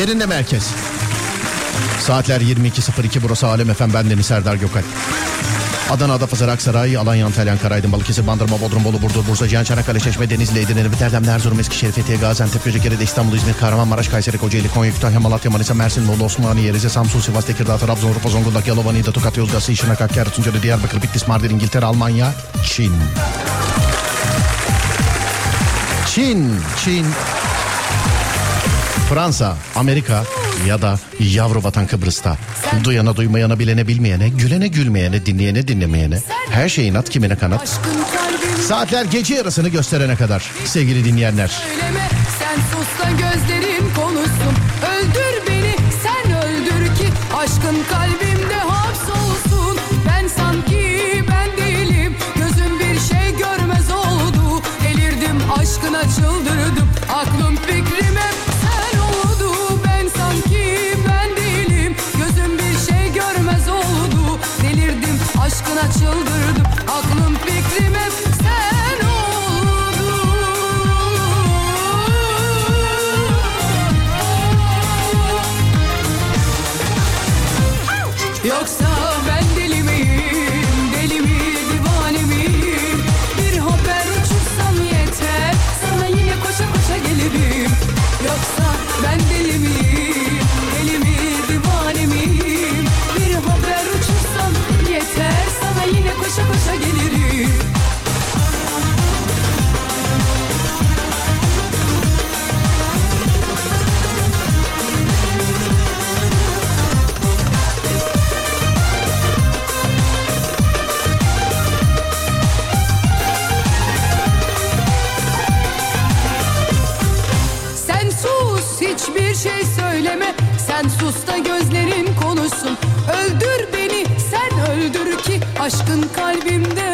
Yerinde 0.00 0.26
merkez. 0.26 0.70
Saatler 2.00 2.40
22.02 2.40 3.22
burası 3.22 3.46
Alem 3.46 3.70
Efem 3.70 3.94
ben 3.94 4.10
Deniz 4.10 4.26
Serdar 4.26 4.54
Gökal. 4.54 4.82
Adana, 5.90 6.12
Adapazarı, 6.12 6.50
Aksaray, 6.50 6.96
Alanya, 6.96 7.26
Antalya, 7.26 7.52
Ankara, 7.52 7.74
Aydın, 7.74 7.92
Balıkesir, 7.92 8.26
Bandırma, 8.26 8.60
Bodrum, 8.60 8.84
Bolu, 8.84 9.02
Burdur, 9.02 9.26
Bursa, 9.28 9.48
Cihan, 9.48 9.64
Çanakkale, 9.64 10.00
Çeşme, 10.00 10.30
Denizli, 10.30 10.60
Edirne, 10.60 10.80
Erdem, 11.00 11.28
Erzurum, 11.28 11.60
Eskişehir, 11.60 11.92
Fethiye, 11.92 12.18
Gaziantep, 12.18 12.64
Göcekere, 12.64 12.94
İstanbul, 13.02 13.36
İzmir, 13.36 13.54
Kahramanmaraş, 13.54 14.08
Kayseri, 14.08 14.38
Kocaeli, 14.38 14.68
Konya, 14.68 14.92
Kütahya, 14.92 15.20
Malatya, 15.20 15.50
Manisa, 15.50 15.74
Mersin, 15.74 16.08
Bolu, 16.08 16.24
Osmaniye, 16.24 16.72
Rize, 16.72 16.88
Samsun, 16.88 17.20
Sivas, 17.20 17.46
Tekirdağ, 17.46 17.78
Trabzon, 17.78 18.10
Urfa, 18.10 18.28
Zonguldak, 18.28 18.66
Yalova, 18.66 18.92
Niğde, 18.92 19.12
Tokat, 19.12 19.36
Yozgat, 19.36 19.62
Şırnak, 19.62 20.00
Hakkari, 20.00 20.30
Tunceli, 20.30 20.62
Diyarbakır, 20.62 21.02
Bitlis, 21.02 21.28
Mardin, 21.28 21.50
İngiltere, 21.50 21.86
Almanya, 21.86 22.32
Çin. 22.64 22.92
Çin, 26.14 26.56
Çin, 26.84 27.06
Fransa, 29.10 29.56
Amerika 29.76 30.24
ya 30.66 30.82
da 30.82 30.98
yavru 31.20 31.64
vatan 31.64 31.86
Kıbrıs'ta. 31.86 32.36
Duyana 32.84 33.16
duymayana 33.16 33.58
bilene 33.58 33.88
bilmeyene, 33.88 34.28
gülene 34.28 34.68
gülmeyene, 34.68 35.26
dinleyene 35.26 35.68
dinlemeyene, 35.68 36.18
her 36.50 36.68
şeyin 36.68 36.94
at 36.94 37.08
kimine 37.10 37.36
kanat. 37.36 37.80
Saatler 38.68 39.04
gece 39.04 39.34
yarısını 39.34 39.68
gösterene 39.68 40.16
kadar 40.16 40.50
sevgili 40.64 41.04
dinleyenler. 41.04 41.50
Sen 42.38 42.56
sus 42.56 42.98
da 42.98 43.10
gözlerin 43.10 43.94
konuşsun 43.94 44.54
Öldür 44.94 45.46
beni 45.48 45.74
sen 46.02 46.32
öldür 46.32 46.96
ki 46.96 47.08
Aşkın 47.36 47.76
kalbimde 47.90 48.54
hapsolsun 48.54 49.78
Ben 50.08 50.28
sanki 50.28 51.24
ben 51.30 51.66
değilim 51.66 52.16
Gözüm 52.36 52.78
bir 52.78 53.00
şey 53.00 53.36
görmez 53.38 53.90
oldu 53.90 54.62
Delirdim 54.84 55.50
aşkına 55.58 56.02
çıldırdım 56.02 56.59
sus 121.12 121.26
da 121.26 121.38
gözlerin 121.38 122.08
konuşsun. 122.22 122.78
Öldür 123.20 123.72
beni 123.72 124.04
sen 124.30 124.70
öldür 124.70 125.18
ki 125.22 125.40
Aşkın 125.60 126.04
kalbimde 126.16 126.89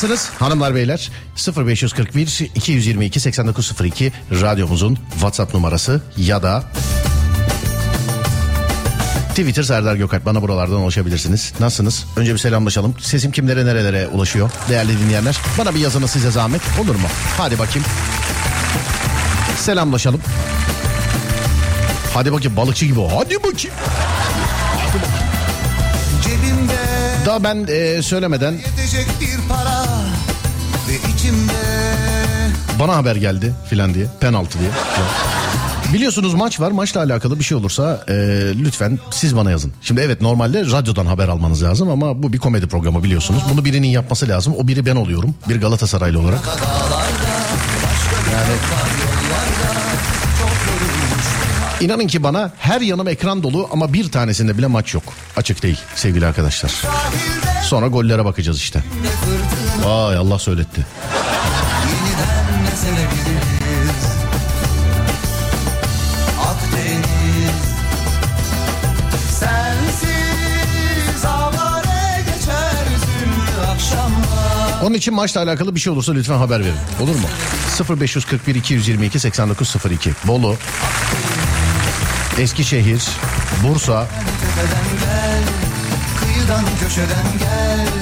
Nasılsınız 0.00 0.30
hanımlar 0.38 0.74
beyler? 0.74 1.10
0541 1.56 2.50
222 2.54 3.20
8902 3.20 4.12
radyomuzun 4.30 4.98
WhatsApp 5.12 5.54
numarası 5.54 6.02
ya 6.16 6.42
da 6.42 6.64
Twitter 9.28 9.62
Serdar 9.62 9.96
Gökalp 9.96 10.26
bana 10.26 10.42
buralardan 10.42 10.76
ulaşabilirsiniz. 10.76 11.52
Nasılsınız? 11.60 12.04
Önce 12.16 12.32
bir 12.32 12.38
selamlaşalım. 12.38 12.94
Sesim 13.00 13.32
kimlere 13.32 13.66
nerelere 13.66 14.08
ulaşıyor 14.08 14.50
değerli 14.68 14.98
dinleyenler? 14.98 15.38
Bana 15.58 15.74
bir 15.74 15.80
yazını 15.80 16.08
size 16.08 16.30
zahmet 16.30 16.62
olur 16.84 16.94
mu? 16.94 17.08
Hadi 17.38 17.58
bakayım. 17.58 17.88
Selamlaşalım. 19.58 20.20
Hadi 22.14 22.32
bakayım 22.32 22.56
balıkçı 22.56 22.86
gibi. 22.86 23.00
Hadi 23.00 23.36
bakayım. 23.36 23.76
Cebimde 26.24 26.78
Daha 27.26 27.44
ben 27.44 27.66
e, 27.68 28.02
söylemeden 28.02 28.54
bana 32.78 32.96
haber 32.96 33.16
geldi 33.16 33.54
filan 33.70 33.94
diye 33.94 34.06
penaltı 34.20 34.58
diye. 34.58 34.70
Biliyorsunuz 35.92 36.34
maç 36.34 36.60
var 36.60 36.70
maçla 36.70 37.00
alakalı 37.00 37.38
bir 37.38 37.44
şey 37.44 37.56
olursa 37.56 38.04
e, 38.08 38.14
lütfen 38.64 38.98
siz 39.10 39.36
bana 39.36 39.50
yazın. 39.50 39.72
Şimdi 39.82 40.00
evet 40.00 40.20
normalde 40.20 40.60
radyodan 40.66 41.06
haber 41.06 41.28
almanız 41.28 41.62
lazım 41.62 41.90
ama 41.90 42.22
bu 42.22 42.32
bir 42.32 42.38
komedi 42.38 42.66
programı 42.66 43.02
biliyorsunuz. 43.02 43.42
Bunu 43.52 43.64
birinin 43.64 43.88
yapması 43.88 44.28
lazım. 44.28 44.54
O 44.58 44.68
biri 44.68 44.86
ben 44.86 44.96
oluyorum. 44.96 45.34
Bir 45.48 45.60
Galatasaraylı 45.60 46.20
olarak. 46.20 46.40
Yani 48.32 48.52
İnanın 51.80 52.06
ki 52.06 52.22
bana 52.22 52.50
her 52.58 52.80
yanım 52.80 53.08
ekran 53.08 53.42
dolu 53.42 53.68
ama 53.72 53.92
bir 53.92 54.10
tanesinde 54.12 54.58
bile 54.58 54.66
maç 54.66 54.94
yok. 54.94 55.02
Açık 55.36 55.62
değil 55.62 55.78
sevgili 55.94 56.26
arkadaşlar. 56.26 56.72
Sonra 57.62 57.86
gollere 57.86 58.24
bakacağız 58.24 58.58
işte. 58.58 58.82
Vay 59.84 60.16
Allah 60.16 60.38
söyletti. 60.38 60.86
Onun 74.82 74.94
için 74.94 75.14
maçla 75.14 75.42
alakalı 75.42 75.74
bir 75.74 75.80
şey 75.80 75.92
olursa 75.92 76.12
lütfen 76.12 76.36
haber 76.38 76.60
verin. 76.60 76.74
Olur 77.00 77.14
mu? 77.14 77.28
0541 78.00 78.54
222 78.54 79.20
8902 79.20 80.12
Bolu 80.24 80.56
Eskişehir 82.38 83.02
Bursa 83.62 84.06
kıyıdan 86.20 86.64
köşeden 86.80 87.26
gel 87.38 87.99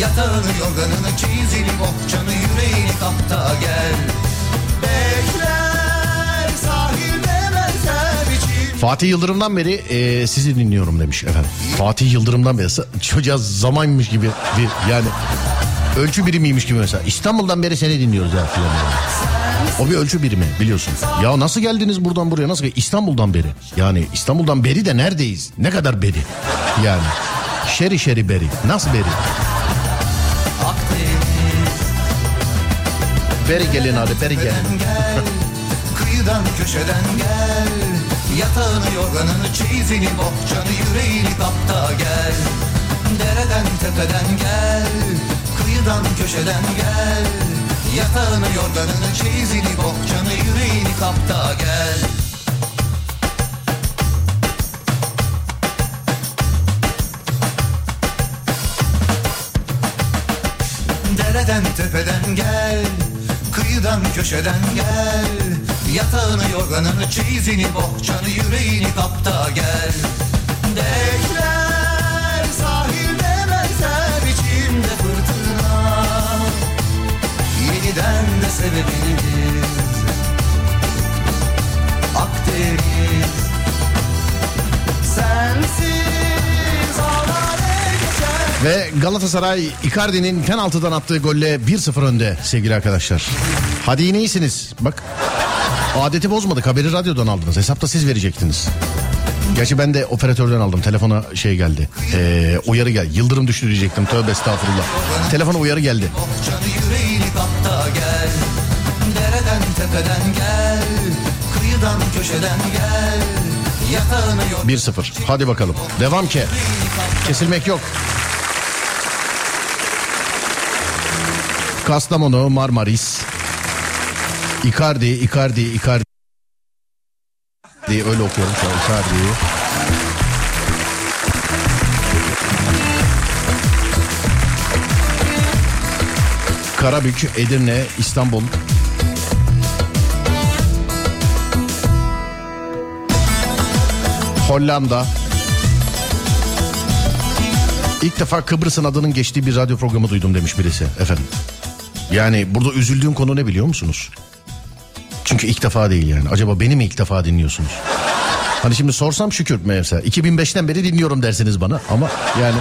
Yatağını 0.00 0.46
yorganını 0.60 1.16
çeyizini 1.16 1.70
bohçanı 1.80 2.32
yüreğini 2.32 2.90
kapta 3.00 3.54
gel 3.60 3.94
Bekler 4.82 6.48
sahilde 6.66 7.28
benzer 7.54 8.36
için 8.36 8.78
Fatih 8.78 9.08
Yıldırım'dan 9.08 9.56
beri 9.56 9.72
e, 9.72 10.26
sizi 10.26 10.56
dinliyorum 10.56 11.00
demiş 11.00 11.24
efendim. 11.24 11.50
Fatih 11.78 12.12
Yıldırım'dan 12.12 12.58
beri 12.58 12.68
çocuğa 13.00 13.38
zamanmış 13.38 14.08
gibi 14.08 14.30
bir 14.58 14.90
yani 14.90 15.06
ölçü 15.98 16.26
birimiymiş 16.26 16.66
gibi 16.66 16.78
mesela. 16.78 17.02
İstanbul'dan 17.02 17.62
beri 17.62 17.76
seni 17.76 18.00
dinliyoruz 18.00 18.32
ya 18.34 18.46
filan. 18.46 18.70
O 19.80 19.90
bir 19.90 19.96
ölçü 19.96 20.22
birimi 20.22 20.46
biliyorsun. 20.60 20.92
Ya 21.22 21.40
nasıl 21.40 21.60
geldiniz 21.60 22.04
buradan 22.04 22.30
buraya 22.30 22.48
nasıl 22.48 22.64
İstanbul'dan 22.76 23.34
beri. 23.34 23.46
Yani 23.76 24.06
İstanbul'dan 24.14 24.64
beri 24.64 24.84
de 24.84 24.96
neredeyiz? 24.96 25.50
Ne 25.58 25.70
kadar 25.70 26.02
beri? 26.02 26.18
Yani 26.84 27.02
şeri 27.78 27.98
şeri 27.98 28.28
beri. 28.28 28.44
Nasıl 28.66 28.92
beri? 28.92 29.51
Beri 33.48 33.70
gelin 33.72 33.94
hadi 33.94 34.20
beri 34.20 34.36
gel. 34.36 34.64
Kıyıdan 35.96 36.42
köşeden 36.58 37.04
gel. 37.18 37.68
Yatağını 38.38 38.94
yorganını 38.94 39.52
çeyizini 39.54 40.08
bohçanı 40.18 40.72
yüreğini 40.80 41.30
kapta 41.38 41.92
gel. 41.98 42.34
Dereden 43.18 43.66
tepeden 43.80 44.38
gel 44.38 44.86
Kıyıdan 45.62 46.04
köşeden 46.18 46.62
gel. 46.76 47.26
Yatağını 47.96 48.46
yorganını 48.56 49.14
çeyizini 49.22 49.76
bohçanı 49.78 50.32
yüreğini 50.32 50.96
kapta 51.00 51.54
gel. 51.54 51.98
Dereden 61.18 61.64
tepeden 61.76 62.36
gel 62.36 63.01
Kıyıdan 63.82 64.12
köşeden 64.14 64.60
gel. 64.74 65.94
Yatağını 65.94 66.50
yorganını 66.52 67.10
çeyizini 67.10 67.66
bohçanı 67.74 68.28
yüreğini 68.28 68.94
kapta 68.94 69.50
gel. 69.54 69.92
Bekler 70.76 72.44
sahilde 72.58 73.50
benzer 73.50 74.22
içimde 74.32 74.88
fırtına. 74.88 76.06
Yeniden 77.60 78.42
de 78.42 78.50
sevebiliriz 78.50 79.31
Ve 88.64 88.90
Galatasaray 89.02 89.68
Icardi'nin 89.84 90.42
penaltıdan 90.42 90.92
attığı 90.92 91.18
golle 91.18 91.54
1-0 91.54 92.00
önde 92.04 92.36
sevgili 92.42 92.74
arkadaşlar. 92.74 93.26
Hadi 93.86 94.02
yine 94.02 94.18
iyisiniz. 94.18 94.72
Bak 94.80 95.02
adeti 96.00 96.30
bozmadık 96.30 96.66
haberi 96.66 96.92
radyodan 96.92 97.26
aldınız. 97.26 97.56
Hesapta 97.56 97.88
siz 97.88 98.06
verecektiniz. 98.06 98.68
Gerçi 99.56 99.78
ben 99.78 99.94
de 99.94 100.06
operatörden 100.06 100.60
aldım. 100.60 100.80
Telefona 100.80 101.24
şey 101.34 101.56
geldi. 101.56 101.88
Ee, 102.14 102.58
uyarı 102.66 102.90
geldi. 102.90 103.10
Yıldırım 103.18 103.46
düştü 103.48 103.66
diyecektim. 103.66 104.06
Tövbe 104.06 104.30
estağfurullah. 104.30 104.84
Telefona 105.30 105.58
uyarı 105.58 105.80
geldi. 105.80 106.04
Yatağını 113.92 114.42
yok 114.52 114.64
1-0. 114.66 115.12
Hadi 115.26 115.48
bakalım. 115.48 115.76
Devam 116.00 116.26
ki. 116.26 116.42
Kesilmek 117.26 117.66
yok. 117.66 117.80
Kastamonu, 121.86 122.50
Marmaris. 122.50 123.22
Icardi, 124.64 125.06
Icardi, 125.06 125.60
Icardi. 125.60 126.04
Öyle 127.88 128.22
okuyorum 128.22 128.54
şu 128.60 128.66
an 128.66 128.72
Icardi. 128.84 129.12
Karabük, 136.76 137.24
Edirne, 137.36 137.82
İstanbul. 137.98 138.42
Hollanda. 144.48 145.06
İlk 148.02 148.20
defa 148.20 148.40
Kıbrıs'ın 148.44 148.84
adının 148.84 149.14
geçtiği 149.14 149.46
bir 149.46 149.56
radyo 149.56 149.76
programı 149.76 150.08
duydum 150.08 150.34
demiş 150.34 150.58
birisi 150.58 150.84
efendim. 150.84 151.24
Yani 152.12 152.46
burada 152.54 152.72
üzüldüğüm 152.72 153.14
konu 153.14 153.36
ne 153.36 153.46
biliyor 153.46 153.66
musunuz? 153.66 154.10
Çünkü 155.24 155.46
ilk 155.46 155.62
defa 155.62 155.90
değil 155.90 156.06
yani. 156.06 156.28
Acaba 156.28 156.60
beni 156.60 156.76
mi 156.76 156.84
ilk 156.84 156.98
defa 156.98 157.24
dinliyorsunuz? 157.24 157.70
Hani 158.62 158.74
şimdi 158.74 158.92
sorsam 158.92 159.32
şükür 159.32 159.60
mesela. 159.64 160.02
2005'ten 160.02 160.68
beri 160.68 160.84
dinliyorum 160.84 161.22
dersiniz 161.22 161.60
bana 161.60 161.80
ama 161.90 162.10
yani... 162.40 162.56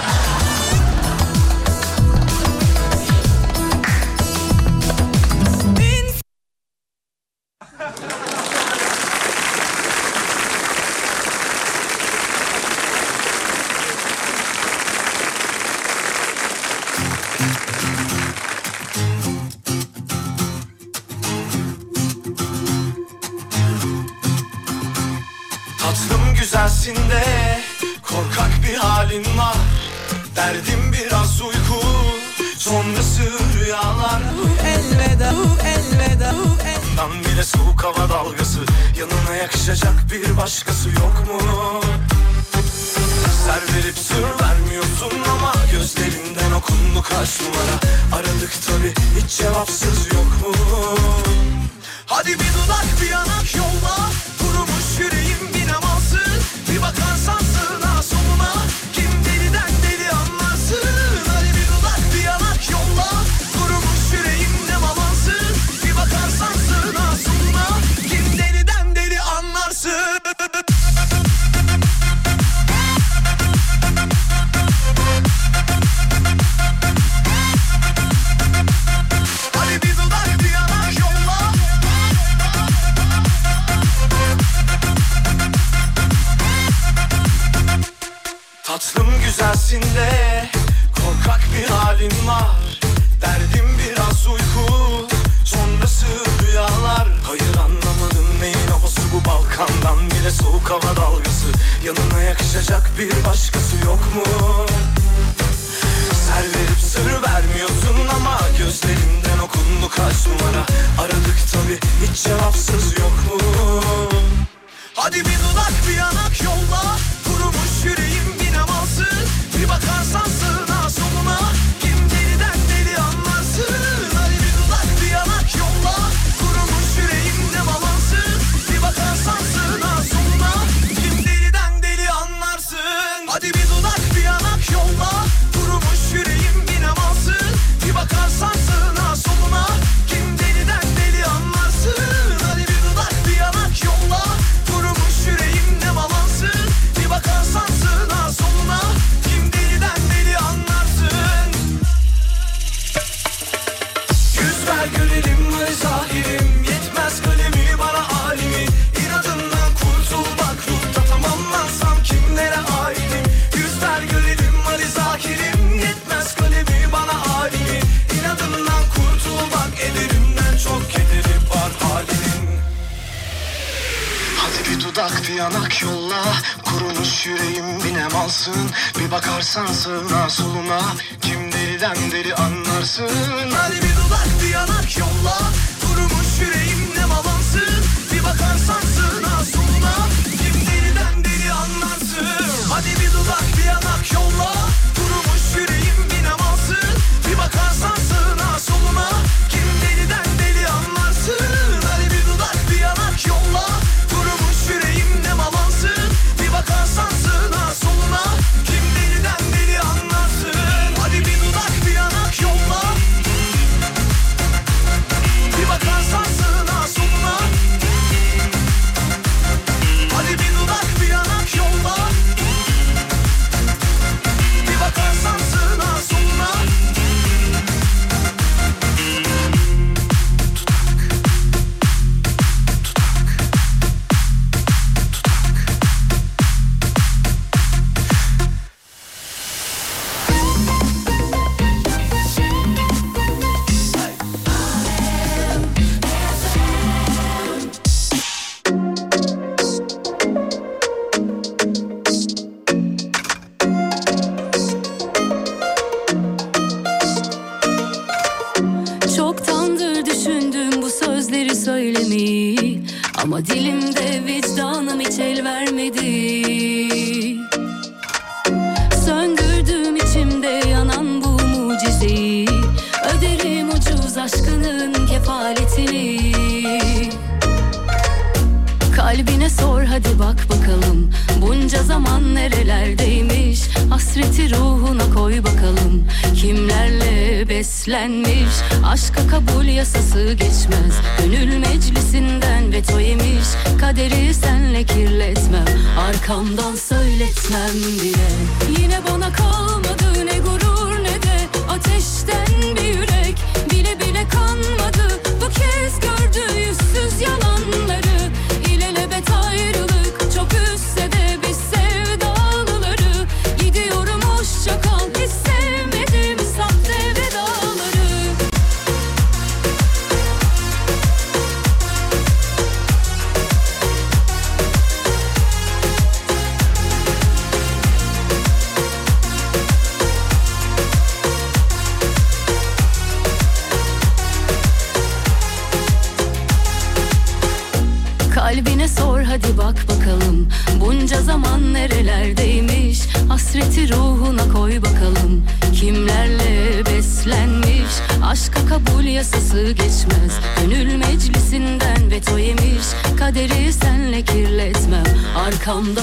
come 355.71 356.00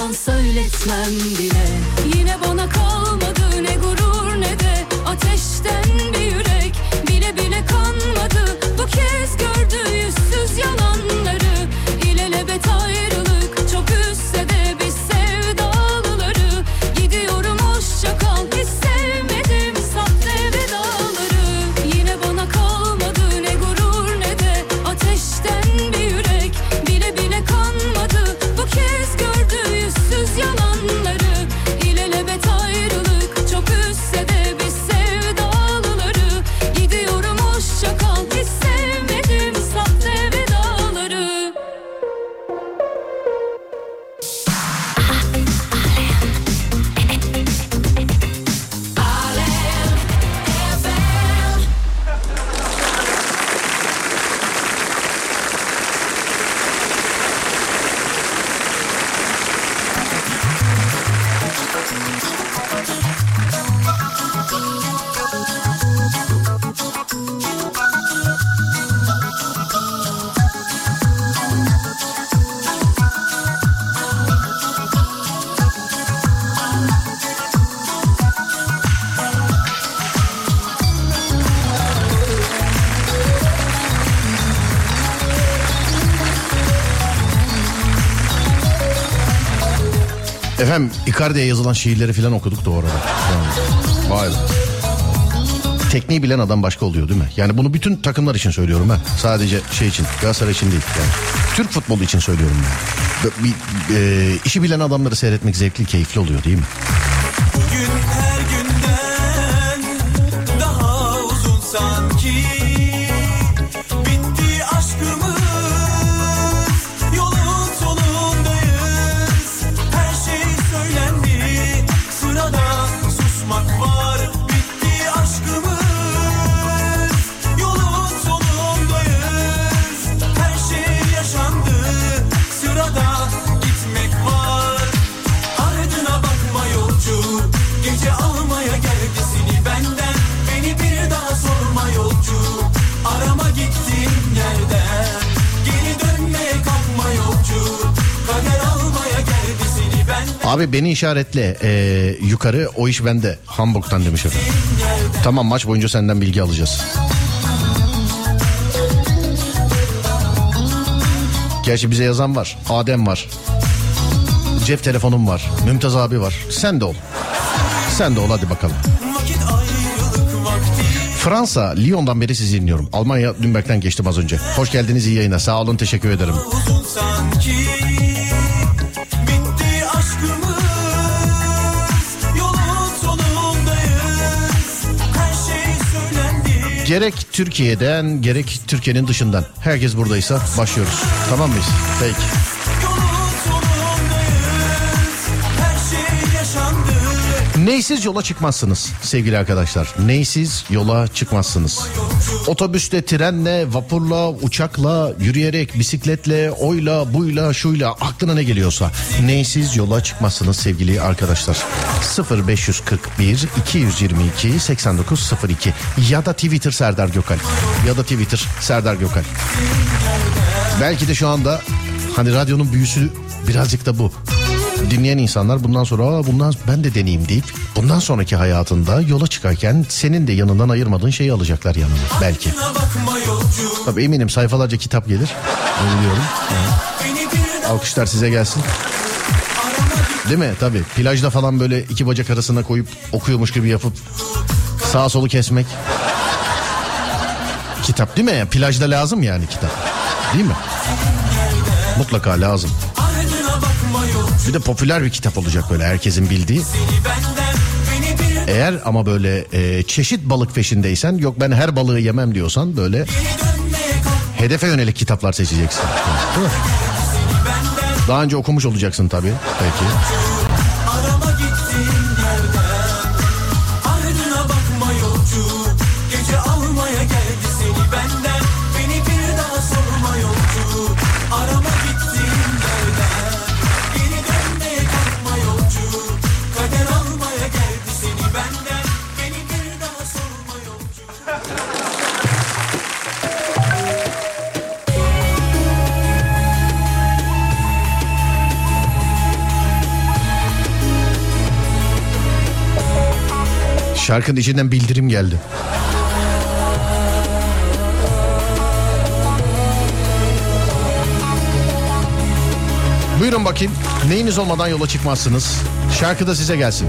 Icardi'ye 91.19 91.45
yazılan 91.45 91.73
şiirleri 91.73 92.13
falan 92.13 92.33
okuduk 92.33 92.65
doğru 92.65 92.85
arada. 92.85 93.05
Vay 94.09 94.27
be. 94.27 94.33
Tekniği 95.91 96.23
bilen 96.23 96.39
adam 96.39 96.63
başka 96.63 96.85
oluyor 96.85 97.09
değil 97.09 97.19
mi? 97.19 97.29
Yani 97.37 97.57
bunu 97.57 97.73
bütün 97.73 97.95
takımlar 97.95 98.35
için 98.35 98.51
söylüyorum 98.51 98.89
ha. 98.89 98.97
Sadece 99.17 99.59
şey 99.71 99.87
için, 99.87 100.05
Galatasaray 100.21 100.51
için 100.53 100.71
değil. 100.71 100.81
Yani. 100.99 101.09
Türk 101.55 101.71
futbolu 101.71 102.03
için 102.03 102.19
söylüyorum 102.19 102.57
ben. 102.63 103.31
Bir, 103.43 103.53
bir, 103.89 103.95
e, 103.95 104.35
işi 104.45 104.63
bilen 104.63 104.79
adamları 104.79 105.15
seyretmek 105.15 105.55
zevkli, 105.57 105.85
keyifli 105.85 106.19
oluyor 106.19 106.43
değil 106.43 106.57
mi? 106.57 106.63
Bugün 107.55 108.08
beni 150.79 150.91
işaretle 150.91 151.57
ee, 151.63 152.15
yukarı 152.21 152.69
o 152.75 152.87
iş 152.87 153.05
bende. 153.05 153.37
Hamburg'dan 153.45 154.05
demiş 154.05 154.25
efendim. 154.25 154.53
Tamam 155.23 155.45
maç 155.45 155.67
boyunca 155.67 155.89
senden 155.89 156.21
bilgi 156.21 156.41
alacağız. 156.41 156.81
Gerçi 161.65 161.91
bize 161.91 162.03
yazan 162.03 162.35
var. 162.35 162.57
Adem 162.69 163.07
var. 163.07 163.29
Cep 164.65 164.83
telefonum 164.83 165.27
var. 165.27 165.51
Mümtaz 165.65 165.95
abi 165.95 166.21
var. 166.21 166.35
Sen 166.51 166.79
de 166.79 166.85
ol. 166.85 166.93
Sen 167.97 168.15
de 168.15 168.19
ol 168.19 168.29
hadi 168.29 168.49
bakalım. 168.49 168.75
Fransa, 171.17 171.61
Lyon'dan 171.61 172.21
beri 172.21 172.35
sizi 172.35 172.61
dinliyorum. 172.61 172.89
Almanya 172.93 173.33
Lübeck'ten 173.41 173.81
geçtim 173.81 174.07
az 174.07 174.17
önce. 174.17 174.37
Hoş 174.55 174.71
geldiniz 174.71 175.07
iyi 175.07 175.15
yayına. 175.15 175.39
Sağ 175.39 175.61
olun 175.61 175.77
teşekkür 175.77 176.09
ederim. 176.09 176.35
sanki 176.87 178.08
Gerek 186.89 187.13
Türkiye'den 187.31 188.21
gerek 188.21 188.61
Türkiye'nin 188.67 189.07
dışından. 189.07 189.45
Herkes 189.59 189.97
buradaysa 189.97 190.41
başlıyoruz. 190.57 191.03
Tamam 191.29 191.49
mıyız? 191.49 191.65
Peki. 191.99 192.58
Neysiz 197.69 198.05
yola 198.05 198.21
çıkmazsınız 198.21 198.91
sevgili 199.01 199.37
arkadaşlar. 199.37 199.95
Neysiz 200.05 200.63
yola 200.69 201.07
çıkmazsınız. 201.07 201.79
Otobüste, 202.47 203.05
trenle, 203.05 203.73
vapurla, 203.73 204.29
uçakla, 204.29 205.13
yürüyerek, 205.19 205.79
bisikletle, 205.79 206.51
oyla, 206.51 207.13
buyla, 207.13 207.53
şuyla 207.53 207.91
aklına 207.91 208.33
ne 208.33 208.43
geliyorsa. 208.43 208.91
Neysiz 209.25 209.75
yola 209.75 210.03
çıkmazsınız 210.03 210.57
sevgili 210.57 211.01
arkadaşlar. 211.01 211.57
0541 212.47 213.47
222 213.57 214.59
8902 214.59 215.73
ya 216.09 216.25
da 216.25 216.33
Twitter 216.33 216.71
Serdar 216.71 217.09
Gökalp 217.09 217.43
ya 217.87 217.97
da 217.97 218.03
Twitter 218.03 218.45
Serdar 218.61 218.95
Gökalp. 218.95 219.25
Belki 220.81 221.07
de 221.07 221.15
şu 221.15 221.27
anda 221.27 221.61
hani 222.15 222.33
radyonun 222.33 222.73
büyüsü 222.73 223.09
birazcık 223.47 223.85
da 223.85 223.99
bu 223.99 224.11
dinleyen 224.91 225.17
insanlar 225.17 225.63
bundan 225.63 225.83
sonra 225.83 226.03
Aa, 226.03 226.25
bundan 226.27 226.53
ben 226.67 226.83
de 226.83 226.95
deneyeyim 226.95 227.27
deyip 227.29 227.43
bundan 227.75 227.99
sonraki 227.99 228.35
hayatında 228.35 229.01
yola 229.01 229.27
çıkarken 229.27 229.85
senin 229.89 230.27
de 230.27 230.31
yanından 230.33 230.69
ayırmadığın 230.69 231.09
şeyi 231.09 231.33
alacaklar 231.33 231.75
yanına 231.75 231.95
belki. 232.21 232.49
Tabii 233.85 234.03
eminim 234.03 234.29
sayfalarca 234.29 234.77
kitap 234.77 235.07
gelir. 235.07 235.29
Biliyorum. 235.97 236.23
Alkışlar 237.69 238.05
size 238.05 238.29
gelsin. 238.29 238.63
Değil 240.29 240.39
mi? 240.39 240.51
Tabii. 240.59 240.83
Plajda 240.83 241.29
falan 241.29 241.59
böyle 241.59 241.83
iki 241.83 242.07
bacak 242.07 242.29
arasına 242.29 242.63
koyup 242.63 242.87
okuyormuş 243.11 243.51
gibi 243.51 243.69
yapıp 243.69 243.93
sağa 244.91 245.09
solu 245.09 245.27
kesmek. 245.27 245.65
Kitap 247.83 248.17
değil 248.17 248.27
mi? 248.31 248.45
Plajda 248.51 248.85
lazım 248.89 249.23
yani 249.23 249.47
kitap. 249.47 249.71
Değil 250.33 250.45
mi? 250.45 250.53
Mutlaka 251.97 252.41
lazım. 252.41 252.71
Bir 254.47 254.53
de 254.53 254.59
popüler 254.59 255.03
bir 255.03 255.09
kitap 255.09 255.37
olacak 255.37 255.63
böyle 255.69 255.85
herkesin 255.85 256.29
bildiği. 256.29 256.61
Eğer 258.47 258.73
ama 258.85 259.05
böyle 259.05 259.45
e, 259.51 259.83
çeşit 259.83 260.23
balık 260.23 260.55
peşindeysen 260.55 261.17
yok 261.17 261.35
ben 261.39 261.51
her 261.51 261.75
balığı 261.75 261.99
yemem 261.99 262.35
diyorsan 262.35 262.77
böyle 262.77 263.05
hedefe 264.37 264.67
yönelik 264.67 264.95
kitaplar 264.95 265.33
seçeceksin. 265.33 265.81
Daha 268.07 268.23
önce 268.23 268.37
okumuş 268.37 268.65
olacaksın 268.65 269.07
tabii. 269.07 269.33
Peki. 269.59 269.85
Şarkının 304.09 304.39
içinden 304.39 304.71
bildirim 304.71 305.09
geldi. 305.09 305.35
Buyurun 313.19 313.45
bakayım. 313.45 313.73
Neyiniz 314.09 314.37
olmadan 314.37 314.67
yola 314.67 314.87
çıkmazsınız. 314.87 315.61
Şarkı 315.99 316.27
da 316.27 316.35
size 316.35 316.55
gelsin. 316.57 316.87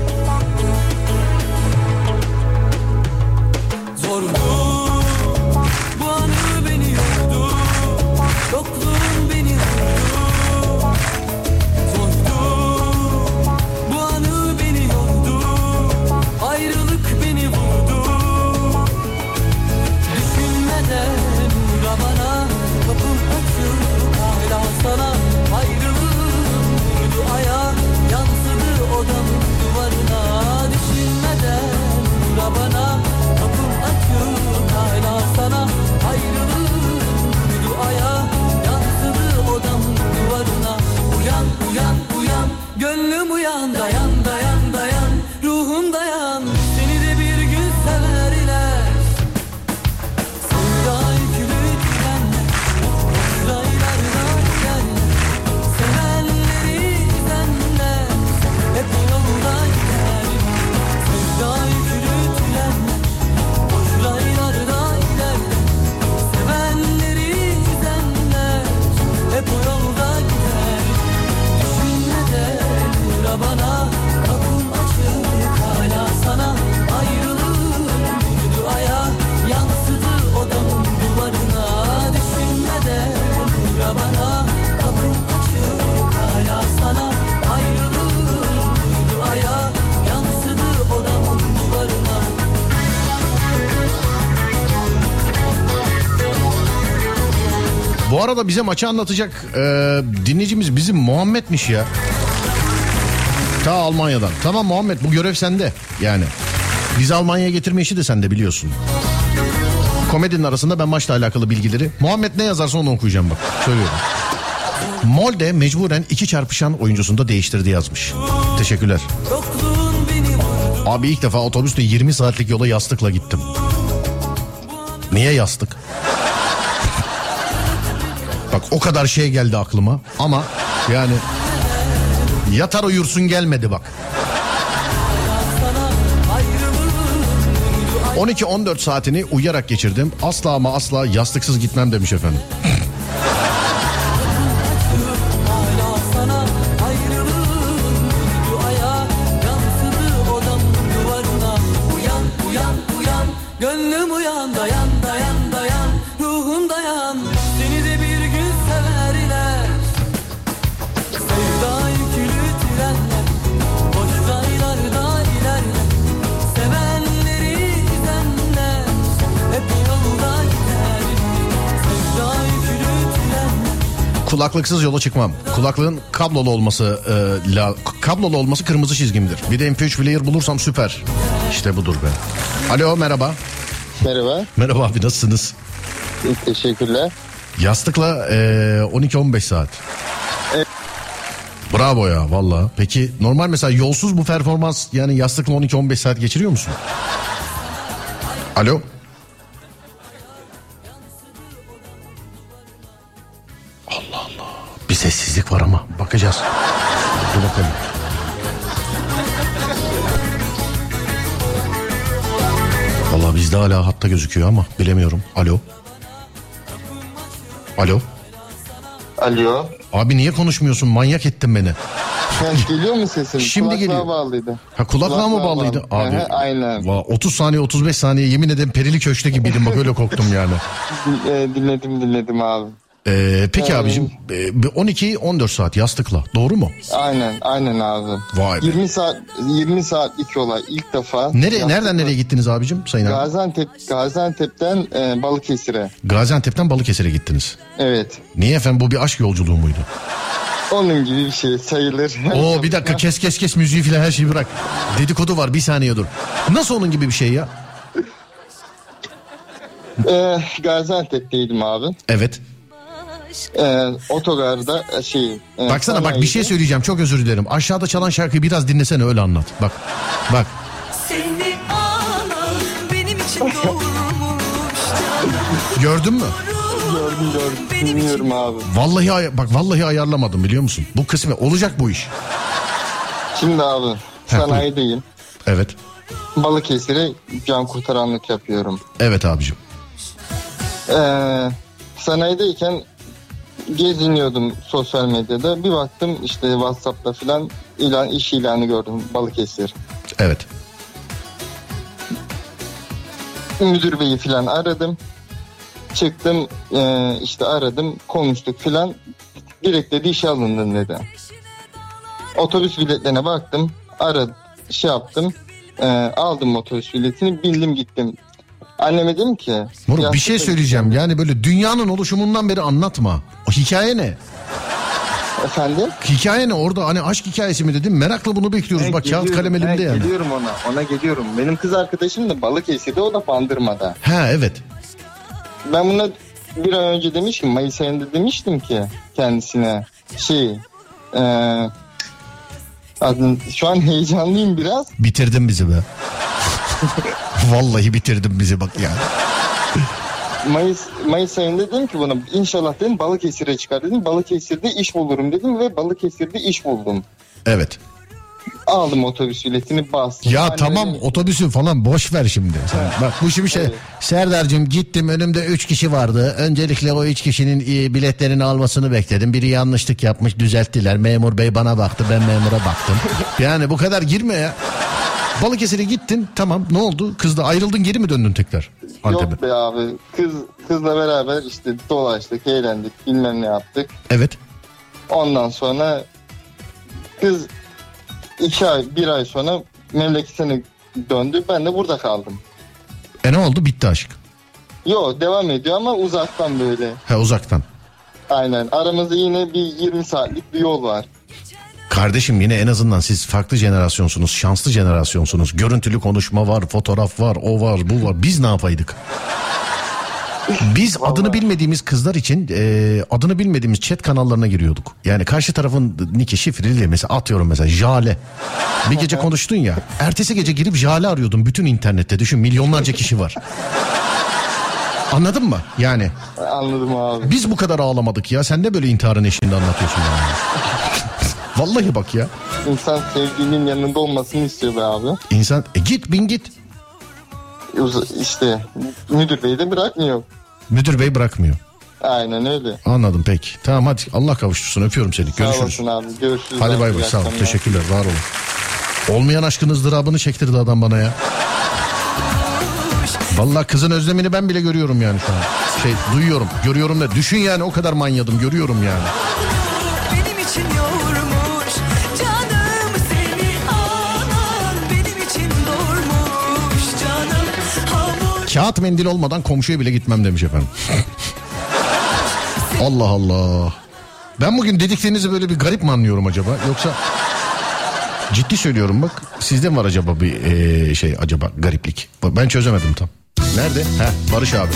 Arada 98.30 98.48
bize 98.48 98.62
maçı 98.62 98.88
anlatacak 98.88 99.44
e, 99.54 99.58
dinleyicimiz 100.26 100.76
bizim 100.76 100.96
Muhammed'miş 100.96 101.68
ya. 101.70 101.84
Ta 103.64 103.72
Almanya'dan. 103.72 104.30
Tamam 104.42 104.66
Muhammed 104.66 104.98
bu 105.04 105.10
görev 105.10 105.34
sende 105.34 105.72
yani. 106.02 106.24
Bizi 106.98 107.14
Almanya'ya 107.14 107.50
getirme 107.50 107.82
işi 107.82 107.96
de 107.96 108.04
sende 108.04 108.30
biliyorsun. 108.30 108.70
Komedinin 110.10 110.44
arasında 110.44 110.78
ben 110.78 110.88
maçla 110.88 111.14
alakalı 111.14 111.50
bilgileri. 111.50 111.90
Muhammed 112.00 112.32
ne 112.36 112.44
yazarsa 112.44 112.78
onu 112.78 112.92
okuyacağım 112.92 113.30
bak. 113.30 113.38
Söylüyorum. 113.64 113.94
Molde 115.04 115.52
mecburen 115.52 116.04
iki 116.10 116.26
çarpışan 116.26 116.78
oyuncusunu 116.80 117.18
da 117.18 117.28
değiştirdi 117.28 117.70
yazmış. 117.70 118.12
Teşekkürler. 118.58 119.00
Abi 120.86 121.08
ilk 121.08 121.22
defa 121.22 121.38
otobüste 121.38 121.82
20 121.82 122.14
saatlik 122.14 122.50
yola 122.50 122.66
yastıkla 122.66 123.10
gittim. 123.10 123.40
Niye 125.12 125.32
yastık? 125.32 125.76
Bak 128.52 128.62
o 128.70 128.78
kadar 128.78 129.06
şey 129.06 129.30
geldi 129.30 129.56
aklıma 129.56 130.00
ama 130.18 130.44
yani 130.92 131.12
Yatar 132.52 132.84
uyursun 132.84 133.28
gelmedi 133.28 133.70
bak. 133.70 133.82
12-14 138.16 138.78
saatini 138.78 139.24
uyuyarak 139.24 139.68
geçirdim. 139.68 140.12
Asla 140.22 140.50
ama 140.52 140.74
asla 140.74 141.06
yastıksız 141.06 141.58
gitmem 141.58 141.92
demiş 141.92 142.12
efendim. 142.12 142.40
Kulaklıksız 174.50 174.82
yola 174.82 175.00
çıkmam. 175.00 175.32
Kulaklığın 175.54 176.00
kablolu 176.12 176.50
olması 176.50 177.00
e, 177.06 177.54
la, 177.54 177.74
kablolu 178.00 178.36
olması 178.36 178.64
kırmızı 178.64 178.94
çizgimdir. 178.94 179.38
Bir 179.50 179.58
de 179.58 179.68
MP3 179.68 179.96
player 179.96 180.24
bulursam 180.26 180.58
süper. 180.58 181.02
İşte 181.50 181.76
budur 181.76 181.94
be. 181.94 182.06
Alo 182.72 182.96
merhaba. 182.96 183.34
Merhaba. 184.04 184.44
Merhaba 184.56 184.86
abi 184.86 184.96
nasılsınız? 184.98 185.54
Teşekkürler. 186.44 187.12
Yastıkla 187.60 188.26
e, 188.28 188.34
12-15 188.92 189.40
saat. 189.40 189.68
Bravo 191.72 192.06
ya 192.06 192.30
valla. 192.30 192.70
Peki 192.76 193.12
normal 193.20 193.48
mesela 193.48 193.70
yolsuz 193.70 194.16
bu 194.16 194.24
performans 194.24 194.86
yani 194.92 195.16
yastıkla 195.16 195.52
12-15 195.52 195.96
saat 195.96 196.20
geçiriyor 196.20 196.50
musun? 196.50 196.72
Alo. 198.56 198.80
Sessizlik 205.00 205.52
var 205.52 205.60
ama 205.60 205.84
bakacağız. 205.98 206.38
Dur 207.34 207.42
bakalım. 207.48 207.70
Valla 213.12 213.34
bizde 213.34 213.56
hala 213.56 213.86
hatta 213.86 214.08
gözüküyor 214.08 214.48
ama 214.48 214.66
bilemiyorum. 214.78 215.22
Alo. 215.36 215.58
Alo. 217.78 218.00
Alo. 219.18 219.66
Abi 219.92 220.16
niye 220.16 220.30
konuşmuyorsun? 220.32 220.88
Manyak 220.88 221.26
ettin 221.26 221.54
beni. 221.54 221.70
Ha, 221.70 222.44
geliyor 222.68 222.94
mu 222.94 223.08
sesim? 223.08 223.40
Şimdi 223.40 223.68
Kulaklığa 223.68 223.86
geliyor. 223.86 224.06
bağlıydı. 224.06 224.58
Ha 224.76 224.84
kulaklığa 224.86 225.28
mı 225.28 225.34
Kulaklığa 225.38 225.56
bağlıydı? 225.56 225.84
bağlı. 225.90 226.02
Abi. 226.08 226.16
Hı, 226.16 226.24
aynen. 226.30 226.86
Va, 226.86 227.00
30 227.00 227.34
saniye 227.34 227.60
35 227.60 227.96
saniye 227.96 228.26
yemin 228.28 228.48
ederim 228.48 228.70
perili 228.70 229.00
köşte 229.00 229.30
gibiydim 229.30 229.66
bak 229.66 229.76
öyle 229.76 229.92
korktum 229.92 230.26
yani. 230.34 230.52
E, 231.28 231.48
dinledim 231.54 232.00
dinledim 232.00 232.42
abi. 232.42 232.70
Ee, 233.06 233.48
peki 233.52 233.72
Evet. 233.72 233.80
abicim 233.84 234.10
e, 234.30 234.34
12-14 234.48 235.48
saat 235.48 235.76
yastıkla 235.76 236.24
doğru 236.34 236.56
mu? 236.56 236.70
Aynen 236.92 237.34
aynen 237.40 237.80
abi. 237.80 238.20
Vay 238.34 238.62
be. 238.62 238.66
20 238.66 238.88
saat 238.88 239.16
20 239.48 239.84
saatlik 239.84 240.36
olay 240.36 240.62
ilk 240.68 240.92
defa. 240.92 241.30
Nereye, 241.34 241.58
Yastıkla- 241.60 241.68
nereden 241.68 241.98
nereye 241.98 242.14
gittiniz 242.14 242.48
abicim 242.48 242.82
Sayın 242.86 243.06
abi? 243.06 243.12
Gaziantep 243.12 243.68
Gaziantep'ten 243.88 244.86
e, 244.94 245.22
Balıkesir'e. 245.22 245.90
Gaziantep'ten 246.04 246.70
Balıkesir'e 246.70 247.10
gittiniz. 247.10 247.56
Evet. 247.78 248.18
Niye 248.36 248.56
efendim 248.56 248.80
bu 248.80 248.90
bir 248.90 249.04
aşk 249.04 249.20
yolculuğu 249.20 249.56
muydu? 249.56 249.78
Onun 250.72 251.04
gibi 251.04 251.24
bir 251.24 251.30
şey 251.30 251.58
sayılır. 251.58 252.12
Oo 252.34 252.62
bir 252.62 252.72
dakika 252.72 252.96
kes 252.96 253.18
kes 253.18 253.38
kes 253.38 253.56
müziği 253.56 253.82
filan 253.82 254.00
her 254.00 254.10
şeyi 254.10 254.28
bırak. 254.28 254.46
Dedikodu 254.98 255.36
var 255.36 255.54
bir 255.54 255.60
saniye 255.60 255.96
dur. 255.96 256.06
Nasıl 256.50 256.74
onun 256.74 256.90
gibi 256.90 257.06
bir 257.06 257.12
şey 257.12 257.32
ya? 257.32 257.48
e, 260.10 260.38
Gaziantep'teydim 260.62 261.62
abi. 261.62 261.86
Evet. 262.08 262.40
E, 263.58 263.88
otogarda 264.08 264.84
e, 264.98 265.02
şey. 265.02 265.32
e, 265.58 265.68
Baksana 265.68 266.04
bak 266.04 266.20
bir 266.20 266.26
şey 266.26 266.42
sanayide- 266.42 266.48
söyleyeceğim 266.48 266.82
çok 266.82 267.00
özür 267.00 267.18
dilerim. 267.26 267.46
Aşağıda 267.50 267.86
çalan 267.86 268.10
şarkıyı 268.10 268.42
biraz 268.42 268.68
dinlesene 268.68 269.04
öyle 269.04 269.20
anlat. 269.20 269.46
Bak 269.60 269.72
bak. 270.32 270.46
Seni 271.08 271.56
benim 272.92 273.18
için 273.18 273.40
doğurmuş 273.40 273.90
Gördün 275.82 276.14
mü? 276.14 276.24
Gördüm 276.92 277.32
gördüm. 277.32 277.86
Dinliyorum 277.86 278.32
abi. 278.32 278.56
Vallahi 278.74 279.12
ay- 279.12 279.38
bak 279.38 279.54
vallahi 279.54 279.84
ayarlamadım 279.84 280.44
biliyor 280.44 280.62
musun? 280.62 280.86
Bu 280.96 281.06
kısmı 281.06 281.34
olacak 281.36 281.72
bu 281.78 281.90
iş. 281.90 282.08
Şimdi 283.40 283.62
abi 283.62 283.98
sanayideyim. 284.26 285.02
Evet. 285.46 285.70
Balıkesir'e 286.36 287.08
can 287.46 287.66
kurtaranlık 287.66 288.30
yapıyorum. 288.30 288.80
Evet 289.00 289.24
abicim. 289.24 289.56
Ee, 290.88 291.50
sanayideyken 291.98 292.82
geziniyordum 293.76 294.52
sosyal 294.66 295.06
medyada. 295.06 295.64
Bir 295.64 295.70
baktım 295.70 296.18
işte 296.24 296.52
WhatsApp'ta 296.52 297.12
filan 297.12 297.50
ilan, 297.78 298.08
iş 298.08 298.32
ilanı 298.32 298.64
gördüm 298.64 299.04
Balıkesir. 299.14 299.74
Evet. 300.18 300.46
Müdür 303.60 304.00
beyi 304.00 304.16
filan 304.16 304.46
aradım. 304.46 304.96
Çıktım 305.94 306.48
ee, 306.74 307.16
işte 307.22 307.44
aradım 307.44 307.96
konuştuk 308.08 308.58
filan. 308.58 308.94
Direkt 309.64 309.92
dedi 309.92 310.08
işe 310.08 310.28
alındın 310.28 310.74
dedi. 310.74 310.98
Otobüs 312.36 312.78
biletlerine 312.78 313.24
baktım. 313.24 313.72
Aradım 314.00 314.34
şey 314.70 314.90
yaptım. 314.90 315.34
Ee, 315.78 315.86
aldım 316.16 316.56
otobüs 316.56 316.94
biletini 316.94 317.42
bindim 317.42 317.74
gittim. 317.74 318.16
Anneme 318.80 319.14
dedim 319.16 319.36
ki. 319.36 319.62
Moruk 319.86 320.12
bir 320.12 320.18
şey 320.18 320.32
"Yastıkla 320.34 320.52
söyleyeceğim. 320.52 320.92
Yani 320.92 321.18
böyle 321.18 321.44
dünyanın 321.44 321.88
oluşumundan 321.88 322.48
beri 322.48 322.60
anlatma. 322.60 323.20
O 323.48 323.52
hikaye 323.52 323.96
ne? 323.96 324.14
Efendim? 325.44 325.88
Hikaye 326.04 326.48
ne 326.48 326.54
orada 326.54 326.86
hani 326.86 327.02
aşk 327.02 327.26
hikayesi 327.26 327.64
mi 327.64 327.74
dedim. 327.74 327.96
Merakla 327.98 328.36
bunu 328.36 328.52
bekliyoruz. 328.52 328.86
Ben 328.86 328.92
Bak 328.92 329.04
kağıt 329.10 329.32
kalem 329.32 329.54
elimde 329.54 329.78
ben 329.78 329.82
yani. 329.82 329.98
Geliyorum 330.02 330.26
ona. 330.32 330.72
Ona 330.72 330.82
geliyorum. 330.82 331.24
Benim 331.38 331.56
kız 331.56 331.72
arkadaşım 331.74 332.30
da 332.30 332.42
Balıkesir'de 332.42 333.00
o 333.00 333.14
da 333.14 333.26
Bandırma'da. 333.26 333.94
Ha 334.02 334.28
evet. 334.30 334.52
Ben 335.72 335.88
buna 335.90 336.08
bir 336.56 336.72
ay 336.72 336.96
önce 336.96 337.14
demiştim. 337.14 337.48
Mayıs 337.48 337.80
ayında 337.80 338.12
demiştim 338.12 338.60
ki 338.60 338.82
kendisine 339.16 339.86
şey 340.16 340.58
eee 341.14 341.70
adın, 343.00 343.38
şu 343.54 343.68
an 343.68 343.80
heyecanlıyım 343.80 344.56
biraz. 344.56 344.86
Bitirdin 344.98 345.48
bizi 345.48 345.68
be. 345.68 345.72
Vallahi 347.50 347.92
bitirdin 347.94 348.40
bizi 348.40 348.60
bak 348.60 348.70
ya. 348.80 348.90
Mayıs 350.48 350.80
Mayıs 351.08 351.38
ayında 351.38 351.66
dedim 351.66 351.86
ki 351.86 351.98
buna 351.98 352.14
inşallah 352.32 352.74
dedim 352.80 352.98
Balıkesir'e 352.98 353.56
çıkar 353.56 353.82
dedim. 353.82 354.04
Balıkesir'de 354.04 354.70
iş 354.72 354.94
bulurum 354.94 355.32
dedim 355.32 355.58
ve 355.58 355.76
Balıkesir'de 355.76 356.40
iş 356.40 356.64
buldum. 356.64 357.04
Evet. 357.46 357.78
Aldım 358.66 359.04
otobüs 359.04 359.44
biletini 359.44 359.92
bastım. 359.92 360.32
Ya 360.32 360.40
Anneme 360.42 360.56
tamam 360.56 360.88
dedim- 360.88 361.02
otobüsü 361.02 361.50
falan 361.50 361.84
boş 361.84 362.12
ver 362.14 362.24
şimdi. 362.24 362.58
Sen, 362.72 362.90
bak 363.02 363.12
bu 363.22 363.30
şimdi 363.30 363.50
şey 363.50 363.62
Evet. 363.62 363.74
Serdar'cığım 364.00 364.68
gittim 364.68 365.08
önümde 365.08 365.44
3 365.44 365.64
kişi 365.66 365.92
vardı. 365.92 366.34
Öncelikle 366.38 366.92
o 366.92 367.04
3 367.04 367.22
kişinin 367.22 367.60
e, 367.60 367.94
biletlerini 367.94 368.44
almasını 368.44 368.92
bekledim. 368.92 369.32
Biri 369.32 369.48
yanlışlık 369.48 370.02
yapmış 370.02 370.38
düzelttiler. 370.38 370.96
Memur 370.96 371.38
bey 371.38 371.54
bana 371.54 371.78
baktı 371.78 372.04
ben 372.10 372.22
memura 372.22 372.64
baktım. 372.66 372.96
yani 373.38 373.70
bu 373.70 373.76
kadar 373.76 374.02
girme 374.02 374.34
ya. 374.34 374.54
Balıkesir'e 375.42 375.84
gittin 375.84 376.28
tamam 376.34 376.66
ne 376.70 376.78
oldu? 376.78 377.14
Kızla 377.18 377.44
ayrıldın 377.44 377.82
geri 377.82 377.98
mi 377.98 378.08
döndün 378.08 378.32
tekrar? 378.32 378.70
Antep'e. 379.04 379.30
Yok 379.30 379.42
be 379.42 379.52
abi. 379.52 379.96
Kız 380.16 380.32
kızla 380.68 380.96
beraber 380.96 381.42
işte 381.42 381.76
dolaştık, 381.88 382.46
eğlendik, 382.46 383.06
bilmem 383.06 383.42
ne 383.42 383.46
yaptık. 383.46 383.90
Evet. 384.10 384.38
Ondan 385.08 385.48
sonra 385.48 386.04
kız 387.20 387.46
iki 388.40 388.66
ay, 388.66 388.84
bir 388.96 389.08
ay 389.08 389.24
sonra 389.24 389.62
memleketine 389.92 390.62
döndü. 391.10 391.44
Ben 391.48 391.66
de 391.66 391.74
burada 391.74 391.98
kaldım. 391.98 392.40
E 393.24 393.32
ne 393.32 393.38
oldu 393.38 393.64
bitti 393.64 393.88
aşk. 393.88 394.10
Yo 394.86 395.20
devam 395.20 395.50
ediyor 395.50 395.76
ama 395.76 395.94
uzaktan 395.94 396.60
böyle. 396.60 396.94
He 397.06 397.16
uzaktan. 397.16 397.62
Aynen. 398.30 398.68
Aramızda 398.72 399.14
yine 399.14 399.54
bir 399.54 399.64
20 399.64 400.04
saatlik 400.04 400.54
bir 400.54 400.60
yol 400.60 400.82
var. 400.82 401.04
Kardeşim 401.90 402.40
yine 402.40 402.54
en 402.54 402.66
azından 402.66 403.00
siz 403.00 403.26
farklı 403.26 403.56
jenerasyonsunuz, 403.56 404.30
şanslı 404.30 404.70
jenerasyonsunuz. 404.70 405.56
Görüntülü 405.56 406.00
konuşma 406.00 406.48
var, 406.48 406.66
fotoğraf 406.68 407.20
var, 407.20 407.36
o 407.42 407.60
var, 407.60 407.80
bu 407.90 408.06
var. 408.06 408.22
Biz 408.22 408.40
ne 408.40 408.46
yapaydık? 408.46 408.94
Biz 410.74 410.96
adını 411.02 411.32
bilmediğimiz 411.32 411.82
kızlar 411.82 412.14
için 412.14 412.48
e, 412.54 413.02
adını 413.10 413.38
bilmediğimiz 413.38 413.80
chat 413.80 414.02
kanallarına 414.02 414.46
giriyorduk. 414.46 414.92
Yani 415.04 415.24
karşı 415.24 415.52
tarafın 415.52 416.10
niki 416.12 416.36
şifreli 416.36 416.88
mesela 416.88 417.16
atıyorum 417.16 417.48
mesela 417.48 417.68
Jale. 417.68 418.16
Bir 418.90 418.96
gece 418.98 419.18
konuştun 419.18 419.56
ya. 419.56 419.76
Ertesi 420.00 420.34
gece 420.34 420.52
girip 420.52 420.76
Jale 420.76 421.08
arıyordum 421.08 421.46
bütün 421.46 421.66
internette. 421.66 422.18
Düşün 422.18 422.38
milyonlarca 422.38 422.92
kişi 422.92 423.20
var. 423.20 423.34
Anladın 425.12 425.44
mı? 425.44 425.58
Yani 425.78 426.10
Anladım 426.52 426.96
abi. 426.96 427.30
biz 427.30 427.50
bu 427.50 427.56
kadar 427.56 427.78
ağlamadık 427.78 428.32
ya. 428.32 428.44
Sen 428.44 428.64
de 428.64 428.74
böyle 428.74 428.88
intiharın 428.88 429.24
eşliğinde 429.24 429.56
anlatıyorsun 429.56 430.00
yani. 430.00 430.32
Vallahi 431.56 431.94
bak 431.94 432.14
ya. 432.14 432.26
İnsan 432.70 433.00
sevdiğinin 433.14 433.66
yanında 433.66 434.00
olmasını 434.00 434.44
istiyor 434.44 434.76
be 434.76 434.82
abi. 434.82 435.06
İnsan 435.30 435.64
e 435.74 435.78
git 435.78 436.12
bin 436.12 436.28
git. 436.28 436.52
İşte 438.20 438.64
müdür 439.10 439.42
bey 439.42 439.58
de 439.58 439.70
bırakmıyor. 439.70 440.22
Müdür 440.70 440.98
bey 440.98 441.14
bırakmıyor. 441.14 441.56
Aynen 442.00 442.46
öyle. 442.46 442.80
Anladım 442.86 443.22
peki. 443.26 443.50
Tamam 443.64 443.86
hadi 443.86 444.02
Allah 444.12 444.34
kavuştursun 444.34 444.82
öpüyorum 444.82 445.12
seni. 445.12 445.30
Sağ 445.32 445.36
Görüşürüz. 445.44 445.62
olasın 445.62 445.86
abi. 445.86 446.06
Görüşürüz. 446.20 446.60
Hadi 446.60 446.80
bay 446.80 446.94
bay 446.94 447.02
sağ 447.02 447.18
ol. 447.18 447.24
Teşekkürler 447.38 447.80
var 447.90 448.00
olun. 448.04 449.16
Olmayan 449.18 449.42
aşkın 449.42 449.68
ızdırabını 449.68 450.18
çektirdi 450.18 450.56
adam 450.56 450.82
bana 450.82 450.98
ya. 450.98 451.14
Vallahi 453.36 453.66
kızın 453.66 453.90
özlemini 453.90 454.32
ben 454.32 454.48
bile 454.48 454.60
görüyorum 454.60 455.02
yani 455.02 455.18
şu 455.26 455.32
an. 455.32 455.38
Şey 455.82 455.92
duyuyorum 456.14 456.48
görüyorum 456.64 457.00
da 457.00 457.10
düşün 457.10 457.38
yani 457.38 457.62
o 457.62 457.72
kadar 457.72 457.92
manyadım 457.92 458.38
görüyorum 458.38 458.82
yani. 458.82 459.02
Kağıt 468.54 468.78
mendil 468.80 469.04
olmadan 469.04 469.42
komşuya 469.42 469.80
bile 469.80 469.90
gitmem 469.90 470.24
demiş 470.24 470.42
efendim. 470.42 470.68
Allah 472.82 473.04
Allah. 473.08 473.74
Ben 474.40 474.58
bugün 474.58 474.80
dediklerinizi 474.80 475.32
böyle 475.32 475.48
bir 475.48 475.58
garip 475.58 475.82
mi 475.82 475.90
anlıyorum 475.90 476.26
acaba? 476.26 476.50
Yoksa 476.68 476.94
ciddi 478.32 478.56
söylüyorum 478.56 479.02
bak. 479.02 479.22
Sizde 479.40 479.68
mi 479.68 479.76
var 479.76 479.84
acaba 479.84 480.20
bir 480.20 480.32
eee, 480.40 480.94
şey 480.94 481.16
acaba 481.20 481.50
gariplik? 481.58 482.08
Ben 482.24 482.48
çözemedim 482.48 482.94
tam. 482.94 483.08
Nerede? 483.56 483.80
Heh 483.80 484.32
Barış 484.34 484.54
abi. 484.54 484.72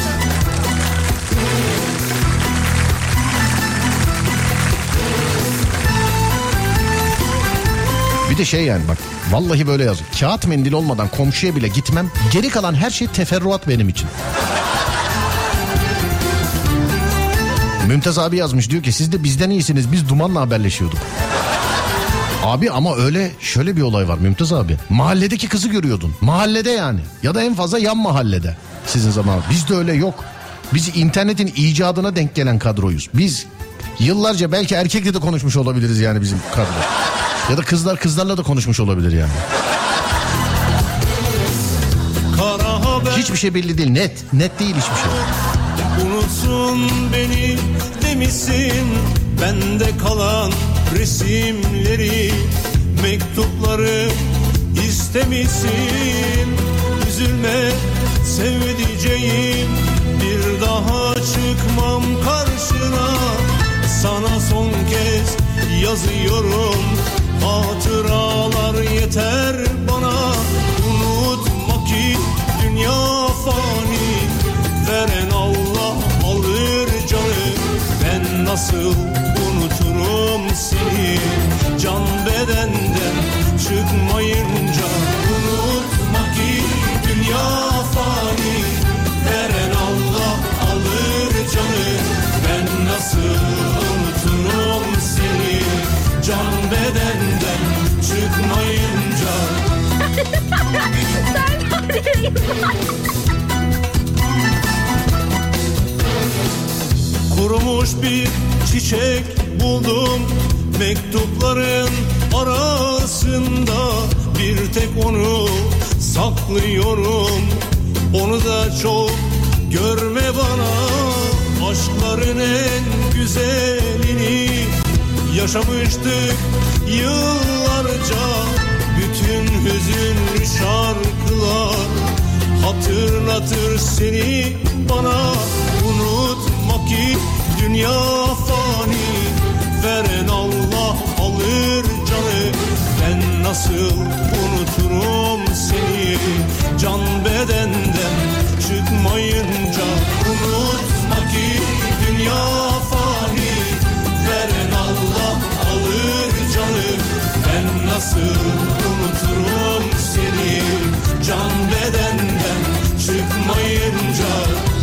Bir 8.34 8.38
de 8.38 8.44
şey 8.44 8.64
yani 8.64 8.88
bak 8.88 8.98
vallahi 9.30 9.66
böyle 9.66 9.84
yazıyor. 9.84 10.10
Kağıt 10.20 10.46
mendil 10.46 10.72
olmadan 10.72 11.08
komşuya 11.08 11.56
bile 11.56 11.68
gitmem. 11.68 12.10
Geri 12.32 12.48
kalan 12.48 12.74
her 12.74 12.90
şey 12.90 13.08
teferruat 13.08 13.68
benim 13.68 13.88
için. 13.88 14.08
Mümtaz 17.86 18.18
abi 18.18 18.36
yazmış 18.36 18.70
diyor 18.70 18.82
ki 18.82 18.92
siz 18.92 19.12
de 19.12 19.24
bizden 19.24 19.50
iyisiniz 19.50 19.92
biz 19.92 20.08
dumanla 20.08 20.40
haberleşiyorduk. 20.40 20.98
Abi 22.44 22.70
ama 22.70 22.96
öyle 22.96 23.30
şöyle 23.40 23.76
bir 23.76 23.82
olay 23.82 24.08
var 24.08 24.18
Mümtaz 24.18 24.52
abi. 24.52 24.76
Mahalledeki 24.88 25.48
kızı 25.48 25.68
görüyordun. 25.68 26.14
Mahallede 26.20 26.70
yani. 26.70 27.00
Ya 27.22 27.34
da 27.34 27.42
en 27.42 27.54
fazla 27.54 27.78
yan 27.78 27.96
mahallede. 27.96 28.56
Sizin 28.86 29.10
zaman. 29.10 29.40
Bizde 29.50 29.74
öyle 29.74 29.92
yok. 29.92 30.24
Biz 30.74 30.96
internetin 30.96 31.52
icadına 31.56 32.16
denk 32.16 32.34
gelen 32.34 32.58
kadroyuz. 32.58 33.08
Biz 33.14 33.46
yıllarca 33.98 34.52
belki 34.52 34.74
erkekle 34.74 35.14
de 35.14 35.18
konuşmuş 35.18 35.56
olabiliriz 35.56 36.00
yani 36.00 36.20
bizim 36.20 36.38
kadro. 36.54 37.23
Ya 37.50 37.57
da 37.57 37.62
kızlar 37.62 37.96
kızlarla 37.96 38.37
da 38.37 38.42
konuşmuş 38.42 38.80
olabilir 38.80 39.12
yani. 39.12 39.33
Hiçbir 43.16 43.37
şey 43.37 43.54
belli 43.54 43.78
değil. 43.78 43.90
Net. 43.90 44.33
Net 44.33 44.61
değil 44.61 44.74
hiçbir 44.74 44.96
şey. 44.96 45.11
Unutsun 46.07 46.90
beni 47.12 47.59
demişsin 48.02 48.87
Bende 49.42 49.98
kalan 49.98 50.52
resimleri 50.98 52.33
Mektupları 53.02 54.09
istemişsin 54.88 56.48
Üzülme 57.09 57.70
sevdiceğim 58.24 59.68
Bir 60.20 60.61
daha 60.61 61.14
çıkmam 61.14 62.02
karşına 62.24 63.09
Sana 64.02 64.40
son 64.50 64.70
kez 64.70 65.37
yazıyorum 65.83 67.03
Hatıralar 67.42 68.82
yeter 68.90 69.56
bana. 69.88 70.14
Unutma 70.88 71.84
ki 71.84 72.16
dünya 72.62 73.28
fani. 73.44 74.08
Veren 74.88 75.30
Allah 75.30 75.94
alır 76.24 76.88
canı. 77.08 77.46
Ben 78.04 78.44
nasıl 78.44 78.94
unuturum 79.46 80.42
seni? 80.54 81.18
Can 81.78 82.02
bedenden 82.26 83.16
çıkmayınca 83.58 84.86
Unutma 85.34 86.24
ki 86.34 86.62
dünya 87.08 87.70
fani. 87.94 88.56
Veren 89.26 89.70
Allah 89.70 90.34
alır 90.72 91.32
canı. 91.54 91.86
Ben 92.48 92.86
nasıl 92.86 93.73
Can 96.26 96.70
bedenden 96.70 97.60
çıkmayınca. 98.00 99.34
Kurumuş 107.37 107.88
bir 108.02 108.28
çiçek 108.72 109.24
buldum 109.60 110.22
Mektupların 110.78 111.90
arasında. 112.37 113.90
Bir 114.38 114.72
tek 114.72 115.06
onu 115.06 115.48
saklıyorum. 116.00 117.40
Onu 118.22 118.44
da 118.44 118.78
çok 118.82 119.10
görme 119.70 120.22
bana. 120.37 120.74
Aşkların 121.70 122.38
en 122.38 123.12
güzelini 123.14 124.83
Yaşamıştık 125.36 126.36
yıllarca. 126.88 128.24
Bütün 128.98 129.64
hüzünlü 129.64 130.46
şarkılar 130.58 131.86
Hatırlatır 132.64 133.78
seni 133.78 134.56
bana. 134.88 135.32
Unutma 135.86 136.84
ki 136.88 137.18
dünya 137.60 138.24
fani 138.34 139.06
Veren 139.84 140.28
Allah 140.28 140.96
alır 141.20 141.84
canı. 141.84 142.52
Ben 143.00 143.42
nasıl 143.42 143.96
unuturum 144.40 145.54
seni? 145.54 146.18
Can 146.78 147.00
bedenden 147.24 148.14
çıkmayınca 148.60 149.84
Unutma 150.30 151.28
ki 151.30 151.60
dünya 152.06 152.64
nasıl 157.86 158.20
unuturum 158.20 159.84
seni? 159.98 160.62
Can 161.26 161.50
bedenden 161.70 162.62
çıkmayınca 162.98 164.73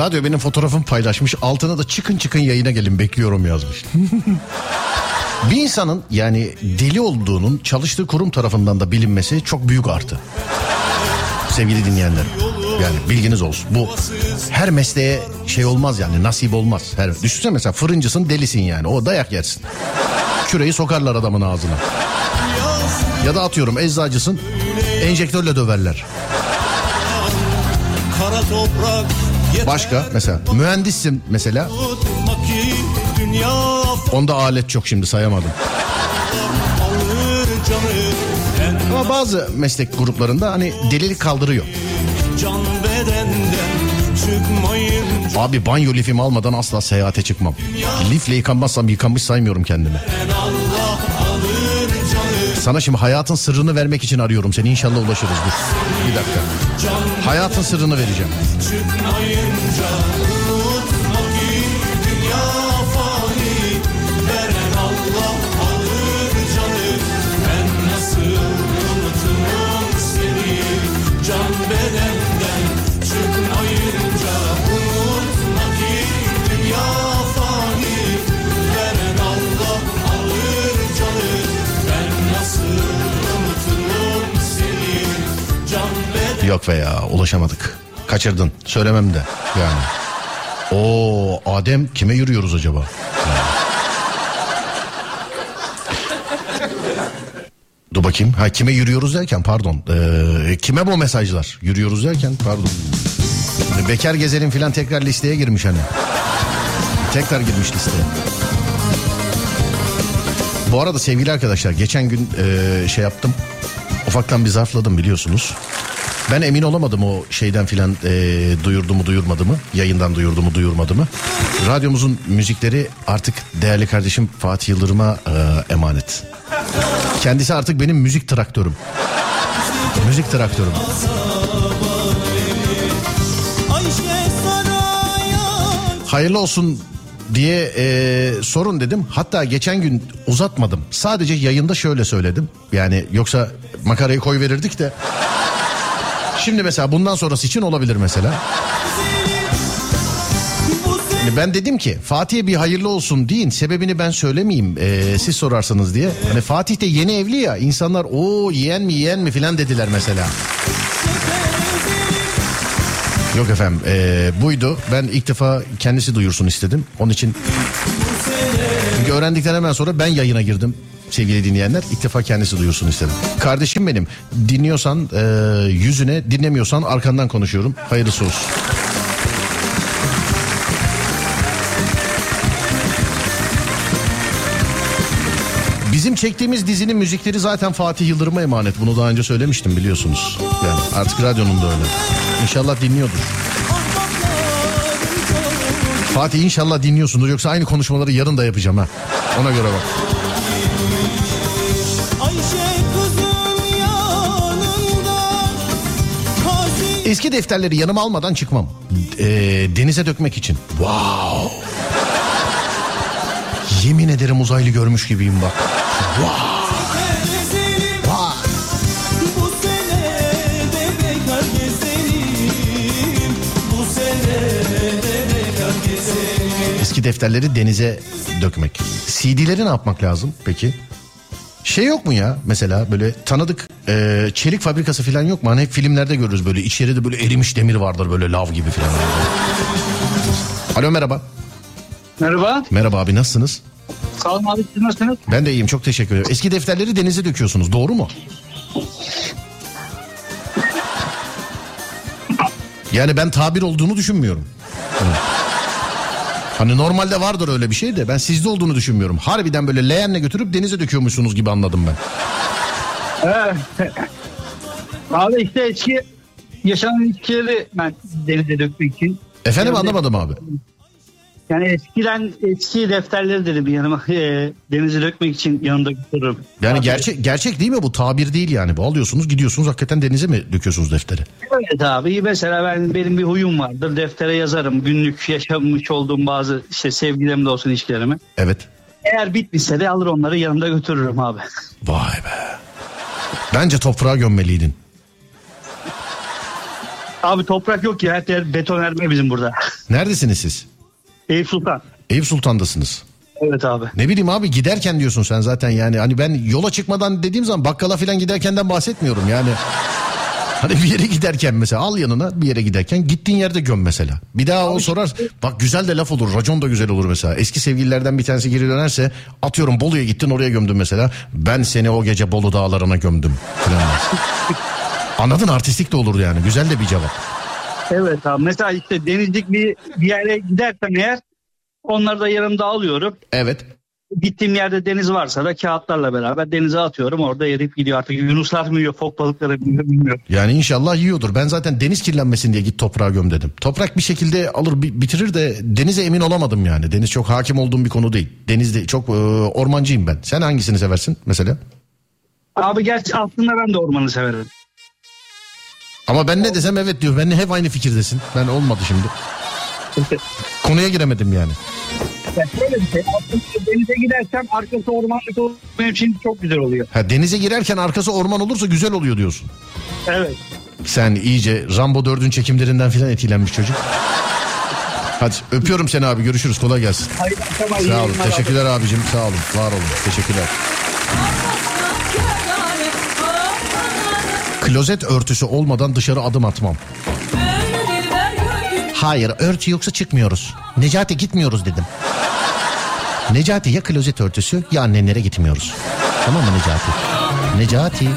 Radyo 0.00 0.24
benim 0.24 0.38
fotoğrafımı 0.38 0.84
paylaşmış. 0.84 1.34
Altına 1.42 1.78
da 1.78 1.84
çıkın 1.84 2.16
çıkın 2.16 2.38
yayına 2.38 2.70
gelin 2.70 2.98
bekliyorum 2.98 3.46
yazmış. 3.46 3.84
bir 5.50 5.56
insanın 5.56 6.02
yani 6.10 6.54
deli 6.62 7.00
olduğunun 7.00 7.60
çalıştığı 7.64 8.06
kurum 8.06 8.30
tarafından 8.30 8.80
da 8.80 8.92
bilinmesi 8.92 9.44
çok 9.44 9.68
büyük 9.68 9.88
artı. 9.88 10.18
Sevgili 11.50 11.84
dinleyenler. 11.84 12.24
Yani 12.82 12.96
bilginiz 13.10 13.42
olsun. 13.42 13.66
Bu 13.70 13.88
her 14.50 14.70
mesleğe 14.70 15.20
şey 15.46 15.64
olmaz 15.64 15.98
yani 15.98 16.22
nasip 16.22 16.54
olmaz. 16.54 16.82
Her, 16.96 17.22
düşünsene 17.22 17.52
mesela 17.52 17.72
fırıncısın 17.72 18.28
delisin 18.28 18.60
yani. 18.60 18.86
O 18.86 19.06
dayak 19.06 19.32
yersin. 19.32 19.62
Küreyi 20.48 20.72
sokarlar 20.72 21.14
adamın 21.14 21.40
ağzına. 21.40 21.76
Ya 23.26 23.34
da 23.34 23.42
atıyorum 23.42 23.78
eczacısın 23.78 24.40
enjektörle 25.02 25.56
döverler. 25.56 26.04
Kara 28.18 28.40
toprak 28.40 29.06
Başka 29.66 30.06
mesela 30.12 30.40
mühendissin 30.52 31.22
mesela 31.30 31.68
onda 34.12 34.34
alet 34.34 34.70
çok 34.70 34.86
şimdi 34.86 35.06
sayamadım. 35.06 35.50
Ama 38.94 39.08
bazı 39.08 39.48
meslek 39.56 39.98
gruplarında 39.98 40.52
hani 40.52 40.72
delilik 40.90 41.20
kaldırıyor. 41.20 41.64
Abi 45.36 45.66
banyo 45.66 45.94
lifimi 45.94 46.22
almadan 46.22 46.52
asla 46.52 46.80
seyahate 46.80 47.22
çıkmam. 47.22 47.54
Lifle 48.10 48.34
yıkanmazsam 48.34 48.88
yıkanmış 48.88 49.22
saymıyorum 49.22 49.62
kendimi. 49.62 49.96
Sana 52.60 52.80
şimdi 52.80 52.98
hayatın 52.98 53.34
sırrını 53.34 53.74
vermek 53.76 54.04
için 54.04 54.18
arıyorum 54.18 54.52
seni. 54.52 54.68
İnşallah 54.68 55.06
ulaşırız. 55.08 55.32
Dur. 55.46 55.52
Bir 56.08 56.16
dakika. 56.16 56.40
Hayatın 57.30 57.62
sırrını 57.62 57.98
vereceğim. 57.98 58.30
Çıkmayınca 58.62 59.90
Yok 86.50 86.68
be 86.68 86.74
ya 86.74 87.02
ulaşamadık. 87.10 87.78
Kaçırdın. 88.06 88.52
Söylemem 88.64 89.14
de 89.14 89.22
yani. 89.60 89.80
Oo 90.72 91.42
Adem 91.46 91.88
kime 91.94 92.14
yürüyoruz 92.14 92.54
acaba? 92.54 92.78
Yani. 93.28 93.40
Dur 97.94 98.04
bakayım. 98.04 98.32
Ha 98.32 98.48
kime 98.48 98.72
yürüyoruz 98.72 99.14
derken 99.14 99.42
pardon. 99.42 99.82
Ee, 99.88 100.56
kime 100.56 100.86
bu 100.86 100.96
mesajlar? 100.96 101.58
Yürüyoruz 101.62 102.04
derken 102.04 102.32
pardon. 102.44 102.70
Bekar 103.88 104.14
gezelim 104.14 104.50
filan 104.50 104.72
tekrar 104.72 105.02
listeye 105.02 105.36
girmiş 105.36 105.64
hani. 105.64 105.78
Tekrar 107.12 107.40
girmiş 107.40 107.72
listeye. 107.74 108.02
Bu 110.72 110.80
arada 110.80 110.98
sevgili 110.98 111.32
arkadaşlar 111.32 111.70
geçen 111.70 112.08
gün 112.08 112.30
e, 112.38 112.88
şey 112.88 113.04
yaptım. 113.04 113.34
Ufaktan 114.06 114.44
bir 114.44 114.50
zarfladım 114.50 114.98
biliyorsunuz. 114.98 115.54
Ben 116.32 116.42
emin 116.42 116.62
olamadım 116.62 117.04
o 117.04 117.24
şeyden 117.30 117.66
filan 117.66 117.96
e, 118.04 118.54
duyurdu 118.64 118.94
mu 118.94 119.06
duyurmadı 119.06 119.44
mı? 119.44 119.56
Yayından 119.74 120.14
duyurdu 120.14 120.42
mu 120.42 120.54
duyurmadı 120.54 120.94
mı? 120.94 121.08
Radyomuzun 121.66 122.18
müzikleri 122.26 122.88
artık 123.06 123.34
değerli 123.62 123.86
kardeşim 123.86 124.30
Fatih 124.38 124.68
Yıldırım'a 124.68 125.16
e, 125.26 125.72
emanet. 125.72 126.22
Kendisi 127.22 127.54
artık 127.54 127.80
benim 127.80 127.96
müzik 127.96 128.28
traktörüm. 128.28 128.76
Müzik 130.06 130.30
traktörüm. 130.30 130.72
Hayırlı 136.06 136.38
olsun 136.38 136.80
diye 137.34 137.72
e, 137.76 138.32
sorun 138.42 138.80
dedim. 138.80 139.06
Hatta 139.10 139.44
geçen 139.44 139.80
gün 139.80 140.02
uzatmadım. 140.26 140.80
Sadece 140.90 141.34
yayında 141.34 141.74
şöyle 141.74 142.04
söyledim. 142.04 142.48
Yani 142.72 143.06
yoksa 143.12 143.48
makarayı 143.84 144.20
koy 144.20 144.40
verirdik 144.40 144.78
de. 144.78 144.92
Şimdi 146.44 146.62
mesela 146.62 146.92
bundan 146.92 147.14
sonrası 147.14 147.46
için 147.46 147.62
olabilir 147.62 147.96
mesela. 147.96 148.34
Yani 151.20 151.36
ben 151.36 151.54
dedim 151.54 151.78
ki 151.78 151.98
Fatih'e 152.04 152.46
bir 152.46 152.54
hayırlı 152.54 152.88
olsun 152.88 153.28
deyin. 153.28 153.50
Sebebini 153.50 153.98
ben 153.98 154.10
söylemeyeyim. 154.10 154.76
e, 154.80 155.18
siz 155.18 155.36
sorarsınız 155.36 155.94
diye. 155.94 156.10
Hani 156.28 156.40
Fatih 156.40 156.80
de 156.80 156.86
yeni 156.86 157.12
evli 157.12 157.36
ya. 157.36 157.56
İnsanlar 157.56 158.06
o 158.12 158.50
yeğen 158.50 158.82
mi 158.82 158.94
yeğen 158.94 159.18
mi 159.18 159.30
filan 159.30 159.58
dediler 159.58 159.88
mesela. 159.92 160.26
Yok 163.36 163.50
efendim 163.50 163.80
e, 163.86 164.30
buydu. 164.42 164.78
Ben 164.92 165.04
ilk 165.04 165.28
defa 165.28 165.62
kendisi 165.78 166.14
duyursun 166.14 166.46
istedim. 166.46 166.84
Onun 166.98 167.12
için 167.12 167.34
çünkü 168.98 169.12
öğrendikten 169.12 169.54
hemen 169.54 169.72
sonra 169.72 169.98
ben 169.98 170.06
yayına 170.06 170.42
girdim 170.42 170.74
sevgili 171.14 171.44
dinleyenler. 171.44 171.82
İlk 171.92 172.02
defa 172.02 172.22
kendisi 172.22 172.58
duyursun 172.58 172.88
istedim. 172.88 173.12
Kardeşim 173.40 173.86
benim 173.86 174.06
dinliyorsan 174.48 175.08
e, 175.12 175.22
yüzüne 175.70 176.30
dinlemiyorsan 176.30 176.82
arkandan 176.82 177.28
konuşuyorum. 177.28 177.74
Hayırlısı 177.88 178.24
olsun. 178.24 178.50
Bizim 185.92 186.14
çektiğimiz 186.14 186.66
dizinin 186.66 186.96
müzikleri 186.96 187.40
zaten 187.40 187.72
Fatih 187.72 188.08
Yıldırım'a 188.08 188.42
emanet. 188.42 188.80
Bunu 188.80 188.96
daha 188.96 189.10
önce 189.10 189.22
söylemiştim 189.22 189.76
biliyorsunuz. 189.76 190.38
Yani 190.66 190.80
artık 190.94 191.22
radyonun 191.22 191.62
da 191.62 191.66
öyle. 191.66 191.84
İnşallah 192.42 192.80
dinliyordur. 192.80 193.18
Fatih 196.14 196.44
inşallah 196.44 196.82
dinliyorsundur 196.82 197.28
yoksa 197.28 197.50
aynı 197.50 197.64
konuşmaları 197.64 198.12
yarın 198.12 198.36
da 198.36 198.44
yapacağım 198.44 198.78
ha. 198.78 198.88
Ona 199.40 199.50
göre 199.50 199.64
bak. 199.64 200.19
Eski 207.10 207.32
defterleri 207.32 207.76
yanıma 207.76 208.00
almadan 208.00 208.34
çıkmam. 208.34 208.68
Ee, 209.18 209.26
denize 209.76 210.06
dökmek 210.06 210.36
için. 210.36 210.56
Wow. 210.68 211.56
Yemin 213.84 214.08
ederim 214.08 214.40
uzaylı 214.40 214.70
görmüş 214.70 215.08
gibiyim 215.08 215.34
bak. 215.42 215.52
gezelim 221.52 223.34
Eski 226.80 227.04
defterleri 227.04 227.56
denize 227.56 228.00
dökmek. 228.40 228.80
CD'leri 229.06 229.64
ne 229.64 229.68
yapmak 229.68 230.02
lazım 230.02 230.34
peki? 230.44 230.74
Şey 231.64 231.84
yok 231.84 232.06
mu 232.06 232.12
ya 232.12 232.38
mesela 232.46 232.90
böyle 232.90 233.12
tanıdık 233.12 233.68
e, 233.90 234.30
çelik 234.34 234.60
fabrikası 234.60 235.02
falan 235.02 235.22
yok 235.22 235.42
mu? 235.42 235.50
Hani 235.50 235.60
hep 235.60 235.72
filmlerde 235.72 236.16
görürüz 236.16 236.46
böyle 236.46 236.62
içeride 236.62 237.04
böyle 237.04 237.24
erimiş 237.24 237.56
demir 237.56 237.74
vardır 237.74 238.10
böyle 238.10 238.32
lav 238.32 238.52
gibi 238.52 238.70
falan. 238.70 238.90
Alo 240.76 240.90
merhaba. 240.90 241.22
Merhaba. 242.20 242.62
Merhaba 242.70 242.98
abi 242.98 243.14
nasılsınız? 243.14 243.60
Sağ 244.22 244.30
olun 244.30 244.44
abi 244.44 244.64
siz 244.74 244.82
nasılsınız? 244.82 245.18
Ben 245.30 245.46
de 245.46 245.52
iyiyim 245.52 245.66
çok 245.66 245.84
teşekkür 245.84 246.14
ederim. 246.14 246.30
Eski 246.30 246.50
defterleri 246.50 246.96
denize 246.96 247.24
döküyorsunuz 247.24 247.72
doğru 247.72 247.94
mu? 247.94 248.08
Yani 252.92 253.16
ben 253.16 253.30
tabir 253.30 253.62
olduğunu 253.62 253.96
düşünmüyorum. 253.96 254.44
Evet. 255.02 255.16
Hani 256.58 256.76
normalde 256.76 257.20
vardır 257.20 257.48
öyle 257.48 257.70
bir 257.70 257.74
şey 257.74 257.96
de 257.96 258.08
ben 258.08 258.18
sizde 258.18 258.48
olduğunu 258.48 258.74
düşünmüyorum. 258.74 259.18
Harbiden 259.18 259.66
böyle 259.66 259.88
leğenle 259.88 260.18
götürüp 260.18 260.54
denize 260.54 260.80
döküyormuşsunuz 260.80 261.34
gibi 261.34 261.50
anladım 261.50 261.86
ben. 261.86 261.94
Evet. 263.24 263.92
abi 265.10 265.42
işte 265.42 265.60
eski 265.60 266.00
yaşanan 266.64 267.02
ilişkileri 267.02 267.66
ben 267.74 267.94
denize 268.26 268.58
dökmek 268.58 268.94
için. 268.94 269.18
Efendim 269.44 269.74
Yani- 269.74 269.80
anlamadım 269.80 270.14
abi. 270.14 270.32
Yani 271.50 271.68
eskiden 271.68 272.32
eski 272.42 272.88
defterleri 272.88 273.46
dedim 273.46 273.66
yanıma 273.66 274.02
e, 274.08 274.52
denize 274.72 275.00
dökmek 275.02 275.34
için 275.34 275.60
yanımda 275.64 275.90
götürürüm. 275.90 276.36
Yani 276.62 276.78
Abi, 276.78 276.84
gerçek 276.84 277.24
gerçek 277.24 277.60
değil 277.60 277.70
mi 277.70 277.82
bu? 277.82 277.92
Tabir 277.92 278.32
değil 278.32 278.50
yani. 278.50 278.76
Bu 278.76 278.84
alıyorsunuz 278.84 279.28
gidiyorsunuz 279.28 279.68
hakikaten 279.68 280.02
denize 280.02 280.26
mi 280.26 280.42
döküyorsunuz 280.52 280.92
defteri? 280.92 281.20
Evet 281.52 281.82
abi 281.82 282.22
mesela 282.22 282.64
ben 282.64 282.94
benim 282.94 283.18
bir 283.18 283.22
huyum 283.22 283.58
vardır 283.58 283.96
deftere 283.96 284.34
yazarım 284.34 284.80
günlük 284.84 285.28
yaşamış 285.28 285.90
olduğum 285.90 286.26
bazı 286.26 286.62
işte 286.70 286.90
sevgilerim 286.90 287.44
de 287.44 287.48
olsun 287.48 287.70
ilişkilerimi. 287.70 288.16
Evet. 288.36 288.68
Eğer 289.04 289.34
bitmişse 289.34 289.80
de 289.80 289.90
alır 289.90 290.06
onları 290.06 290.36
yanımda 290.38 290.68
götürürüm 290.68 291.18
abi. 291.18 291.40
Vay 291.82 292.12
be. 292.24 292.58
Bence 293.54 293.78
toprağa 293.78 294.16
gömmeliydin. 294.16 294.74
Abi 297.22 297.44
toprak 297.44 297.84
yok 297.84 298.02
ya 298.02 298.14
her 298.14 298.34
yer 298.34 298.54
betonarme 298.54 299.10
bizim 299.10 299.30
burada. 299.30 299.52
Neredesiniz 299.90 300.38
siz? 300.38 300.66
Eyüp 301.28 301.48
Sultan. 301.48 301.82
Eyüp 302.10 302.26
Sultan'dasınız. 302.26 303.02
Evet 303.40 303.64
abi. 303.64 303.84
Ne 303.96 304.08
bileyim 304.08 304.28
abi 304.28 304.50
giderken 304.50 305.00
diyorsun 305.00 305.22
sen 305.22 305.40
zaten 305.40 305.70
yani. 305.70 305.98
Hani 305.98 306.18
ben 306.18 306.34
yola 306.44 306.70
çıkmadan 306.70 307.22
dediğim 307.22 307.44
zaman 307.44 307.64
bakkala 307.64 307.96
falan 307.96 308.18
giderkenden 308.18 308.68
bahsetmiyorum 308.68 309.28
yani. 309.28 309.48
Hani 310.60 310.72
bir 310.72 310.92
yere 310.92 311.06
giderken 311.06 311.54
mesela 311.54 311.82
al 311.82 311.98
yanına 311.98 312.42
bir 312.42 312.46
yere 312.46 312.62
giderken 312.62 313.08
gittiğin 313.08 313.38
yerde 313.38 313.60
göm 313.60 313.82
mesela. 313.82 314.20
Bir 314.34 314.46
daha 314.46 314.70
o 314.70 314.78
sorar 314.78 315.12
bak 315.42 315.60
güzel 315.60 315.88
de 315.88 315.96
laf 315.96 316.12
olur 316.12 316.34
racon 316.34 316.62
da 316.62 316.68
güzel 316.68 316.90
olur 316.90 317.04
mesela. 317.04 317.34
Eski 317.34 317.60
sevgililerden 317.60 318.18
bir 318.18 318.24
tanesi 318.24 318.50
geri 318.50 318.68
dönerse 318.68 319.12
atıyorum 319.42 319.80
Bolu'ya 319.80 320.04
gittin 320.04 320.30
oraya 320.30 320.48
gömdün 320.48 320.76
mesela. 320.76 321.10
Ben 321.32 321.62
seni 321.62 321.90
o 321.90 322.04
gece 322.04 322.32
Bolu 322.32 322.52
dağlarına 322.52 322.96
gömdüm. 322.96 323.34
Anladın 325.18 325.48
artistik 325.48 325.92
de 325.92 325.96
olur 325.96 326.20
yani 326.20 326.42
güzel 326.42 326.70
de 326.70 326.80
bir 326.80 326.86
cevap. 326.86 327.10
Evet 327.90 328.26
abi 328.26 328.42
mesela 328.42 328.70
işte 328.70 329.06
denizlik 329.06 329.52
bir, 329.52 329.76
bir 329.96 330.06
yere 330.06 330.38
gidersem 330.38 330.96
eğer 330.96 331.18
onları 331.82 332.20
da 332.20 332.28
yanımda 332.28 332.64
alıyorum. 332.64 333.16
Evet. 333.32 333.64
Gittiğim 334.20 334.54
yerde 334.54 334.86
deniz 334.86 335.12
varsa 335.12 335.44
da 335.44 335.56
kağıtlarla 335.56 336.12
beraber 336.12 336.52
denize 336.52 336.78
atıyorum. 336.78 337.20
Orada 337.20 337.46
eriyip 337.46 337.76
gidiyor 337.76 337.98
artık. 337.98 338.16
Yunuslar 338.18 338.66
mı 338.70 338.78
yiyor, 338.78 338.92
fok 338.92 339.18
balıkları 339.18 339.58
mı 339.58 339.68
yiyor 339.70 339.84
bilmiyorum. 339.84 340.20
Yani 340.28 340.52
inşallah 340.52 340.96
yiyordur. 340.96 341.34
Ben 341.34 341.48
zaten 341.48 341.80
deniz 341.80 342.02
kirlenmesin 342.02 342.52
diye 342.52 342.62
git 342.62 342.78
toprağa 342.78 343.08
göm 343.10 343.30
dedim. 343.30 343.52
Toprak 343.60 343.96
bir 343.96 344.02
şekilde 344.02 344.50
alır 344.50 344.82
bi- 344.82 345.00
bitirir 345.00 345.34
de 345.34 345.56
denize 345.62 346.02
emin 346.02 346.20
olamadım 346.20 346.66
yani. 346.66 346.92
Deniz 346.92 347.10
çok 347.10 347.28
hakim 347.30 347.58
olduğum 347.58 347.84
bir 347.84 347.90
konu 347.90 348.12
değil. 348.12 348.28
Denizde 348.48 348.86
çok 348.86 349.08
e, 349.08 349.12
ormancıyım 349.12 350.06
ben. 350.06 350.18
Sen 350.22 350.42
hangisini 350.42 350.78
seversin 350.78 351.16
mesela? 351.26 351.56
Abi 352.56 352.84
gerçi 352.84 353.16
aslında 353.16 353.52
ben 353.66 353.72
de 353.74 353.78
ormanı 353.78 354.10
severim. 354.10 354.46
Ama 356.06 356.28
ben 356.28 356.42
ne 356.42 356.54
desem 356.54 356.78
evet 356.78 357.00
diyor. 357.00 357.18
Ben 357.18 357.30
hep 357.30 357.50
aynı 357.52 357.68
fikirdesin. 357.68 358.20
Ben 358.36 358.48
olmadı 358.48 358.80
şimdi. 358.88 359.02
Konuya 360.62 360.88
giremedim 360.88 361.32
yani. 361.32 361.52
Ya 362.36 362.46
şöyle 362.58 362.76
bir 362.76 362.86
şey. 362.92 363.02
Aslında 363.18 363.66
denize 363.66 363.94
gidersem 364.02 364.46
arkası 364.50 364.90
ormanlık 364.90 365.38
olur. 365.38 365.52
Benim 365.78 365.90
için 365.90 366.16
çok 366.22 366.42
güzel 366.42 366.58
oluyor. 366.58 366.86
Ha, 366.92 367.10
denize 367.10 367.38
girerken 367.38 367.76
arkası 367.76 368.12
orman 368.12 368.40
olursa 368.40 368.66
güzel 368.66 368.92
oluyor 368.92 369.16
diyorsun. 369.16 369.48
Evet. 370.06 370.34
Sen 370.84 371.14
iyice 371.14 371.64
Rambo 371.76 371.98
4'ün 371.98 372.30
çekimlerinden 372.30 372.90
filan 372.90 373.10
etkilenmiş 373.10 373.52
çocuk. 373.52 373.76
Hadi 375.20 375.34
öpüyorum 375.52 375.88
seni 375.88 376.06
abi 376.06 376.22
görüşürüz 376.22 376.58
kolay 376.58 376.80
gelsin. 376.80 377.08
Hayır, 377.18 377.34
tamam, 377.58 377.80
iyi 377.80 377.88
Sağ 377.88 377.94
olun 377.94 378.02
yayınlar 378.02 378.24
abi. 378.26 378.30
teşekkürler 378.30 378.64
abicim 378.64 379.00
sağ 379.12 379.18
olun 379.22 379.34
var 379.64 379.72
olun 379.72 379.82
teşekkürler. 380.04 380.44
Klozet 384.60 385.04
örtüsü 385.04 385.44
olmadan 385.46 385.96
dışarı 385.96 386.20
adım 386.22 386.44
atmam. 386.44 386.76
Hayır 388.94 389.32
örtü 389.38 389.70
yoksa 389.70 389.90
çıkmıyoruz. 389.90 390.54
Necati 390.76 391.16
gitmiyoruz 391.16 391.64
dedim. 391.64 391.84
Necati 393.32 393.70
ya 393.70 393.80
klozet 393.82 394.20
örtüsü 394.20 394.62
ya 394.72 394.82
annenlere 394.82 395.20
gitmiyoruz. 395.20 395.74
Tamam 396.26 396.42
mı 396.44 396.50
Necati? 396.58 396.90
Necati. 397.58 398.08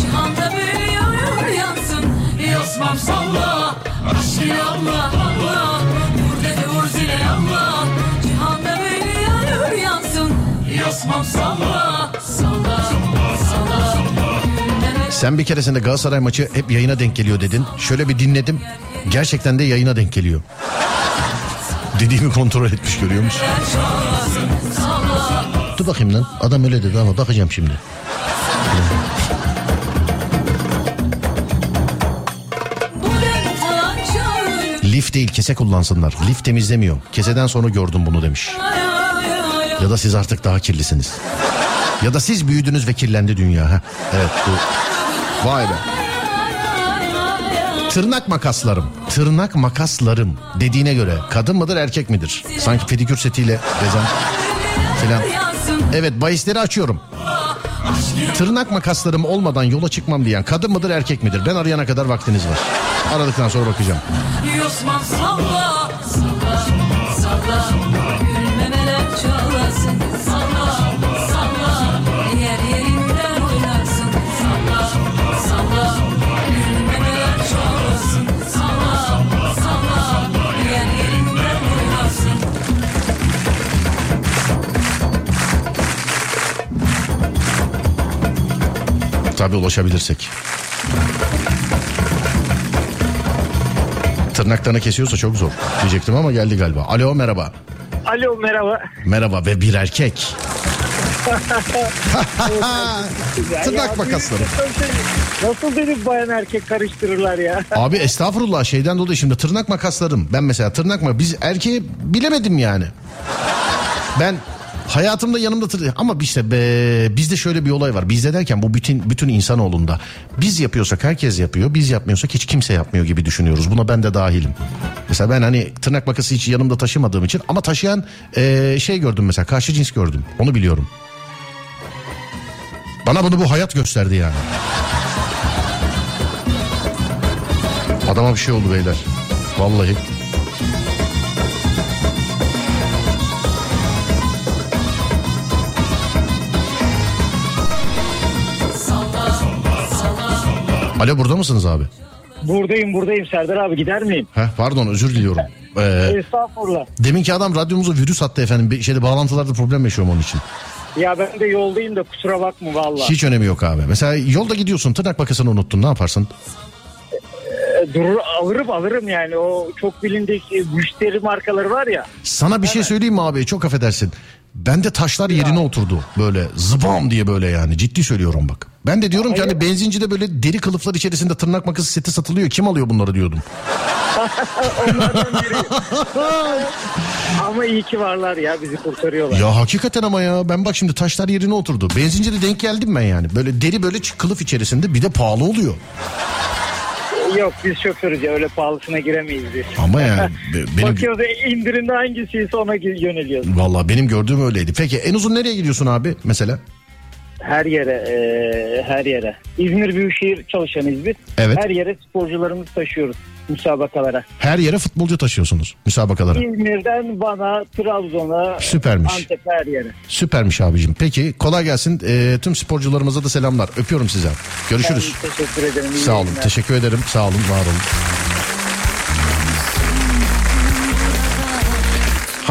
Cihanda 0.00 0.52
bir 0.56 0.92
yağmur 0.92 1.46
yansın 1.58 2.04
Yosmam 2.52 2.98
salla 2.98 3.76
Aşkı 4.10 4.64
Allah 4.70 5.12
Allah 5.16 5.80
Vur 6.14 6.44
dedi 6.44 6.68
vur 6.68 6.86
zile 6.88 7.18
Allah 7.26 7.84
Cihanda 8.22 8.78
bir 8.80 9.22
yağmur 9.22 9.72
yansın 9.82 10.32
Yosmam 10.86 11.24
salla 11.24 12.12
Salla 12.20 12.82
Salla 13.50 14.02
Sen 15.10 15.38
bir 15.38 15.44
keresinde 15.44 15.78
Galatasaray 15.78 16.20
maçı 16.20 16.48
hep 16.52 16.70
yayına 16.70 16.98
denk 16.98 17.16
geliyor 17.16 17.40
dedin. 17.40 17.64
Şöyle 17.78 18.08
bir 18.08 18.18
dinledim. 18.18 18.60
Gerçekten 19.10 19.58
de 19.58 19.64
yayına 19.64 19.96
denk 19.96 20.12
geliyor. 20.12 20.40
Dediğimi 22.02 22.32
kontrol 22.32 22.66
etmiş 22.66 22.98
görüyor 23.00 23.22
musun? 23.22 23.42
Dur 25.78 25.86
bakayım 25.86 26.14
lan. 26.14 26.26
Adam 26.40 26.64
öyle 26.64 26.82
dedi 26.82 26.98
ama 26.98 27.16
bakacağım 27.16 27.52
şimdi. 27.52 27.70
Lif 34.84 35.14
değil 35.14 35.28
kese 35.28 35.54
kullansınlar. 35.54 36.14
Lif 36.28 36.44
temizlemiyor. 36.44 36.96
Keseden 37.12 37.46
sonra 37.46 37.68
gördüm 37.68 38.06
bunu 38.06 38.22
demiş. 38.22 38.50
Ya 39.82 39.90
da 39.90 39.96
siz 39.96 40.14
artık 40.14 40.44
daha 40.44 40.58
kirlisiniz. 40.60 41.14
Ya 42.02 42.14
da 42.14 42.20
siz 42.20 42.48
büyüdünüz 42.48 42.88
ve 42.88 42.92
kirlendi 42.92 43.36
dünya. 43.36 43.70
Ha? 43.70 43.80
Evet 44.14 44.30
bu. 44.46 45.48
Vay 45.48 45.64
be. 45.64 46.01
Tırnak 47.92 48.28
makaslarım. 48.28 48.84
Tırnak 49.10 49.54
makaslarım 49.54 50.38
dediğine 50.60 50.94
göre 50.94 51.14
kadın 51.30 51.56
mıdır 51.56 51.76
erkek 51.76 52.10
midir? 52.10 52.44
Sanki 52.58 52.86
pedikür 52.86 53.16
setiyle 53.16 53.60
gezen 53.84 54.04
filan. 55.02 55.22
Evet 55.94 56.20
bahisleri 56.20 56.60
açıyorum. 56.60 57.00
Tırnak 58.34 58.70
makaslarım 58.70 59.24
olmadan 59.24 59.62
yola 59.62 59.88
çıkmam 59.88 60.24
diyen 60.24 60.42
kadın 60.42 60.72
mıdır 60.72 60.90
erkek 60.90 61.22
midir? 61.22 61.42
Ben 61.46 61.54
arayana 61.54 61.86
kadar 61.86 62.04
vaktiniz 62.04 62.42
var. 62.46 62.58
Aradıktan 63.16 63.48
sonra 63.48 63.66
bakacağım. 63.66 64.00
Yosmam 64.58 65.02
Tabii 89.42 89.56
ulaşabilirsek. 89.56 90.28
Tırnaklarını 94.34 94.80
kesiyorsa 94.80 95.16
çok 95.16 95.36
zor 95.36 95.50
diyecektim 95.80 96.16
ama 96.16 96.32
geldi 96.32 96.56
galiba. 96.56 96.82
Alo 96.82 97.14
merhaba. 97.14 97.52
Alo 98.06 98.36
merhaba. 98.36 98.78
Merhaba 99.06 99.46
ve 99.46 99.60
bir 99.60 99.74
erkek. 99.74 100.34
Tırnak 103.64 103.98
makasları. 103.98 104.42
Nasıl 105.42 105.76
beni 105.76 106.06
bayan 106.06 106.28
erkek 106.28 106.68
karıştırırlar 106.68 107.38
ya? 107.38 107.60
Abi 107.70 107.96
estağfurullah 107.96 108.64
şeyden 108.64 108.98
dolayı 108.98 109.16
şimdi 109.16 109.36
tırnak 109.36 109.68
makaslarım. 109.68 110.28
Ben 110.32 110.44
mesela 110.44 110.72
tırnak 110.72 111.02
mı 111.02 111.18
biz 111.18 111.36
erkeği 111.40 111.82
bilemedim 112.02 112.58
yani. 112.58 112.84
Ben 114.20 114.36
hayatımda 114.88 115.38
yanımda 115.38 115.68
tır 115.68 115.90
ama 115.96 116.14
işte 116.20 116.50
be, 116.50 117.16
bizde 117.16 117.36
şöyle 117.36 117.64
bir 117.64 117.70
olay 117.70 117.94
var. 117.94 118.08
Bizde 118.08 118.32
derken 118.32 118.62
bu 118.62 118.74
bütün 118.74 119.10
bütün 119.10 119.28
insanoğlunda. 119.28 120.00
Biz 120.40 120.60
yapıyorsak 120.60 121.04
herkes 121.04 121.38
yapıyor. 121.40 121.74
Biz 121.74 121.90
yapmıyorsak 121.90 122.34
hiç 122.34 122.46
kimse 122.46 122.72
yapmıyor 122.72 123.06
gibi 123.06 123.24
düşünüyoruz. 123.24 123.70
Buna 123.70 123.88
ben 123.88 124.02
de 124.02 124.14
dahilim. 124.14 124.50
Mesela 125.08 125.30
ben 125.30 125.42
hani 125.42 125.74
tırnak 125.74 126.06
makası 126.06 126.34
hiç 126.34 126.48
yanımda 126.48 126.76
taşımadığım 126.78 127.24
için 127.24 127.40
ama 127.48 127.60
taşıyan 127.60 128.04
eee, 128.36 128.76
şey 128.80 128.98
gördüm 128.98 129.24
mesela 129.24 129.44
karşı 129.46 129.72
cins 129.72 129.90
gördüm. 129.90 130.24
Onu 130.38 130.54
biliyorum. 130.54 130.88
Bana 133.06 133.24
bunu 133.24 133.38
bu 133.40 133.50
hayat 133.50 133.74
gösterdi 133.74 134.14
yani. 134.14 134.34
Adama 138.10 138.32
bir 138.34 138.38
şey 138.38 138.54
oldu 138.54 138.72
beyler. 138.72 138.96
Vallahi. 139.58 139.96
Alo 151.02 151.18
burada 151.18 151.36
mısınız 151.36 151.66
abi? 151.66 151.84
Buradayım 152.42 152.92
buradayım 152.92 153.26
Serdar 153.26 153.56
abi 153.56 153.76
gider 153.76 154.02
miyim? 154.02 154.26
Heh, 154.34 154.48
pardon 154.56 154.86
özür 154.86 155.08
diliyorum. 155.14 155.42
Ee, 155.76 156.12
Estağfurullah. 156.18 156.86
deminki 156.98 157.32
adam 157.34 157.54
radyomuza 157.54 157.92
virüs 157.92 158.22
attı 158.22 158.42
efendim. 158.42 158.70
Bir 158.70 158.82
şeyde 158.82 159.02
bağlantılarda 159.02 159.52
problem 159.52 159.84
yaşıyorum 159.84 160.12
onun 160.12 160.20
için. 160.20 160.40
Ya 160.96 161.18
ben 161.18 161.40
de 161.40 161.46
yoldayım 161.46 161.96
da 161.96 162.02
kusura 162.02 162.40
bakma 162.40 162.74
valla. 162.74 163.04
Hiç 163.10 163.24
önemi 163.24 163.46
yok 163.46 163.62
abi. 163.62 163.82
Mesela 163.88 164.14
yolda 164.14 164.54
gidiyorsun 164.54 164.92
tırnak 164.92 165.18
makasını 165.18 165.50
unuttun 165.50 165.82
ne 165.82 165.86
yaparsın? 165.86 166.28
Ee, 167.12 167.94
Durur 167.94 168.18
alırım 168.40 168.70
alırım 168.70 169.08
yani 169.08 169.36
o 169.36 169.68
çok 169.80 170.02
bilindik 170.02 170.52
e, 170.52 170.62
müşteri 170.74 171.18
markaları 171.20 171.70
var 171.70 171.86
ya. 171.86 172.06
Sana 172.22 172.62
bir 172.62 172.68
şey 172.68 172.82
söyleyeyim 172.82 173.14
mi 173.14 173.22
abi 173.22 173.46
çok 173.46 173.64
affedersin. 173.64 174.12
Ben 174.54 174.84
de 174.84 174.90
taşlar 174.90 175.30
yerine 175.30 175.58
oturdu 175.58 176.00
böyle 176.18 176.44
zıbam 176.56 177.10
diye 177.10 177.26
böyle 177.26 177.46
yani 177.48 177.78
ciddi 177.78 178.04
söylüyorum 178.04 178.48
bak. 178.48 178.71
Ben 178.86 179.02
de 179.02 179.12
diyorum 179.12 179.34
ki 179.34 179.40
hani 179.40 179.60
benzincide 179.60 180.10
böyle 180.10 180.42
deri 180.42 180.58
kılıflar 180.58 180.94
içerisinde 180.94 181.34
tırnak 181.34 181.66
makası 181.66 181.92
seti 181.92 182.10
satılıyor. 182.12 182.50
Kim 182.50 182.68
alıyor 182.68 182.88
bunları 182.90 183.14
diyordum. 183.14 183.38
Ama 187.46 187.64
iyi 187.64 187.82
ki 187.82 188.00
varlar 188.00 188.36
ya 188.36 188.56
bizi 188.62 188.76
kurtarıyorlar. 188.76 189.38
Ya 189.40 189.56
hakikaten 189.56 190.02
ama 190.02 190.22
ya 190.22 190.48
ben 190.48 190.64
bak 190.64 190.76
şimdi 190.76 190.94
taşlar 190.94 191.28
yerine 191.28 191.54
oturdu. 191.54 191.88
Benzincide 191.96 192.42
denk 192.42 192.60
geldim 192.60 192.94
ben 192.94 193.00
yani. 193.02 193.26
Böyle 193.34 193.60
deri 193.62 193.82
böyle 193.82 193.98
kılıf 194.18 194.42
içerisinde 194.42 194.94
bir 194.94 195.02
de 195.02 195.08
pahalı 195.10 195.44
oluyor. 195.44 195.74
Yok 197.38 197.52
biz 197.64 197.78
şoförüz 197.78 198.22
ya 198.22 198.32
öyle 198.32 198.48
pahalısına 198.48 198.98
giremeyiz 198.98 199.44
biz. 199.54 199.64
Ama 199.78 200.02
yani 200.02 200.30
be- 200.54 200.64
benim 200.78 200.88
Bakıyoruz 200.92 201.20
e, 201.20 201.50
indirimde 201.50 201.92
hangisiyse 201.92 202.56
ona 202.56 202.74
yöneliyoruz. 202.74 203.58
Valla 203.58 203.88
benim 203.88 204.08
gördüğüm 204.08 204.46
öyleydi. 204.46 204.72
Peki 204.72 204.98
en 204.98 205.14
uzun 205.14 205.34
nereye 205.34 205.54
gidiyorsun 205.54 205.86
abi 205.86 206.14
mesela? 206.24 206.58
Her 207.42 207.66
yere 207.66 207.92
e, 207.92 208.82
her 208.82 209.04
yere. 209.04 209.36
İzmir 209.58 209.94
Büyükşehir 209.94 210.44
çalışanıyız 210.48 211.06
biz. 211.06 211.14
Evet. 211.38 211.58
Her 211.62 211.70
yere 211.70 211.96
sporcularımızı 212.08 212.74
taşıyoruz 212.74 213.16
müsabakalara. 213.48 214.24
Her 214.38 214.58
yere 214.58 214.78
futbolcu 214.78 215.18
taşıyorsunuz 215.18 215.74
müsabakalara. 215.86 216.38
İzmir'den 216.38 217.20
Van'a, 217.20 217.64
Trabzon'a, 217.76 218.60
Süpermiş. 218.60 219.12
Antep'e 219.12 219.50
her 219.50 219.66
yere. 219.66 219.88
Süpermiş 220.08 220.60
abicim. 220.60 220.94
Peki 220.98 221.32
kolay 221.32 221.64
gelsin. 221.64 222.00
Ee, 222.06 222.38
tüm 222.42 222.56
sporcularımıza 222.56 223.24
da 223.24 223.28
selamlar. 223.28 223.70
Öpüyorum 223.76 224.08
size. 224.08 224.28
Görüşürüz. 224.70 225.12
Ben 225.24 225.30
teşekkür 225.30 225.62
ederim. 225.62 225.90
İyi 225.94 225.98
Sağ 225.98 226.12
olun. 226.12 226.24
yayınlar. 226.24 226.42
Teşekkür 226.42 226.74
ederim. 226.74 226.98
Sağ 227.06 227.24
olun. 227.24 227.34
Var 227.34 227.60
olun. 227.66 228.31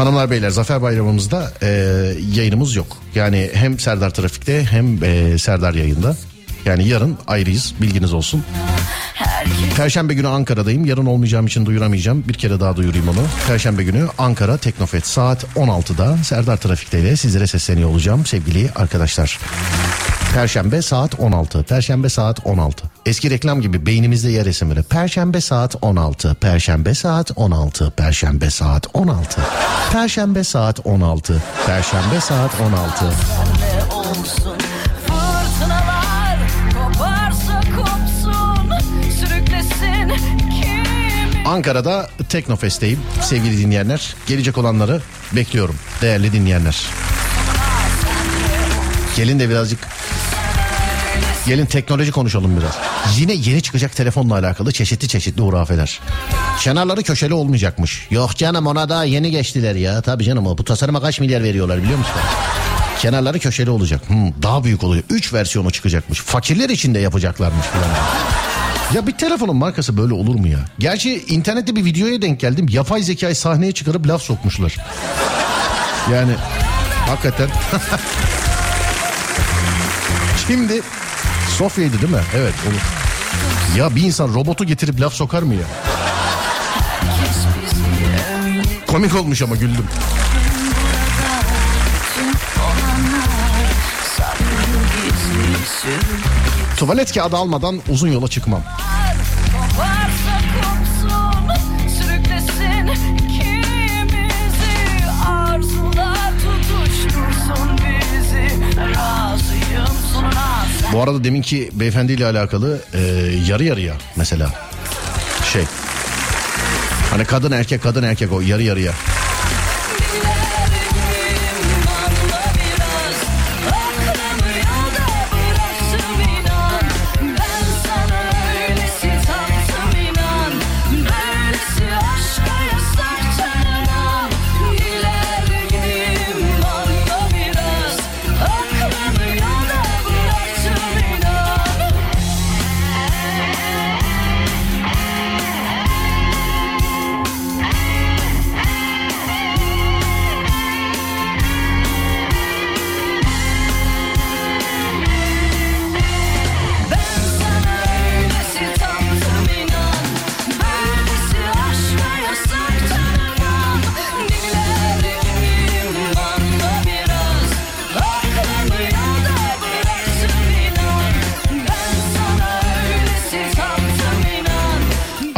Hanımlar 0.02 0.30
beyler 0.30 0.50
Zafer 0.50 0.82
Bayramımızda 0.82 1.52
e, 1.62 1.68
yayınımız 2.34 2.76
yok. 2.76 2.96
Yani 3.14 3.50
hem 3.54 3.78
Serdar 3.78 4.10
Trafik'te 4.10 4.64
hem 4.64 5.04
e, 5.04 5.38
Serdar 5.38 5.74
yayında. 5.74 6.16
Yani 6.64 6.88
yarın 6.88 7.18
ayrıyız 7.26 7.74
bilginiz 7.80 8.12
olsun. 8.12 8.44
Perşembe 9.76 10.14
günü 10.14 10.28
Ankara'dayım. 10.28 10.84
Yarın 10.84 11.06
olmayacağım 11.06 11.46
için 11.46 11.66
duyuramayacağım. 11.66 12.24
Bir 12.28 12.34
kere 12.34 12.60
daha 12.60 12.76
duyurayım 12.76 13.08
onu. 13.08 13.26
Perşembe 13.48 13.84
günü 13.84 14.08
Ankara 14.18 14.56
Teknofest 14.56 15.06
saat 15.06 15.44
16'da 15.56 16.16
Serdar 16.16 16.56
Trafik'te 16.56 17.00
ile 17.00 17.16
sizlere 17.16 17.46
sesleniyor 17.46 17.90
olacağım 17.90 18.26
sevgili 18.26 18.70
arkadaşlar. 18.76 19.38
Perşembe 20.34 20.82
saat 20.82 21.20
16. 21.20 21.62
Perşembe 21.62 22.08
saat 22.08 22.46
16. 22.46 22.82
Eski 23.06 23.30
reklam 23.30 23.60
gibi 23.60 23.86
beynimizde 23.86 24.30
yer 24.30 24.46
esimleri. 24.46 24.82
Perşembe 24.82 25.40
saat 25.40 25.76
16. 25.82 26.34
Perşembe 26.34 26.94
saat 26.94 27.30
16. 27.36 27.90
Perşembe 27.90 28.50
saat 28.50 28.86
16. 28.94 29.42
Perşembe 29.92 30.44
saat 30.44 30.80
16. 30.86 31.42
Perşembe 31.66 32.20
saat 32.20 32.60
16. 32.60 33.06
Perşembe 33.26 33.50
saat 33.80 34.20
16. 34.30 34.61
Ankara'da 41.52 42.08
Teknofest'teyim 42.28 43.00
sevgili 43.22 43.58
dinleyenler. 43.58 44.14
Gelecek 44.26 44.58
olanları 44.58 45.00
bekliyorum 45.32 45.76
değerli 46.02 46.32
dinleyenler. 46.32 46.86
Gelin 49.16 49.40
de 49.40 49.50
birazcık 49.50 49.88
Gelin 51.46 51.66
teknoloji 51.66 52.12
konuşalım 52.12 52.56
biraz. 52.60 52.78
Yine 53.18 53.32
yeni 53.32 53.62
çıkacak 53.62 53.96
telefonla 53.96 54.34
alakalı 54.34 54.72
çeşitli 54.72 55.08
çeşitli 55.08 55.42
hurafeler. 55.42 56.00
Kenarları 56.60 57.02
köşeli 57.02 57.34
olmayacakmış. 57.34 58.06
Yok 58.10 58.36
canım 58.36 58.66
ona 58.66 58.88
daha 58.88 59.04
yeni 59.04 59.30
geçtiler 59.30 59.74
ya. 59.74 60.02
Tabii 60.02 60.24
canım 60.24 60.44
bu 60.44 60.64
tasarıma 60.64 61.00
kaç 61.00 61.20
milyar 61.20 61.42
veriyorlar 61.42 61.82
biliyor 61.82 61.98
musun? 61.98 62.14
Kenarları 63.00 63.38
köşeli 63.38 63.70
olacak. 63.70 64.00
Hmm, 64.08 64.42
daha 64.42 64.64
büyük 64.64 64.84
olacak. 64.84 65.04
3 65.10 65.32
versiyonu 65.32 65.70
çıkacakmış. 65.70 66.20
Fakirler 66.20 66.68
için 66.68 66.94
de 66.94 66.98
yapacaklarmış 66.98 67.66
falan. 67.66 67.88
Ya 68.94 69.06
bir 69.06 69.12
telefonun 69.12 69.56
markası 69.56 69.96
böyle 69.96 70.14
olur 70.14 70.34
mu 70.34 70.48
ya? 70.48 70.58
Gerçi 70.78 71.24
internette 71.26 71.76
bir 71.76 71.84
videoya 71.84 72.22
denk 72.22 72.40
geldim. 72.40 72.66
Yapay 72.70 73.02
zekayı 73.02 73.36
sahneye 73.36 73.72
çıkarıp 73.72 74.08
laf 74.08 74.22
sokmuşlar. 74.22 74.76
Yani 76.12 76.32
hakikaten. 77.06 77.48
Şimdi 80.46 80.82
Sofya'ydı 81.58 82.02
değil 82.02 82.12
mi? 82.12 82.20
Evet 82.36 82.54
olur. 82.66 82.80
Ya 83.78 83.96
bir 83.96 84.02
insan 84.02 84.34
robotu 84.34 84.64
getirip 84.64 85.00
laf 85.00 85.14
sokar 85.14 85.42
mı 85.42 85.54
ya? 85.54 85.66
Komik 88.86 89.16
olmuş 89.16 89.42
ama 89.42 89.56
güldüm. 89.56 89.86
Tuvalet 96.76 97.14
kağıdı 97.14 97.36
almadan 97.36 97.80
uzun 97.88 98.08
yola 98.08 98.28
çıkmam. 98.28 98.62
Bu 110.92 111.02
arada 111.02 111.24
deminki 111.24 111.70
beyefendiyle 111.72 112.26
alakalı 112.26 112.80
e, 112.94 113.00
yarı 113.48 113.64
yarıya 113.64 113.94
mesela 114.16 114.50
şey. 115.52 115.64
Hani 117.10 117.24
kadın 117.24 117.52
erkek 117.52 117.82
kadın 117.82 118.02
erkek 118.02 118.32
o 118.32 118.40
yarı 118.40 118.62
yarıya. 118.62 118.92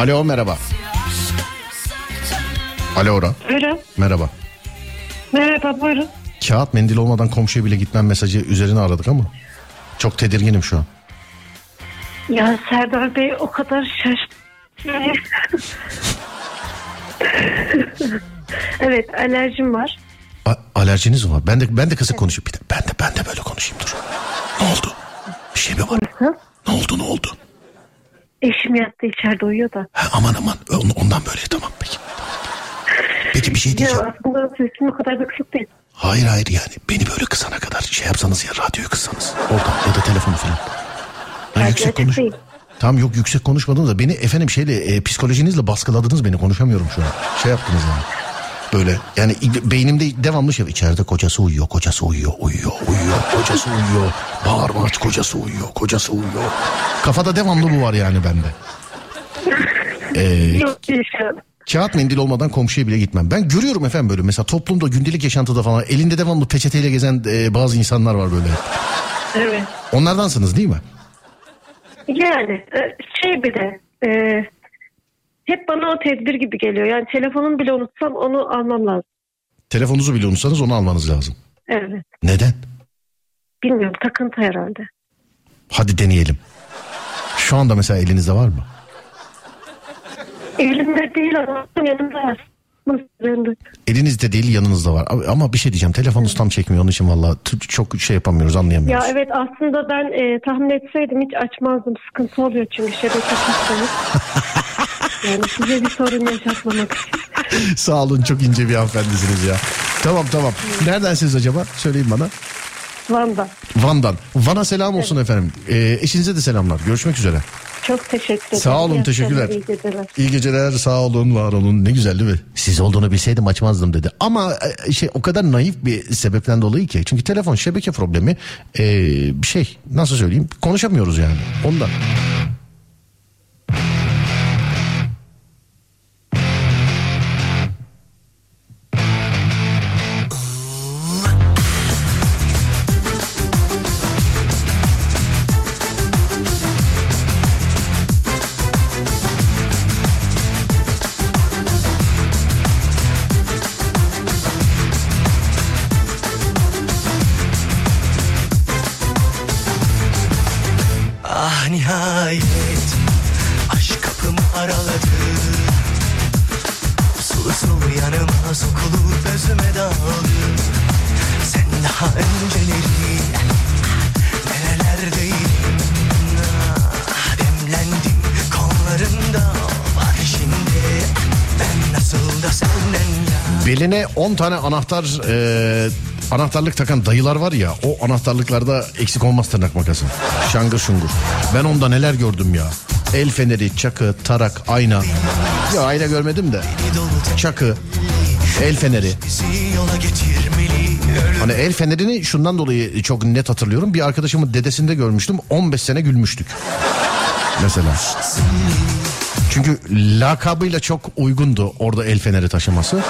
Alo 0.05 0.23
merhaba. 0.23 0.57
Alo 2.95 3.11
Ora. 3.11 3.33
Buyurun. 3.49 3.79
Merhaba. 3.97 4.29
Merhaba 5.31 5.81
buyurun. 5.81 6.07
Kağıt 6.47 6.73
mendil 6.73 6.97
olmadan 6.97 7.29
komşuya 7.29 7.65
bile 7.65 7.75
gitmem 7.75 8.05
mesajı 8.07 8.39
üzerine 8.39 8.79
aradık 8.79 9.07
ama 9.07 9.23
çok 9.97 10.17
tedirginim 10.17 10.63
şu 10.63 10.77
an. 10.77 10.85
Ya 12.29 12.59
Serdar 12.69 13.15
Bey 13.15 13.33
o 13.39 13.51
kadar 13.51 13.83
şaştı. 14.03 14.35
evet 18.79 19.13
alerjim 19.19 19.73
var. 19.73 19.97
A- 20.45 20.55
alerjiniz 20.75 21.23
mi 21.25 21.31
var? 21.33 21.47
Ben 21.47 21.59
de 21.61 21.77
ben 21.77 21.89
de 21.91 21.95
kısık 21.95 22.17
konuşayım. 22.17 22.45
Bir 22.47 22.53
de, 22.53 22.57
ben 22.71 22.79
de 22.79 22.91
ben 22.99 23.15
de 23.15 23.27
böyle 23.29 23.41
konuşayım 23.41 23.83
dur. 23.83 23.95
Ne 24.61 24.67
oldu? 24.67 24.93
Bir 25.55 25.59
şey 25.59 25.75
mi 25.75 25.81
var? 25.81 25.99
Nasıl? 26.21 26.35
Ne 26.67 26.73
oldu 26.73 26.97
ne 26.97 27.03
oldu? 27.03 27.37
Eşim 28.49 28.75
yattı 28.75 29.05
içeride 29.05 29.45
uyuyor 29.45 29.71
da. 29.73 29.87
Ha, 29.91 30.07
aman 30.13 30.33
aman 30.39 30.55
On- 30.71 31.01
ondan 31.03 31.21
böyle 31.25 31.41
tamam 31.49 31.71
peki. 31.79 31.97
Peki 33.33 33.53
bir 33.55 33.59
şey 33.59 33.71
Ya 33.71 33.77
diyeceğim. 33.77 34.03
aslında 34.19 34.49
sesim 34.49 34.87
o 34.87 34.97
kadar 34.97 35.19
da 35.19 35.27
kısık 35.27 35.53
değil. 35.53 35.67
Hayır 35.93 36.25
hayır 36.25 36.47
yani 36.47 36.73
beni 36.89 36.99
böyle 37.11 37.25
kısana 37.25 37.59
kadar 37.59 37.81
şey 37.81 38.07
yapsanız 38.07 38.45
ya 38.45 38.51
radyoyu 38.51 38.89
kıssanız. 38.89 39.33
Oradan 39.51 39.73
ya 39.87 39.95
da 39.95 40.01
telefonu 40.05 40.35
falan. 40.35 40.57
Radyo 41.57 41.67
yüksek 41.67 41.95
konuş. 41.95 42.17
değil. 42.17 42.33
Tamam 42.79 42.97
yok 42.97 43.15
yüksek 43.15 43.43
konuşmadınız 43.43 43.89
da 43.89 43.99
beni 43.99 44.11
efendim 44.13 44.49
şeyle 44.49 44.75
e, 44.95 45.01
psikolojinizle 45.01 45.67
baskıladınız 45.67 46.25
beni 46.25 46.37
konuşamıyorum 46.37 46.87
şu 46.95 47.01
an. 47.01 47.07
Şey 47.43 47.51
yaptınız 47.51 47.81
yani. 47.89 48.24
Böyle 48.73 48.97
yani 49.17 49.35
beynimde 49.63 50.23
devamlı 50.23 50.53
şey 50.53 50.65
içeride 50.65 51.03
kocası 51.03 51.43
uyuyor 51.43 51.67
kocası 51.67 52.05
uyuyor 52.05 52.33
uyuyor 52.39 52.71
uyuyor 52.87 53.17
kocası 53.37 53.69
uyuyor 53.69 54.11
bağırma 54.45 54.83
aç 54.83 54.97
kocası 54.97 55.37
uyuyor 55.37 55.67
kocası 55.75 56.11
uyuyor. 56.11 56.51
Kafada 57.03 57.35
devamlı 57.35 57.69
bu 57.77 57.81
var 57.81 57.93
yani 57.93 58.17
bende. 58.23 58.47
Ee, 60.17 60.61
an. 61.27 61.41
Kağıt 61.71 61.95
mendil 61.95 62.17
olmadan 62.17 62.49
komşuya 62.49 62.87
bile 62.87 62.97
gitmem. 62.97 63.31
Ben 63.31 63.47
görüyorum 63.47 63.85
efendim 63.85 64.09
böyle 64.09 64.21
mesela 64.21 64.45
toplumda 64.45 64.87
gündelik 64.87 65.23
yaşantıda 65.23 65.63
falan 65.63 65.83
elinde 65.89 66.17
devamlı 66.17 66.47
peçeteyle 66.47 66.89
gezen 66.89 67.23
e, 67.27 67.53
bazı 67.53 67.77
insanlar 67.77 68.15
var 68.15 68.31
böyle. 68.31 68.47
Evet. 69.37 69.63
Onlardansınız 69.91 70.57
değil 70.57 70.67
mi? 70.67 70.81
Yani 72.07 72.51
e, 72.51 72.79
şey 73.21 73.43
bir 73.43 73.53
de 73.53 73.79
e, 74.05 74.09
hep 75.45 75.67
bana 75.67 75.89
o 75.91 75.99
tedbir 75.99 76.33
gibi 76.33 76.57
geliyor. 76.57 76.85
Yani 76.87 77.05
telefonumu 77.11 77.59
bile 77.59 77.73
unutsam 77.73 78.13
onu 78.15 78.39
almam 78.59 78.85
lazım. 78.87 79.03
Telefonunuzu 79.69 80.13
bile 80.15 80.27
unutsanız 80.27 80.61
onu 80.61 80.73
almanız 80.75 81.09
lazım. 81.09 81.35
Evet. 81.67 82.05
Neden? 82.23 82.53
Bilmiyorum 83.63 83.95
takıntı 84.03 84.41
herhalde. 84.41 84.87
Hadi 85.71 85.97
deneyelim. 85.97 86.37
Şu 87.37 87.55
anda 87.55 87.75
mesela 87.75 87.99
elinizde 87.99 88.31
var 88.31 88.47
mı? 88.47 88.63
Elimde 90.59 91.15
değil 91.15 91.39
ama 91.39 91.67
yanımda 91.87 92.17
var. 92.17 92.47
Elinizde 93.87 94.31
değil 94.31 94.53
yanınızda 94.55 94.93
var. 94.93 95.07
Ama- 95.27 95.53
bir 95.53 95.57
şey 95.57 95.71
diyeceğim 95.71 95.93
telefonunuz 95.93 96.35
tam 96.35 96.49
çekmiyor 96.49 96.83
onun 96.83 96.91
için 96.91 97.09
valla 97.09 97.35
çok 97.67 97.95
şey 97.99 98.13
yapamıyoruz 98.13 98.55
Ya 98.55 98.59
anlayamıyoruz. 98.61 99.05
evet 99.11 99.27
aslında 99.31 99.89
ben 99.89 100.05
e, 100.11 100.39
tahmin 100.39 100.69
etseydim 100.69 101.21
hiç 101.21 101.33
açmazdım. 101.35 101.93
Sıkıntı 102.07 102.41
oluyor 102.41 102.65
çünkü 102.71 102.91
şebeke. 102.93 103.19
yani 105.31 105.43
size 105.57 105.85
bir 105.85 105.89
sorun 105.89 106.25
yaşatmamak 106.25 106.93
için. 106.93 107.75
Sağ 107.75 107.95
olun 108.03 108.21
çok 108.21 108.43
ince 108.43 108.69
bir 108.69 108.75
hanımefendisiniz 108.75 109.43
ya. 109.43 109.55
Tamam 110.03 110.25
tamam. 110.31 110.53
Neredensiniz 110.85 111.35
acaba? 111.35 111.65
Söyleyin 111.77 112.11
bana. 112.11 112.29
Van'da. 113.09 113.47
Van'dan. 113.75 114.15
Van'a 114.35 114.65
selam 114.65 114.95
olsun 114.95 115.17
efendim. 115.17 115.51
Ee, 115.69 115.97
eşinize 116.01 116.35
de 116.35 116.41
selamlar. 116.41 116.79
Görüşmek 116.85 117.17
üzere. 117.17 117.41
Çok 117.83 118.09
teşekkür 118.09 118.47
ederim. 118.47 118.59
Sağ 118.63 118.79
olun, 118.81 118.95
İyi 118.95 119.03
teşekkürler. 119.03 119.43
akşamlar, 119.43 119.63
iyi 119.63 119.77
geceler. 119.77 120.05
İyi 120.17 120.31
geceler 120.31 120.71
sağ 120.71 120.99
olun 121.01 121.35
var 121.35 121.53
olun 121.53 121.85
ne 121.85 121.91
güzel 121.91 122.19
değil 122.19 122.31
mi? 122.31 122.39
Siz 122.55 122.79
olduğunu 122.79 123.11
bilseydim 123.11 123.47
açmazdım 123.47 123.93
dedi. 123.93 124.09
Ama 124.19 124.53
e, 124.87 124.91
şey 124.91 125.09
o 125.13 125.21
kadar 125.21 125.51
naif 125.51 125.75
bir 125.85 126.13
sebepten 126.15 126.61
dolayı 126.61 126.87
ki. 126.87 127.03
Çünkü 127.05 127.23
telefon 127.23 127.55
şebeke 127.55 127.91
problemi 127.91 128.37
e, 128.79 128.83
bir 129.41 129.47
şey 129.47 129.77
nasıl 129.91 130.15
söyleyeyim 130.15 130.49
konuşamıyoruz 130.61 131.17
yani 131.17 131.35
ondan. 131.65 131.89
Beline 183.75 184.05
10 184.15 184.35
tane 184.35 184.55
anahtar 184.55 185.05
e, 185.29 185.89
anahtarlık 186.31 186.77
takan 186.77 187.05
dayılar 187.05 187.35
var 187.35 187.51
ya 187.51 187.73
o 187.83 188.05
anahtarlıklarda 188.05 188.85
eksik 188.99 189.23
olmaz 189.23 189.49
tırnak 189.49 189.75
makası. 189.75 190.05
Şangır 190.53 190.79
şungur. 190.79 191.09
Ben 191.55 191.63
onda 191.63 191.89
neler 191.89 192.13
gördüm 192.13 192.55
ya. 192.55 192.67
El 193.15 193.29
feneri, 193.29 193.75
çakı, 193.75 194.15
tarak, 194.23 194.61
ayna. 194.67 195.01
Ya 195.75 195.81
ayna 195.81 196.05
görmedim 196.05 196.53
de. 196.53 196.61
Çakı, 197.37 197.77
el 198.63 198.75
feneri. 198.75 199.11
Hani 201.39 201.51
el 201.51 201.73
fenerini 201.73 202.25
şundan 202.25 202.57
dolayı 202.57 203.01
çok 203.01 203.23
net 203.23 203.49
hatırlıyorum. 203.49 203.93
Bir 203.93 204.05
arkadaşımın 204.05 204.53
dedesinde 204.53 204.95
görmüştüm. 204.95 205.37
15 205.49 205.81
sene 205.81 206.01
gülmüştük. 206.01 206.47
Mesela. 207.63 207.95
Çünkü 209.51 209.79
lakabıyla 210.19 210.79
çok 210.79 211.01
uygundu 211.17 211.73
orada 211.79 212.05
el 212.05 212.19
feneri 212.19 212.49
taşıması. 212.49 213.03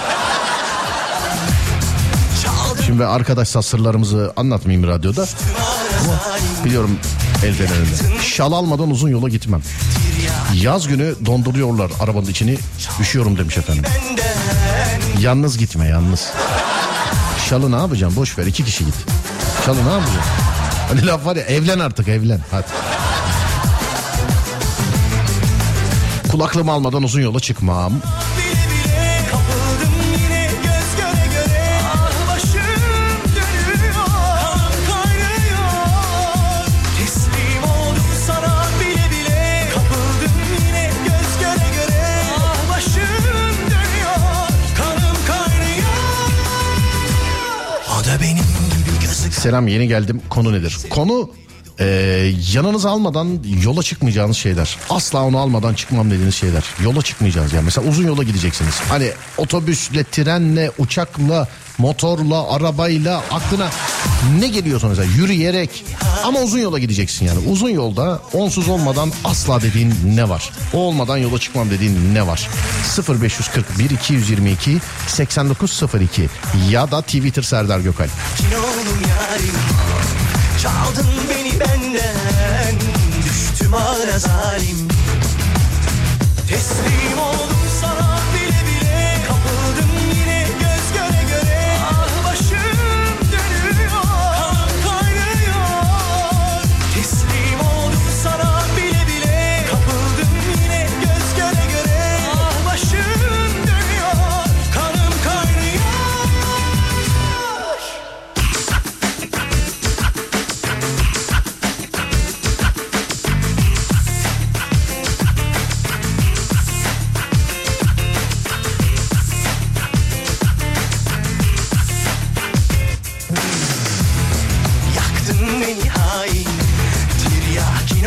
Şimdi 2.86 3.06
arkadaş 3.06 3.48
sırlarımızı 3.48 4.34
anlatmayayım 4.36 4.88
radyoda. 4.88 5.26
Ama 6.04 6.22
biliyorum 6.66 6.98
el 7.46 7.54
fenerinde. 7.54 8.22
Şal 8.22 8.52
almadan 8.52 8.92
uzun 8.92 9.10
yola 9.10 9.30
gitmem. 9.30 9.62
Yaz 10.54 10.88
günü 10.88 11.16
donduruyorlar 11.26 11.92
arabanın 12.00 12.26
içini. 12.26 12.58
Üşüyorum 13.02 13.38
demiş 13.38 13.58
efendim. 13.58 13.84
Yalnız 15.20 15.58
gitme 15.58 15.88
yalnız. 15.88 16.30
Şalı 17.50 17.72
ne 17.72 17.76
yapacaksın? 17.76 18.18
Boş 18.22 18.38
ver 18.38 18.46
iki 18.46 18.66
kişi 18.66 18.86
git. 18.86 18.96
Şalı 19.66 19.86
ne 19.86 19.92
yapacaksın? 19.92 20.22
Hani 20.90 21.06
laf 21.06 21.26
var 21.26 21.36
ya 21.36 21.44
evlen 21.44 21.80
artık 21.80 22.08
evlen. 22.08 22.40
Hadi. 22.52 22.66
Kulaklığımı 26.32 26.72
almadan 26.72 27.04
uzun 27.04 27.22
yola 27.22 27.40
çıkmam. 27.40 27.94
Selam 49.46 49.68
yeni 49.68 49.88
geldim. 49.88 50.22
Konu 50.30 50.54
nedir? 50.54 50.78
Konu 50.90 51.30
e, 51.80 51.86
yanınıza 52.54 52.90
almadan 52.90 53.40
yola 53.64 53.84
çıkmayacağınız 53.84 54.38
şeyler. 54.38 54.78
Asla 54.90 55.24
onu 55.24 55.40
almadan 55.40 55.74
çıkmam 55.74 56.12
dediğiniz 56.12 56.36
şeyler. 56.36 56.64
Yola 56.84 57.02
çıkmayacağız 57.02 57.54
yani. 57.54 57.66
Mesela 57.66 57.90
uzun 57.90 58.08
yola 58.08 58.24
gideceksiniz. 58.24 58.74
Hani 58.90 59.12
otobüsle, 59.38 60.04
trenle, 60.04 60.72
uçakla, 60.78 61.48
motorla, 61.78 62.52
arabayla 62.52 63.24
aklına 63.32 63.70
ne 64.40 64.48
geliyorsa 64.48 64.88
mesela 64.88 65.12
yürüyerek 65.18 65.86
ama 66.24 66.40
uzun 66.40 66.60
yola 66.60 66.80
gideceksin 66.80 67.26
yani. 67.26 67.40
Uzun 67.50 67.70
yolda 67.70 68.22
onsuz 68.34 68.70
olmadan 68.70 69.12
asla 69.24 69.62
dediğin 69.62 69.94
ne 70.06 70.30
var? 70.30 70.52
O 70.74 70.78
olmadan 70.78 71.18
yola 71.18 71.40
çıkmam 71.40 71.70
dediğin 71.70 72.16
ne 72.16 72.28
var? 72.28 72.50
0541 73.22 73.90
222 73.90 74.78
8902 75.08 76.30
ya 76.70 76.92
da 76.92 77.02
Twitter 77.02 77.44
Serdar 77.44 77.80
Gökal. 77.80 78.08
Çaldın 80.64 81.08
beni 81.30 81.45
benden. 81.60 82.76
Düştüm 83.26 83.74
ağına 83.74 84.20
zalim. 84.20 84.88
Teslim 86.50 87.20
oldum 87.20 87.55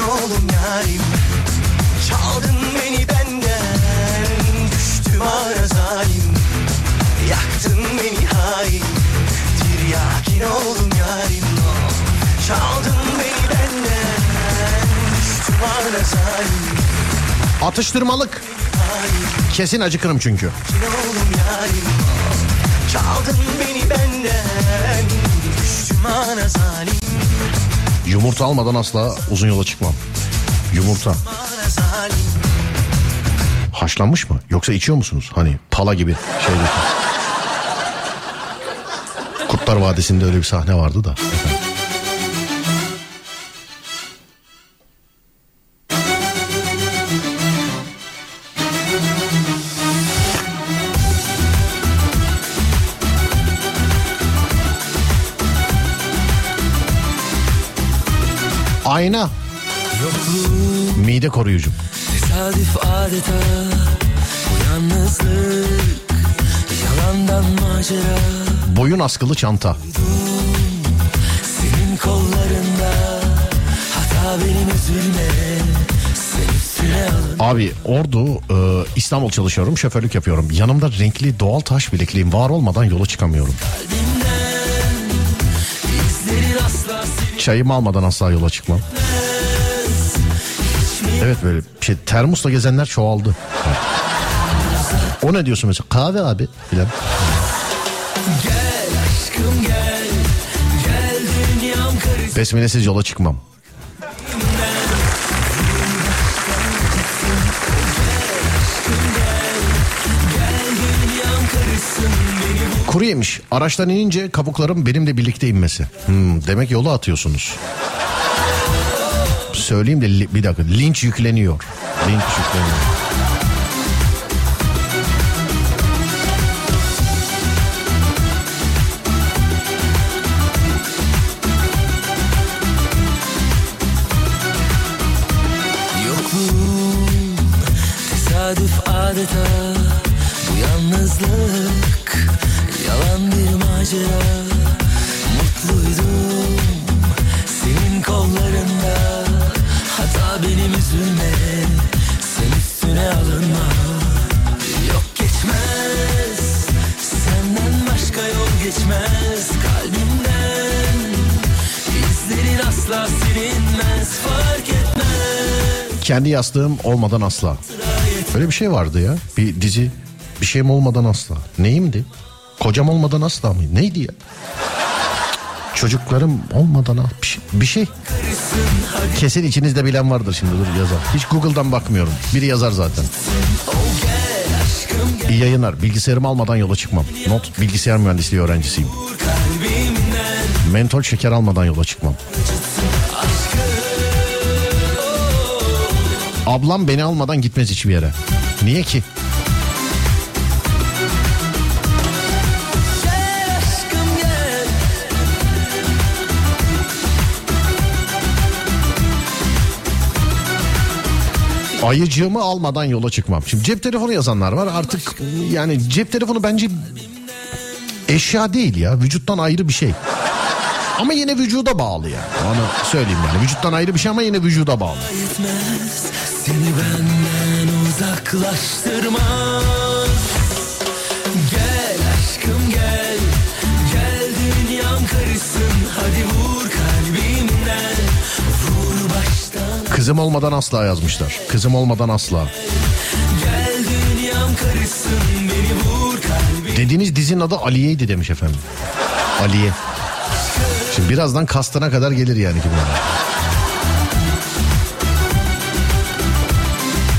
Oğlum 0.01 0.46
yarim. 0.55 1.03
Çaldın 2.09 2.57
beni 2.74 3.09
benden 3.09 4.26
Düştüm 4.72 5.22
ağına 5.22 5.66
zalim. 5.66 6.22
Yaktın 7.30 7.78
beni 7.99 8.26
hain 8.26 8.82
Tiryakin 9.59 10.40
oğlum 10.51 10.90
yarim. 10.99 11.44
Çaldın 12.49 12.96
beni 13.18 13.51
benden 13.51 14.88
Düştüm 15.20 15.55
ağına 15.64 16.05
zalim. 16.05 16.78
Atıştırmalık. 17.62 18.42
Kesin 19.53 19.80
acıkırım 19.80 20.18
çünkü. 20.18 20.51
Çaldın 22.92 23.38
beni 23.61 23.90
benden 23.90 25.05
Düştüm 25.62 26.07
ağına 26.07 26.49
zalim 26.49 27.07
Yumurta 28.09 28.44
almadan 28.44 28.74
asla 28.74 29.14
uzun 29.30 29.48
yola 29.48 29.64
çıkmam. 29.64 29.92
Yumurta. 30.74 31.14
Haşlanmış 33.72 34.30
mı? 34.30 34.40
Yoksa 34.50 34.72
içiyor 34.72 34.98
musunuz? 34.98 35.30
Hani 35.34 35.56
pala 35.70 35.94
gibi 35.94 36.16
şeydeki. 36.46 36.70
Kurtlar 39.48 39.76
Vadisi'nde 39.76 40.24
öyle 40.24 40.36
bir 40.36 40.42
sahne 40.42 40.74
vardı 40.74 41.04
da. 41.04 41.14
Ayna. 58.99 59.30
Mide 60.96 61.28
koruyucu. 61.28 61.70
Tesadüf 62.11 62.76
adeta 62.76 63.32
Bu 64.51 64.64
yalnızlık 64.64 65.66
Yalandan 66.84 67.44
macera 67.44 68.18
Boyun 68.76 68.99
askılı 68.99 69.34
çanta. 69.34 69.76
Senin 71.42 71.96
kollarında 71.96 72.92
Hata 73.94 74.44
benim 74.44 74.68
üzülme 74.74 75.28
Abi 77.38 77.72
Ordu 77.84 78.34
e, 78.34 78.86
İstanbul 78.96 79.30
çalışıyorum 79.30 79.78
şoförlük 79.78 80.14
yapıyorum. 80.14 80.49
Yanımda 80.53 80.90
renkli 80.99 81.40
doğal 81.40 81.61
taş 81.61 81.92
bilekliğim 81.92 82.32
var 82.32 82.51
olmadan 82.51 82.84
yola 82.84 83.07
çıkamıyorum. 83.07 83.55
İzlerin 83.84 83.97
Çayımı 87.49 87.74
almadan 87.74 88.03
asla 88.03 88.30
yola 88.30 88.51
çıkmam. 88.51 88.80
Evet 91.22 91.36
böyle 91.44 91.61
şey 91.80 91.96
termosla 92.07 92.51
gezenler 92.51 92.86
çoğaldı. 92.86 93.36
O 95.22 95.32
ne 95.32 95.46
diyorsun 95.46 95.68
mesela? 95.68 95.88
Kahve 95.88 96.20
abi 96.22 96.49
filan. 96.70 96.86
Besmelesiz 102.36 102.86
yola 102.86 103.03
çıkmam. 103.03 103.36
Kuru 112.99 113.07
yemiş. 113.07 113.40
Araçtan 113.51 113.88
inince 113.88 114.30
kabuklarım 114.30 114.86
benimle 114.86 115.16
birlikte 115.16 115.49
inmesi. 115.49 115.86
Hmm, 116.07 116.46
demek 116.46 116.70
yola 116.70 116.92
atıyorsunuz. 116.92 117.57
Söyleyeyim 119.53 120.01
de 120.01 120.34
bir 120.34 120.42
dakika. 120.42 120.62
Linç 120.62 121.05
yükleniyor. 121.05 121.64
Linç 122.09 122.22
yükleniyor. 122.38 122.78
Yokum, 136.07 137.36
tesadüf 138.11 138.88
adeta 138.88 139.68
Kendi 166.19 166.31
yastığım 166.31 166.79
olmadan 166.85 167.21
asla. 167.21 167.57
Böyle 168.35 168.47
bir 168.47 168.53
şey 168.53 168.73
vardı 168.73 169.01
ya. 169.01 169.14
Bir 169.37 169.61
dizi. 169.61 169.91
Bir 170.41 170.47
şeyim 170.47 170.71
olmadan 170.71 171.05
asla. 171.05 171.37
Neyimdi? 171.59 172.05
Kocam 172.61 172.89
olmadan 172.89 173.21
asla 173.21 173.53
mıydı? 173.53 173.75
Neydi 173.75 174.01
ya? 174.01 174.09
Çocuklarım 175.75 176.43
olmadan 176.55 176.99
bir 177.23 177.27
şey. 177.27 177.43
Bir 177.53 177.66
şey. 177.66 177.87
Kesin 179.19 179.45
içinizde 179.45 179.85
bilen 179.85 180.11
vardır 180.11 180.37
şimdi 180.39 180.53
dur 180.53 180.79
yazar. 180.79 180.99
Hiç 181.14 181.25
Google'dan 181.25 181.73
bakmıyorum. 181.73 182.12
Biri 182.35 182.47
yazar 182.47 182.71
zaten. 182.71 183.05
İyi 185.31 185.41
yayınlar. 185.41 185.83
Bilgisayarımı 185.83 186.29
almadan 186.29 186.57
yola 186.57 186.77
çıkmam. 186.77 187.05
Not 187.29 187.61
bilgisayar 187.61 187.97
mühendisliği 187.97 188.43
öğrencisiyim. 188.43 188.91
Mentol 190.73 191.03
şeker 191.03 191.33
almadan 191.33 191.64
yola 191.64 191.85
çıkmam. 191.85 192.14
Ablam 196.49 196.88
beni 196.88 197.03
almadan 197.03 197.40
gitmez 197.40 197.70
hiçbir 197.70 197.92
yere. 197.92 198.11
Niye 198.62 198.82
ki? 198.82 199.03
Ayıcığımı 211.82 212.42
almadan 212.42 212.84
yola 212.84 213.11
çıkmam. 213.11 213.42
Şimdi 213.46 213.64
cep 213.64 213.82
telefonu 213.82 214.12
yazanlar 214.12 214.53
var 214.53 214.68
artık 214.74 215.14
yani 215.53 215.90
cep 215.90 216.12
telefonu 216.12 216.42
bence 216.42 216.68
eşya 218.09 218.53
değil 218.53 218.76
ya 218.76 218.99
vücuttan 218.99 219.38
ayrı 219.38 219.68
bir 219.68 219.72
şey. 219.72 219.90
Ama 220.99 221.12
yine 221.12 221.36
vücuda 221.36 221.78
bağlı 221.78 222.09
yani. 222.09 222.24
Onu 222.49 222.86
söyleyeyim 222.90 223.18
yani. 223.26 223.42
Vücuttan 223.42 223.72
ayrı 223.72 223.94
bir 223.94 224.01
şey 224.01 224.11
ama 224.11 224.22
yine 224.22 224.42
vücuda 224.42 224.80
bağlı. 224.80 224.99
Seni 226.49 226.70
benden 226.78 227.68
uzaklaştırmaz 227.82 230.09
Gel 231.51 231.99
aşkım 232.18 232.70
gel 232.70 233.18
Gel 233.92 234.28
dünyam 234.40 235.07
karışsın 235.07 235.72
Hadi 235.96 236.24
vur 236.24 236.70
kalbimden 236.70 237.96
Vur 238.64 239.11
baştan 239.11 239.84
Kızım 239.96 240.18
olmadan 240.18 240.53
asla 240.53 240.84
yazmışlar. 240.84 241.40
Kızım 241.49 241.74
olmadan 241.74 242.09
asla. 242.09 242.49
Gel 243.44 243.84
dünyam 243.84 244.57
karışsın 244.57 245.20
Beni 245.40 245.74
vur 245.84 246.20
kalbimden 246.20 246.76
Dediğiniz 246.76 247.16
dizinin 247.16 247.40
adı 247.40 247.57
Aliye'ydi 247.57 248.09
demiş 248.09 248.30
efendim. 248.30 248.61
Aliye. 249.40 249.70
Şimdi 250.96 251.09
birazdan 251.09 251.46
kastına 251.46 251.90
kadar 251.90 252.11
gelir 252.11 252.36
yani 252.36 252.62
kim 252.62 252.70
ona. 252.70 253.28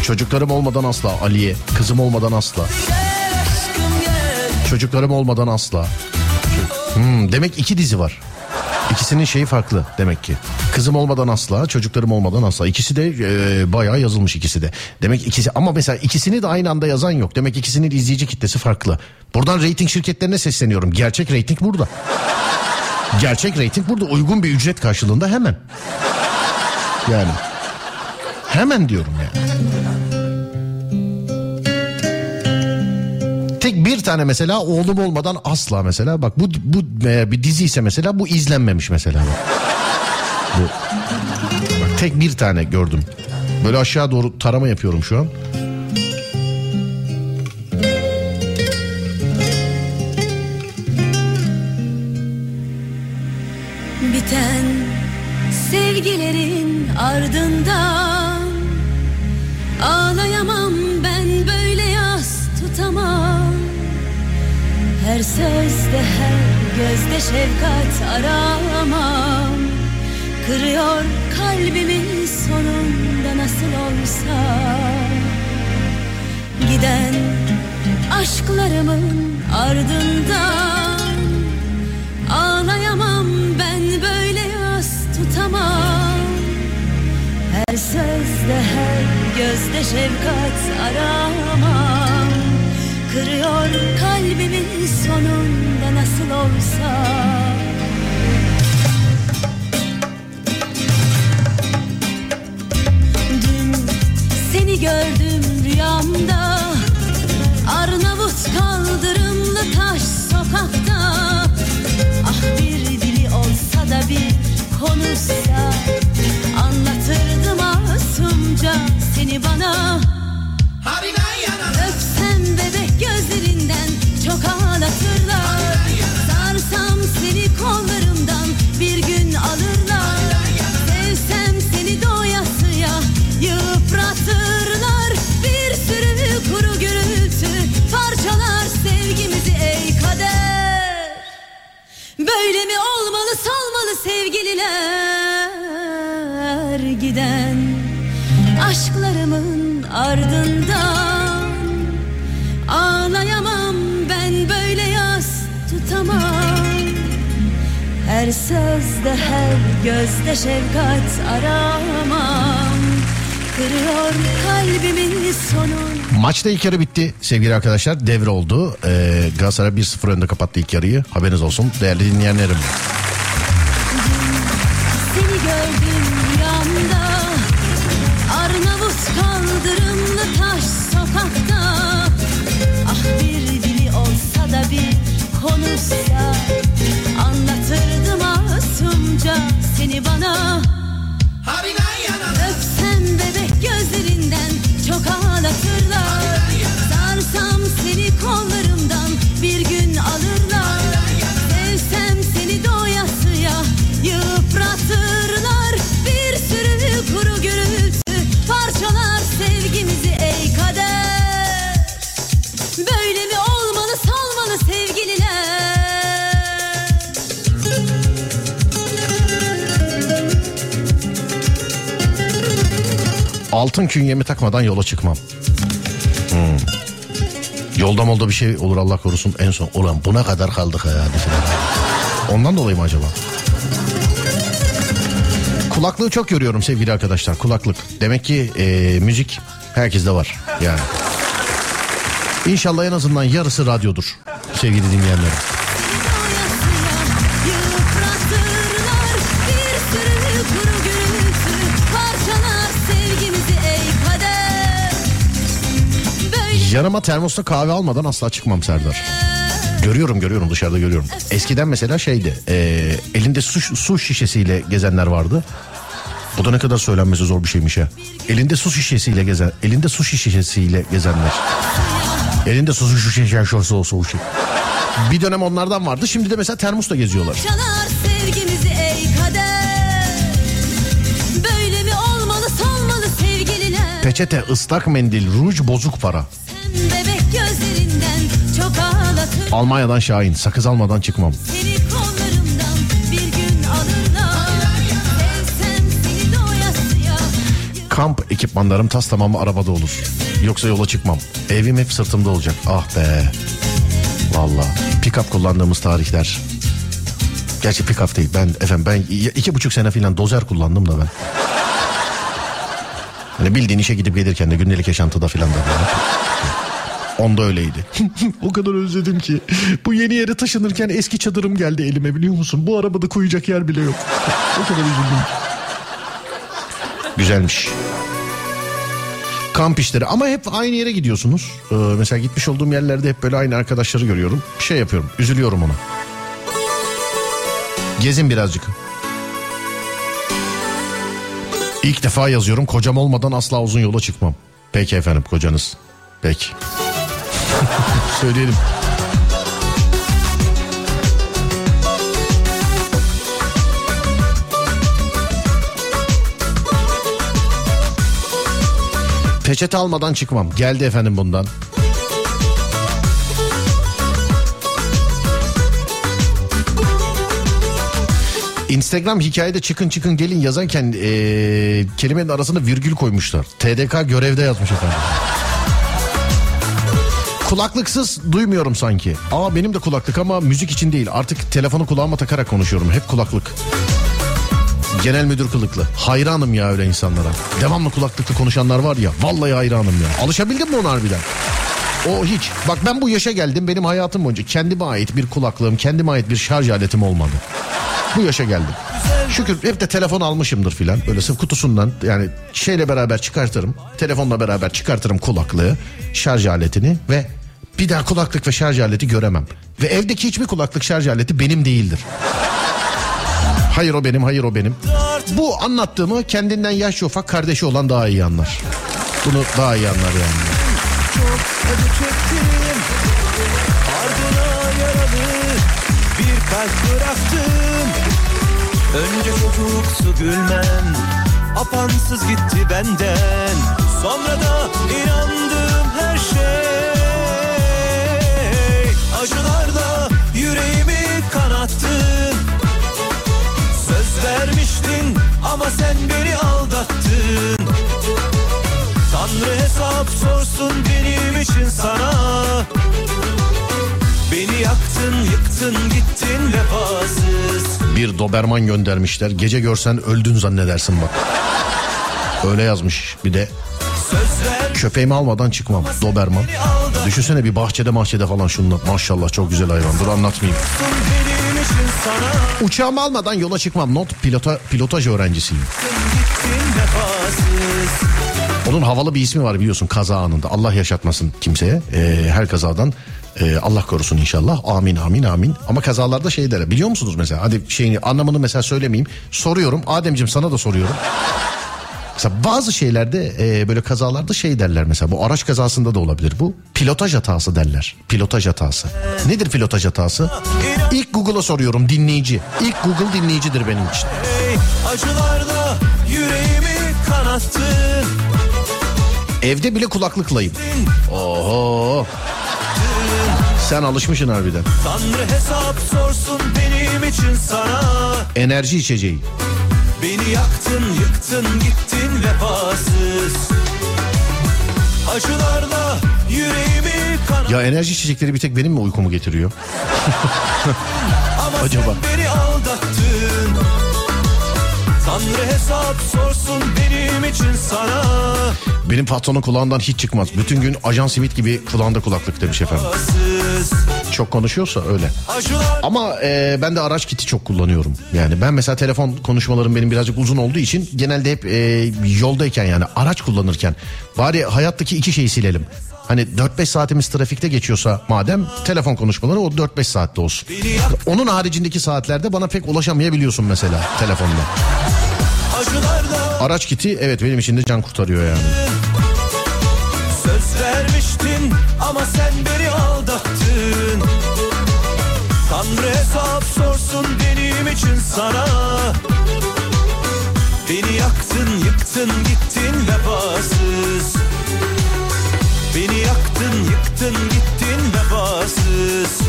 Çocuklarım 0.10 0.52
olmadan 0.52 0.84
asla 0.84 1.22
Aliye. 1.22 1.56
Kızım 1.78 2.00
olmadan 2.00 2.32
asla. 2.32 2.64
Çocuklarım 4.70 5.12
olmadan 5.12 5.48
asla. 5.48 5.88
Hmm, 6.94 7.32
demek 7.32 7.60
iki 7.60 7.78
dizi 7.78 8.00
var. 8.00 8.20
İkisinin 8.92 9.26
şeyi 9.26 9.46
farklı 9.46 9.86
demek 9.98 10.24
ki. 10.24 10.34
Kızım 10.74 10.96
olmadan 10.96 11.28
asla, 11.28 11.68
çocuklarım 11.68 12.12
olmadan 12.12 12.44
asla. 12.44 12.68
İkisi 12.68 12.96
de 12.96 13.08
e, 13.08 13.74
bayağı 13.74 14.00
yazılmış 14.00 14.36
ikisi 14.36 14.62
de. 14.62 14.72
Demek 15.02 15.28
ikisi 15.28 15.52
ama 15.56 15.72
mesela 15.72 15.96
ikisini 15.96 16.42
de 16.42 16.48
aynı 16.48 16.70
anda 16.70 16.88
yazan 16.88 17.12
yok. 17.12 17.36
Demek 17.36 17.58
ikisinin 17.58 17.92
izleyici 17.92 18.28
kitlesi 18.28 18.60
farklı. 18.60 19.00
Buradan 19.36 19.62
reyting 19.62 19.90
şirketlerine 19.90 20.38
sesleniyorum. 20.38 20.92
Gerçek 20.92 21.32
reyting 21.32 21.62
burada. 21.62 21.88
Gerçek 23.22 23.58
reyting 23.58 23.90
burada 23.90 24.06
uygun 24.06 24.44
bir 24.44 24.50
ücret 24.50 24.82
karşılığında 24.82 25.28
hemen. 25.28 25.56
Yani. 27.12 27.32
Hemen 28.48 28.90
diyorum 28.90 29.14
yani. 29.20 29.69
Tek 33.60 33.86
bir 33.86 34.04
tane 34.04 34.24
mesela 34.24 34.60
oğlum 34.60 35.00
olmadan 35.00 35.38
asla 35.44 35.84
mesela 35.84 36.22
bak 36.22 36.40
bu 36.40 36.50
bu 36.64 37.08
e, 37.08 37.32
bir 37.32 37.44
dizi 37.44 37.66
ise 37.66 37.82
mesela 37.82 38.20
bu 38.20 38.28
izlenmemiş 38.28 38.90
mesela. 38.90 39.24
Bu 40.58 40.64
bak 41.82 42.00
tek 42.00 42.20
bir 42.20 42.32
tane 42.32 42.64
gördüm. 42.64 43.00
Böyle 43.66 43.78
aşağı 43.78 44.12
doğru 44.12 44.40
tarama 44.40 44.68
yapıyorum 44.68 45.04
şu 45.04 45.18
an. 45.18 45.28
Biten 54.14 54.66
sevgilerin 55.72 56.88
ardından 57.00 58.40
Ağlayamam 59.84 60.79
Her 65.10 65.24
sözde 65.24 66.02
her 66.20 66.40
gözde 66.78 67.20
şefkat 67.22 68.10
aramam 68.16 69.56
Kırıyor 70.48 71.04
kalbimi 71.38 72.28
sonunda 72.28 73.44
nasıl 73.44 73.72
olsa. 73.86 74.38
Giden 76.60 77.14
aşklarımın 78.12 79.38
ardından 79.56 81.00
Ağlayamam 82.32 83.28
ben 83.60 84.02
böyle 84.02 84.40
yas 84.40 84.90
tutamam. 85.18 86.20
Her 87.54 87.78
sözde 87.78 88.62
her 88.76 89.04
gözde 89.38 89.84
şefkat 89.84 90.60
aramam 90.82 92.09
Kırıyor 93.14 93.70
kalbimin 94.00 94.88
sonunda 95.06 95.96
nasıl 95.96 96.32
olsa. 96.32 97.06
Dün 103.42 103.76
seni 104.52 104.80
gördüm 104.80 105.44
rüyamda 105.64 106.60
Arnavut 107.78 108.60
kaldırımlı 108.60 109.60
taş 109.76 110.02
sokakta. 110.02 111.14
Ah 112.26 112.58
bir 112.58 113.02
dili 113.02 113.28
olsa 113.28 113.90
da 113.90 114.10
bir 114.10 114.30
konuşsa 114.80 115.74
Anlatırdım 116.64 117.58
masumca 117.58 118.74
seni 119.16 119.44
bana 119.44 120.00
gözlerinden 123.00 123.90
çok 124.26 124.46
ağlatırlar. 124.46 125.78
Sarsam 126.28 127.00
seni 127.20 127.46
kollarımdan 127.58 128.48
bir 128.80 128.98
gün 128.98 129.34
alırlar. 129.34 130.20
Sevsem 130.88 131.62
seni 131.74 132.02
doyasıya 132.02 133.00
yıpratırlar. 133.42 135.12
Bir 135.44 135.74
sürü 135.74 136.44
kuru 136.50 136.80
gürültü 136.80 137.52
parçalar 137.92 138.66
sevgimizi 138.84 139.52
ey 139.52 140.00
kader. 140.02 141.10
Böyle 142.20 142.66
mi 142.66 142.80
olmalı 142.80 143.36
salmalı 143.44 143.96
sevgililer? 144.04 145.50
Giden 147.02 147.58
Aşklarımın 148.70 149.84
ardından 149.84 151.09
Her 158.30 158.34
sözde 158.34 159.16
her 159.16 159.58
gözde 159.84 160.36
şefkat 160.36 161.28
aramam 161.30 162.78
Kırıyor 163.56 164.14
kalbimin 164.46 165.32
sonun 165.32 166.22
Maçta 166.22 166.50
ilk 166.50 166.66
yarı 166.66 166.80
bitti 166.80 167.14
sevgili 167.22 167.56
arkadaşlar. 167.56 168.08
Devre 168.08 168.30
oldu. 168.30 168.78
Ee, 168.86 169.30
Galatasaray 169.40 169.72
1-0 169.72 170.12
önde 170.12 170.28
kapattı 170.28 170.60
ilk 170.60 170.74
yarıyı. 170.74 171.04
Haberiniz 171.10 171.42
olsun 171.42 171.72
değerli 171.82 172.12
dinleyenlerim. 172.12 172.58
Altın 223.60 223.88
künyemi 223.88 224.24
takmadan 224.24 224.62
yola 224.62 224.84
çıkmam. 224.84 225.16
Hmm. 226.30 226.58
Yolda 227.78 228.06
molda 228.06 228.28
bir 228.28 228.34
şey 228.34 228.58
olur 228.58 228.78
Allah 228.78 228.98
korusun 228.98 229.36
en 229.40 229.52
son. 229.52 229.70
Ulan 229.74 230.02
buna 230.06 230.24
kadar 230.24 230.52
kaldık 230.52 230.86
ya. 230.86 230.94
Ondan 232.36 232.58
dolayı 232.58 232.78
mı 232.78 232.84
acaba? 232.84 233.06
Kulaklığı 235.70 236.10
çok 236.10 236.28
görüyorum 236.28 236.64
sevgili 236.64 236.92
arkadaşlar. 236.92 237.38
Kulaklık. 237.38 237.76
Demek 238.02 238.24
ki 238.24 238.52
e, 238.58 239.00
müzik 239.00 239.40
herkeste 239.76 240.12
var. 240.12 240.36
Yani. 240.62 240.80
İnşallah 242.46 242.86
en 242.86 242.92
azından 242.92 243.24
yarısı 243.24 243.66
radyodur 243.66 244.18
sevgili 244.54 244.92
dinleyenlerim. 244.92 245.59
Yanıma 256.74 257.02
termosta 257.02 257.44
kahve 257.44 257.72
almadan 257.72 258.06
asla 258.06 258.30
çıkmam 258.30 258.64
Serdar. 258.64 259.04
Görüyorum 259.84 260.20
görüyorum 260.20 260.50
dışarıda 260.50 260.80
görüyorum. 260.80 261.08
Eskiden 261.32 261.68
mesela 261.68 261.98
şeydi 261.98 262.40
e, 262.48 262.56
elinde 263.14 263.42
su, 263.42 263.62
su 263.76 264.00
şişesiyle 264.00 264.64
gezenler 264.70 265.08
vardı. 265.08 265.44
Bu 266.38 266.46
da 266.46 266.52
ne 266.52 266.60
kadar 266.60 266.78
söylenmesi 266.78 267.26
zor 267.26 267.44
bir 267.44 267.48
şeymiş 267.48 267.78
ya. 267.78 267.90
Elinde 268.30 268.56
su 268.56 268.72
şişesiyle 268.72 269.24
gezen, 269.24 269.52
elinde 269.64 269.90
su 269.90 270.04
şişesiyle 270.04 270.86
gezenler. 270.92 271.34
Elinde 272.48 272.74
su 272.74 272.98
şişesi 272.98 273.56
olsa 273.56 273.84
su 273.84 274.04
şişesi. 274.04 274.24
Bir 275.12 275.22
dönem 275.22 275.42
onlardan 275.42 275.86
vardı. 275.86 276.08
Şimdi 276.08 276.30
de 276.30 276.36
mesela 276.36 276.58
termosla 276.58 276.96
geziyorlar. 276.96 277.36
çalar 277.36 277.88
sevgimizi 278.06 278.70
ey 278.70 279.08
kader 279.16 280.10
Böyle 281.44 281.84
mi 281.84 281.92
olmalı 281.96 282.50
solmalı 282.50 283.06
sevgililer 283.20 284.02
Peçete, 284.04 284.44
ıslak 284.52 284.88
mendil, 284.88 285.28
ruj, 285.34 285.62
bozuk 285.62 286.02
para. 286.02 286.26
Almanya'dan 289.52 290.00
Şahin. 290.00 290.34
Sakız 290.34 290.66
almadan 290.66 291.02
çıkmam. 291.02 291.34
Kamp 297.90 298.32
ekipmanlarım 298.32 298.88
tas 298.88 299.08
tamamı 299.08 299.40
arabada 299.40 299.72
olur. 299.72 300.00
Yoksa 300.44 300.68
yola 300.68 300.86
çıkmam. 300.86 301.18
Evim 301.50 301.78
hep 301.78 301.94
sırtımda 301.94 302.30
olacak. 302.30 302.56
Ah 302.68 302.96
be. 302.96 303.32
Valla. 304.34 304.64
Pick-up 305.04 305.30
kullandığımız 305.30 305.80
tarihler. 305.80 306.40
Gerçi 307.62 307.84
pick-up 307.84 308.16
değil. 308.16 308.30
Ben 308.34 308.48
efendim 308.48 308.86
ben 308.86 309.16
iki 309.36 309.56
buçuk 309.56 309.74
sene 309.74 309.92
falan 309.92 310.18
dozer 310.18 310.42
kullandım 310.46 310.90
da 310.90 311.00
ben. 311.00 311.08
Hani 313.38 313.56
bildiğin 313.56 313.80
işe 313.80 313.96
gidip 313.96 314.16
gelirken 314.16 314.52
de 314.52 314.56
gündelik 314.56 314.88
yaşantıda 314.88 315.28
falan 315.28 315.50
da 315.50 315.56
böyle. 315.56 315.90
Onda 317.20 317.44
öyleydi. 317.44 317.86
o 318.42 318.52
kadar 318.52 318.74
özledim 318.74 319.20
ki. 319.20 319.42
Bu 319.86 319.94
yeni 319.94 320.14
yere 320.14 320.36
taşınırken 320.36 320.90
eski 320.90 321.20
çadırım 321.20 321.56
geldi 321.56 321.82
elime 321.82 322.16
biliyor 322.16 322.34
musun? 322.34 322.68
Bu 322.68 322.80
arabada 322.80 323.08
koyacak 323.08 323.50
yer 323.50 323.68
bile 323.68 323.82
yok. 323.82 323.96
o 324.64 324.68
kadar 324.68 324.80
üzüldüm. 324.80 325.24
Güzelmiş. 327.18 327.70
Kamp 329.54 329.80
işleri 329.80 330.06
ama 330.06 330.28
hep 330.28 330.54
aynı 330.54 330.76
yere 330.76 330.92
gidiyorsunuz. 330.92 331.52
Ee, 331.72 331.76
mesela 331.76 332.20
gitmiş 332.20 332.48
olduğum 332.48 332.74
yerlerde 332.74 333.10
hep 333.10 333.24
böyle 333.24 333.36
aynı 333.36 333.56
arkadaşları 333.56 334.06
görüyorum. 334.06 334.44
Bir 334.60 334.64
şey 334.64 334.78
yapıyorum. 334.78 335.10
Üzülüyorum 335.20 335.64
ona. 335.64 335.74
Gezin 338.02 338.30
birazcık. 338.30 338.64
İlk 341.84 342.04
defa 342.04 342.30
yazıyorum. 342.30 342.66
Kocam 342.66 342.98
olmadan 342.98 343.32
asla 343.32 343.62
uzun 343.62 343.80
yola 343.80 344.00
çıkmam. 344.00 344.36
Peki 344.72 344.96
efendim 344.96 345.24
kocanız. 345.30 345.78
Peki. 346.22 346.48
Söyleyelim. 348.22 348.56
Peçete 359.44 359.78
almadan 359.78 360.14
çıkmam. 360.14 360.50
Geldi 360.56 360.84
efendim 360.84 361.18
bundan. 361.18 361.46
Instagram 368.70 369.20
hikayede 369.20 369.60
çıkın 369.62 369.90
çıkın 369.90 370.18
gelin 370.18 370.40
yazarken 370.40 370.92
eee, 370.92 371.86
kelimenin 371.98 372.30
arasına 372.30 372.60
virgül 372.66 372.96
koymuşlar. 372.96 373.46
TDK 373.60 374.10
görevde 374.10 374.42
yazmış 374.42 374.72
efendim. 374.72 374.98
Kulaklıksız 377.50 378.32
duymuyorum 378.32 378.76
sanki. 378.76 379.16
Aa 379.32 379.56
benim 379.56 379.74
de 379.74 379.80
kulaklık 379.80 380.18
ama 380.18 380.40
müzik 380.40 380.72
için 380.72 380.92
değil. 380.92 381.08
Artık 381.12 381.52
telefonu 381.52 381.86
kulağıma 381.86 382.18
takarak 382.18 382.50
konuşuyorum. 382.50 382.92
Hep 382.92 383.08
kulaklık. 383.08 383.52
Genel 385.04 385.26
müdür 385.26 385.50
kılıklı. 385.50 385.84
Hayranım 385.96 386.54
ya 386.54 386.70
öyle 386.70 386.86
insanlara. 386.86 387.30
Devamlı 387.62 387.90
kulaklıklı 387.90 388.36
konuşanlar 388.36 388.80
var 388.80 388.98
ya. 388.98 389.12
Vallahi 389.22 389.54
hayranım 389.54 389.86
ya. 390.02 390.26
Alışabildin 390.26 390.70
mi 390.70 390.78
ona 390.78 390.90
harbiden? 390.90 391.20
O 392.10 392.26
hiç. 392.26 392.52
Bak 392.68 392.78
ben 392.86 393.02
bu 393.02 393.10
yaşa 393.10 393.32
geldim. 393.32 393.68
Benim 393.68 393.86
hayatım 393.86 394.24
boyunca 394.26 394.44
kendime 394.46 394.86
ait 394.86 395.16
bir 395.16 395.30
kulaklığım, 395.30 395.78
kendime 395.78 396.12
ait 396.12 396.30
bir 396.30 396.38
şarj 396.38 396.70
aletim 396.70 397.04
olmadı. 397.04 397.34
Bu 398.16 398.22
yaşa 398.22 398.44
geldim. 398.44 398.76
Şükür 399.30 399.64
hep 399.64 399.80
de 399.82 399.88
telefon 399.88 400.22
almışımdır 400.22 400.72
filan. 400.72 401.00
Böyle 401.08 401.22
sırf 401.22 401.38
kutusundan 401.38 401.92
yani 402.04 402.30
şeyle 402.54 402.90
beraber 402.90 403.22
çıkartırım. 403.22 403.76
Telefonla 403.98 404.40
beraber 404.40 404.70
çıkartırım 404.74 405.18
kulaklığı, 405.18 405.78
şarj 406.14 406.46
aletini 406.46 406.98
ve 407.10 407.26
bir 407.80 407.90
daha 407.90 408.06
kulaklık 408.06 408.48
ve 408.48 408.52
şarj 408.52 408.80
aleti 408.80 409.08
göremem. 409.08 409.46
Ve 409.82 409.88
evdeki 409.88 410.28
hiçbir 410.28 410.48
kulaklık 410.48 410.84
şarj 410.84 411.08
aleti 411.08 411.40
benim 411.40 411.66
değildir. 411.66 412.00
Hayır 413.76 413.94
o 413.94 414.04
benim, 414.04 414.24
hayır 414.24 414.44
o 414.44 414.56
benim. 414.56 414.76
Bu 415.32 415.64
anlattığımı 415.64 416.24
kendinden 416.24 416.72
yaşça 416.72 417.06
ufak 417.06 417.28
kardeşi 417.28 417.66
olan 417.66 417.90
daha 417.90 418.08
iyi 418.08 418.24
anlar. 418.24 418.60
Bunu 419.26 419.44
daha 419.58 419.76
iyi 419.76 419.88
anlar 419.88 420.14
yani. 420.14 420.60
Önce 428.96 429.32
çocuksu 429.32 430.24
gülmem 430.24 430.96
Apansız 431.58 432.28
gitti 432.28 432.68
benden 432.70 433.56
Sonra 434.02 434.42
da 434.42 434.70
inandım 434.96 435.92
her 436.00 436.18
şey 436.18 436.69
Acılarla 439.22 440.10
yüreğimi 440.36 441.24
kanattın 441.32 442.36
Söz 443.88 444.26
vermiştin 444.26 445.18
ama 445.54 445.66
sen 445.66 445.98
beni 446.10 446.36
aldattın 446.36 447.58
Tanrı 449.12 449.56
hesap 449.56 450.10
sorsun 450.10 450.72
benim 450.90 451.42
için 451.42 451.70
sana 451.70 452.12
Beni 454.32 454.62
yaktın 454.62 455.16
yıktın 455.24 455.76
gittin 455.90 456.54
vefasız 456.54 457.96
Bir 457.96 458.20
Doberman 458.20 458.66
göndermişler. 458.66 459.30
Gece 459.32 459.60
görsen 459.60 460.04
öldün 460.04 460.36
zannedersin 460.36 461.02
bak. 461.02 461.10
Öyle 462.52 462.62
yazmış 462.62 463.16
bir 463.26 463.34
de. 463.34 463.50
Köpeğimi 464.74 465.14
almadan 465.14 465.50
çıkmam. 465.50 465.86
Doberman. 466.02 466.44
Düşünsene 467.06 467.44
bir 467.44 467.56
bahçede 467.56 467.90
mahçede 467.90 468.28
falan 468.28 468.48
şunla. 468.48 468.76
Maşallah 468.88 469.30
çok 469.30 469.50
güzel 469.50 469.70
hayvan. 469.70 470.00
Dur 470.00 470.08
anlatmayayım. 470.08 470.62
Uçağımı 472.62 473.02
almadan 473.02 473.34
yola 473.34 473.60
çıkmam. 473.60 473.96
Not 473.96 474.22
pilota, 474.22 474.60
pilotaj 474.72 475.08
öğrencisiyim. 475.08 475.64
Onun 478.70 478.82
havalı 478.82 479.16
bir 479.16 479.22
ismi 479.22 479.44
var 479.44 479.60
biliyorsun 479.60 479.88
kaza 479.88 480.18
anında. 480.18 480.52
Allah 480.52 480.74
yaşatmasın 480.74 481.34
kimseye. 481.42 481.82
Ee, 481.94 482.30
her 482.34 482.48
kazadan 482.48 482.94
Ee, 483.40 483.58
Allah 483.58 483.86
korusun 483.86 484.18
inşallah. 484.18 484.60
Amin 484.66 484.96
amin 484.96 485.24
amin. 485.24 485.56
Ama 485.68 485.82
kazalarda 485.82 486.30
şey 486.30 486.52
derler. 486.52 486.72
Biliyor 486.72 486.90
musunuz 486.90 487.16
mesela? 487.16 487.42
Hadi 487.42 487.62
şeyini 487.68 488.00
anlamını 488.00 488.40
mesela 488.40 488.64
söylemeyeyim. 488.64 489.08
Soruyorum. 489.32 489.82
Ademciğim 489.88 490.28
sana 490.28 490.52
da 490.52 490.58
soruyorum. 490.58 490.96
Mesela 492.20 492.44
bazı 492.44 492.74
şeylerde 492.74 493.34
e, 493.40 493.68
böyle 493.68 493.82
kazalarda 493.82 494.34
şey 494.34 494.60
derler 494.60 494.84
mesela 494.84 495.12
bu 495.12 495.26
araç 495.26 495.46
kazasında 495.46 495.96
da 495.96 496.00
olabilir 496.00 496.34
bu. 496.40 496.54
Pilotaj 496.74 497.14
hatası 497.14 497.56
derler. 497.56 497.96
Pilotaj 498.08 498.48
hatası. 498.48 498.88
Nedir 499.28 499.50
pilotaj 499.50 499.86
hatası? 499.86 500.30
İlk 500.92 501.14
Google'a 501.14 501.42
soruyorum 501.42 501.90
dinleyici. 501.90 502.42
İlk 502.62 502.84
Google 502.84 503.14
dinleyicidir 503.14 503.68
benim 503.68 503.84
için. 503.90 504.08
Ey 504.48 504.56
acılarda 504.94 505.78
yüreğimi 506.10 506.94
kanattın 507.08 508.06
evde 509.44 509.76
bile 509.76 509.86
kulaklıklayım. 509.86 510.54
Oho. 511.12 512.06
Sen 513.70 513.84
alışmışsın 513.84 514.28
harbiden. 514.28 514.64
Tanrı 514.84 515.26
hesap 515.36 515.76
sorsun 515.92 516.42
benim 516.58 517.04
için 517.10 517.36
sana. 517.48 518.16
Enerji 518.36 518.78
içeceği 518.78 519.20
Beni 520.04 520.30
yaktın 520.34 520.94
yıktın 520.94 521.46
gittin 521.60 522.24
vefasız. 522.24 523.50
Acılarda 525.16 525.98
yüreğimi 526.30 527.18
kanattın 527.28 527.54
ya 527.54 527.62
enerji 527.62 527.94
içecekleri 527.94 528.34
bir 528.34 528.40
tek 528.40 528.56
benim 528.56 528.72
mi 528.72 528.80
uykumu 528.80 529.12
getiriyor? 529.12 529.52
Acaba? 531.64 531.96
beni 532.14 532.30
aldattın 532.30 533.52
Tanrı 535.06 535.54
hesap 535.54 535.96
sorsun 536.12 536.64
benim 536.80 537.24
için 537.32 537.54
sana. 537.70 538.04
Benim 538.90 539.06
patronun 539.06 539.42
kulağından 539.42 539.80
hiç 539.80 540.00
çıkmaz. 540.00 540.28
Bütün 540.38 540.62
gün 540.62 540.76
ajan 540.84 541.08
simit 541.08 541.36
gibi 541.36 541.66
kulağında 541.66 542.00
kulaklık 542.00 542.42
demiş 542.42 542.62
efendim. 542.62 542.86
Çok 544.12 544.32
konuşuyorsa 544.32 544.82
öyle. 544.86 545.12
Ama 545.84 546.16
e, 546.24 546.58
ben 546.62 546.76
de 546.76 546.82
araç 546.82 547.06
kiti 547.06 547.26
çok 547.26 547.46
kullanıyorum. 547.46 547.94
Yani 548.14 548.42
ben 548.42 548.54
mesela 548.54 548.76
telefon 548.76 549.12
konuşmalarım 549.24 549.76
benim 549.76 549.92
birazcık 549.92 550.18
uzun 550.18 550.38
olduğu 550.38 550.60
için 550.60 550.90
genelde 550.96 551.32
hep 551.32 551.46
e, 551.46 551.58
yoldayken 552.20 552.64
yani 552.66 552.84
araç 552.96 553.22
kullanırken 553.22 553.76
bari 554.18 554.44
hayattaki 554.44 554.98
iki 554.98 555.14
şeyi 555.14 555.30
silelim. 555.30 555.66
Hani 556.10 556.22
4-5 556.22 556.66
saatimiz 556.66 557.08
trafikte 557.08 557.48
geçiyorsa 557.48 558.02
madem 558.08 558.48
telefon 558.66 558.96
konuşmaları 558.96 559.40
o 559.40 559.50
4-5 559.50 559.84
saatte 559.84 560.22
olsun. 560.22 560.50
Onun 561.06 561.28
haricindeki 561.28 561.80
saatlerde 561.80 562.34
bana 562.34 562.48
pek 562.48 562.68
ulaşamayabiliyorsun 562.68 563.46
mesela 563.46 563.84
telefonda. 564.00 564.42
Araç 566.40 566.66
kiti 566.66 566.98
evet 567.02 567.24
benim 567.24 567.40
için 567.40 567.58
de 567.58 567.64
can 567.64 567.82
kurtarıyor 567.82 568.24
yani. 568.24 568.40
Söz 570.24 570.62
vermiştin 570.62 571.54
ama 571.90 572.06
sen 572.06 572.34
beni 572.46 572.70
aldattın 572.70 574.02
Tanrı 575.50 575.90
hesap 575.90 576.44
sorsun 576.44 577.06
benim 577.20 577.68
için 577.68 577.96
sana 578.16 578.46
Beni 580.70 580.98
yaktın 580.98 581.58
yıktın 581.66 582.10
gittin 582.10 582.88
vefasız 582.88 584.16
yıktın 587.00 587.24
gittin 587.24 587.94
vefasız 587.94 589.22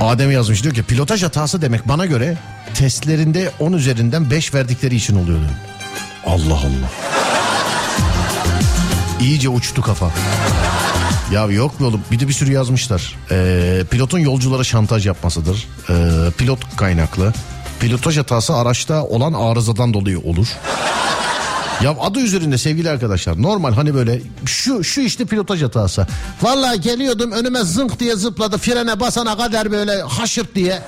Adem 0.00 0.30
yazmış 0.30 0.62
diyor 0.62 0.74
ki 0.74 0.82
pilotaj 0.82 1.22
hatası 1.22 1.62
demek 1.62 1.88
bana 1.88 2.06
göre 2.06 2.36
testlerinde 2.74 3.50
10 3.60 3.72
üzerinden 3.72 4.30
5 4.30 4.54
verdikleri 4.54 4.94
için 4.94 5.16
oluyor 5.16 5.38
diyor. 5.38 5.50
Allah 6.26 6.54
Allah. 6.54 6.90
İyice 9.20 9.48
uçtu 9.48 9.82
kafa. 9.82 10.10
Ya 11.32 11.44
yok 11.46 11.80
mu 11.80 11.86
oğlum 11.86 12.00
bir 12.10 12.20
de 12.20 12.28
bir 12.28 12.32
sürü 12.32 12.52
yazmışlar. 12.52 13.16
Ee, 13.30 13.82
pilotun 13.90 14.18
yolculara 14.18 14.64
şantaj 14.64 15.06
yapmasıdır. 15.06 15.68
Ee, 15.90 15.94
pilot 16.38 16.76
kaynaklı. 16.76 17.32
Pilotaj 17.80 18.16
hatası 18.18 18.54
araçta 18.54 19.02
olan 19.04 19.32
arızadan 19.32 19.94
dolayı 19.94 20.18
olur. 20.20 20.46
Ya 21.82 21.94
adı 22.00 22.20
üzerinde 22.20 22.58
sevgili 22.58 22.90
arkadaşlar 22.90 23.42
normal 23.42 23.72
hani 23.74 23.94
böyle 23.94 24.22
şu 24.46 24.84
şu 24.84 25.00
işte 25.00 25.24
pilotaj 25.24 25.62
hatası. 25.62 26.06
Vallahi 26.42 26.80
geliyordum 26.80 27.32
önüme 27.32 27.62
zınk 27.64 28.00
diye 28.00 28.16
zıpladı 28.16 28.58
frene 28.58 29.00
basana 29.00 29.36
kadar 29.36 29.70
böyle 29.70 30.02
haşırt 30.02 30.54
diye. 30.54 30.82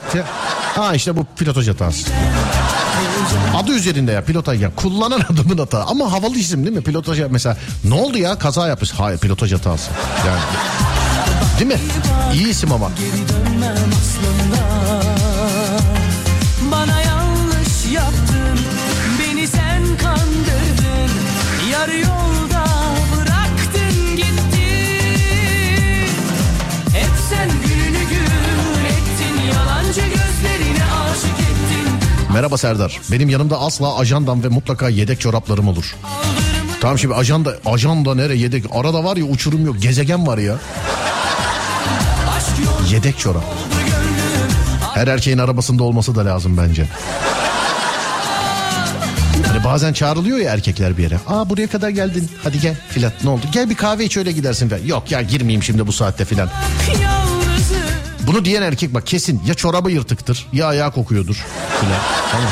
Ha 0.74 0.95
işte 0.95 1.16
bu 1.16 1.26
pilotaj 1.37 1.68
hatası. 1.68 2.09
Adı 3.57 3.72
üzerinde 3.72 4.12
ya 4.12 4.24
pilotaj 4.24 4.62
ya. 4.62 4.70
Kullanan 4.76 5.20
adamın 5.32 5.59
hata. 5.59 5.84
Ama 5.84 6.12
havalı 6.12 6.37
isim 6.39 6.64
değil 6.64 6.76
mi? 6.76 6.82
Pilotaj 6.82 7.20
mesela 7.30 7.57
ne 7.84 7.95
oldu 7.95 8.18
ya? 8.18 8.39
Kaza 8.39 8.68
yapmış. 8.68 8.91
Hayır 8.93 9.18
pilotaj 9.18 9.53
hatası. 9.53 9.91
Yani 10.26 10.41
değil 11.59 11.70
mi? 11.72 11.78
İyi 12.34 12.49
isim 12.49 12.72
ama. 12.72 12.91
Geri 12.99 13.28
dönmem 13.28 13.76
aslında 13.93 14.65
merhaba 32.37 32.59
Serdar 32.59 33.01
benim 33.12 33.28
yanımda 33.28 33.61
asla 33.61 33.99
ajandam 33.99 34.43
ve 34.43 34.49
mutlaka 34.49 34.89
yedek 34.89 35.20
çoraplarım 35.20 35.68
olur 35.68 35.97
Tamam 36.80 36.99
şimdi 36.99 37.14
ajanda 37.14 37.55
ajanda 37.66 38.14
nere 38.14 38.37
yedek 38.37 38.64
arada 38.72 39.05
var 39.05 39.16
ya 39.16 39.24
uçurum 39.24 39.66
yok 39.66 39.82
gezegen 39.82 40.26
var 40.26 40.39
ya 40.39 40.57
yedek 42.91 43.18
çorap 43.18 43.45
her 44.95 45.07
erkeğin 45.09 45.39
arabasında 45.39 45.82
olması 45.82 46.14
da 46.14 46.24
lazım 46.24 46.57
bence. 46.57 46.87
Hani 49.47 49.64
bazen 49.64 49.93
çağrılıyor 49.93 50.39
ya 50.39 50.53
erkekler 50.53 50.99
bir 50.99 51.03
yere. 51.03 51.20
Aa 51.28 51.51
buraya 51.51 51.66
kadar 51.66 51.89
geldin. 51.89 52.30
Hadi 52.45 52.61
gel 52.61 52.74
filan. 52.89 53.12
Ne 53.24 53.30
oldu? 53.30 53.43
Gel 53.53 53.70
bir 53.70 53.74
kahve 53.74 54.05
iç 54.05 54.16
öyle 54.16 54.32
gidersin 54.32 54.68
filan. 54.68 54.87
Yok 54.87 55.11
ya 55.11 55.22
girmeyeyim 55.22 55.62
şimdi 55.62 55.87
bu 55.87 55.93
saatte 55.93 56.24
filan. 56.24 56.49
Bunu 58.27 58.45
diyen 58.45 58.62
erkek 58.62 58.95
bak 58.95 59.07
kesin 59.07 59.43
ya 59.47 59.55
çorabı 59.55 59.91
yırtıktır 59.91 60.47
ya 60.53 60.66
ayağı 60.66 60.93
kokuyordur 60.93 61.45
filan. 61.81 62.01
Tamam. 62.33 62.51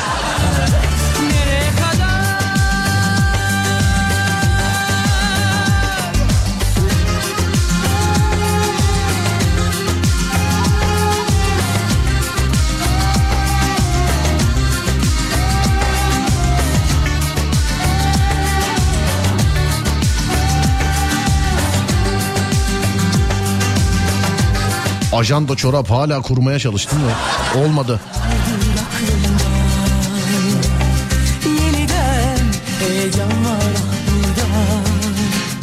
Ajanda 25.15 25.55
çorap 25.55 25.89
hala 25.89 26.21
kurmaya 26.21 26.59
çalıştım 26.59 26.99
da 26.99 27.59
olmadı. 27.59 27.99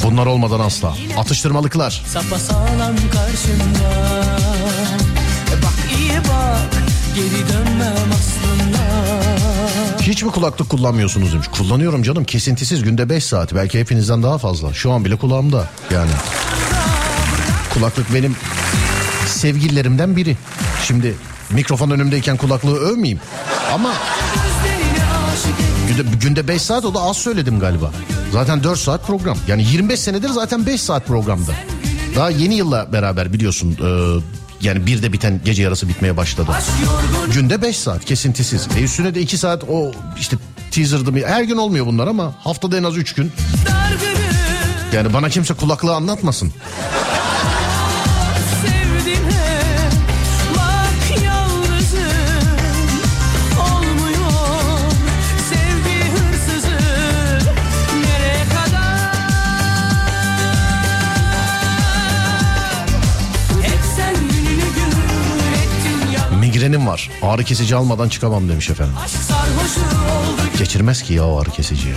Bunlar 0.05 0.27
olmadan 0.27 0.61
asla. 0.61 0.97
Atıştırmalıklar. 1.19 2.03
Sapasağlam 2.07 2.97
karşımda 3.13 4.25
E 5.53 5.63
Bak 5.63 5.99
iyi 5.99 6.19
bak 6.19 6.83
geri 7.15 7.49
dönmem 7.53 8.13
aslında 8.13 8.83
Hiç 10.03 10.23
mi 10.23 10.31
kulaklık 10.31 10.69
kullanmıyorsunuz 10.71 11.33
demiş. 11.33 11.49
Kullanıyorum 11.49 12.03
canım 12.03 12.25
kesintisiz 12.25 12.83
günde 12.83 13.09
5 13.09 13.25
saat. 13.25 13.55
Belki 13.55 13.81
hepinizden 13.81 14.23
daha 14.23 14.39
fazla. 14.39 14.75
Şu 14.75 14.93
an 14.93 15.05
bile 15.05 15.17
kulağımda 15.17 15.69
yani. 15.91 16.11
Kulaklık 17.75 18.15
benim 18.15 18.37
sevgililerimden 19.43 20.17
biri. 20.17 20.37
Şimdi 20.87 21.15
mikrofon 21.51 21.91
önümdeyken 21.91 22.37
kulaklığı 22.37 22.79
övmeyeyim. 22.79 23.21
Ama 23.73 23.93
günde, 25.89 26.03
günde 26.21 26.49
5 26.49 26.63
saat 26.63 26.85
o 26.85 26.95
da 26.95 27.01
az 27.01 27.17
söyledim 27.17 27.61
galiba. 27.61 27.91
Zaten 28.33 28.65
4 28.65 28.79
saat 28.79 29.07
program. 29.07 29.39
Yani 29.49 29.63
25 29.65 30.01
senedir 30.01 30.29
zaten 30.29 30.67
5 30.67 30.81
saat 30.81 31.07
programda. 31.07 31.53
Daha 32.17 32.31
yeni 32.31 32.55
yılla 32.55 32.93
beraber 32.93 33.33
biliyorsun. 33.33 33.73
e, 33.73 34.21
yani 34.61 34.87
bir 34.87 35.03
de 35.03 35.13
biten 35.13 35.41
gece 35.45 35.63
yarısı 35.63 35.89
bitmeye 35.89 36.17
başladı. 36.17 36.51
Günde 37.35 37.63
5 37.63 37.77
saat 37.77 38.05
kesintisiz. 38.05 38.69
E 38.79 38.83
üstüne 38.83 39.15
de 39.15 39.21
2 39.21 39.39
saat 39.39 39.65
o 39.69 39.93
işte 40.21 40.37
teaser'dı 40.71 41.13
mı? 41.13 41.19
Her 41.27 41.43
gün 41.43 41.57
olmuyor 41.57 41.87
bunlar 41.87 42.07
ama 42.07 42.35
haftada 42.45 42.77
en 42.77 42.85
az 42.85 42.97
3 42.97 43.15
gün. 43.15 43.33
Yani 44.93 45.13
bana 45.13 45.29
kimse 45.29 45.55
kulaklığı 45.55 45.95
anlatmasın. 45.95 46.53
Migrenim 66.63 66.87
var. 66.87 67.11
Ağrı 67.23 67.45
kesici 67.45 67.77
almadan 67.77 68.09
çıkamam 68.09 68.49
demiş 68.49 68.71
efendim. 68.71 68.95
Geçirmez 70.59 71.03
ki 71.03 71.15
ya 71.15 71.27
o 71.27 71.41
ağrı 71.41 71.51
kesiciyi. 71.51 71.95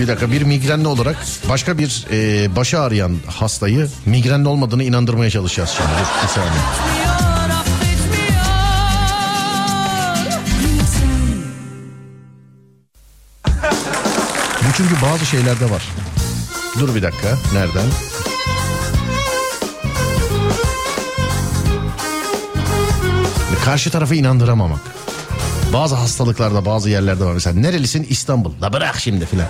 Bir 0.00 0.08
dakika 0.08 0.32
bir 0.32 0.42
migrenli 0.42 0.88
olarak 0.88 1.16
başka 1.48 1.78
bir 1.78 2.06
e, 2.12 2.56
başı 2.56 2.80
ağrıyan 2.80 3.16
hastayı 3.26 3.88
migrenli 4.06 4.48
olmadığını 4.48 4.84
inandırmaya 4.84 5.30
çalışacağız 5.30 5.70
şimdi. 5.70 5.88
Dur 5.88 6.22
bir 6.22 6.28
saniye. 6.28 6.62
Bu 14.60 14.76
çünkü 14.76 14.94
bazı 15.02 15.26
şeylerde 15.26 15.70
var. 15.70 15.88
Dur 16.80 16.94
bir 16.94 17.02
dakika. 17.02 17.28
Nereden? 17.52 17.86
Karşı 23.64 23.90
tarafı 23.90 24.14
inandıramamak. 24.14 24.80
Bazı 25.72 25.94
hastalıklarda 25.94 26.64
bazı 26.64 26.90
yerlerde 26.90 27.24
var. 27.24 27.32
Mesela 27.32 27.60
nerelisin? 27.60 28.06
İstanbul. 28.08 28.52
La 28.62 28.72
bırak 28.72 29.00
şimdi 29.00 29.26
filan. 29.26 29.46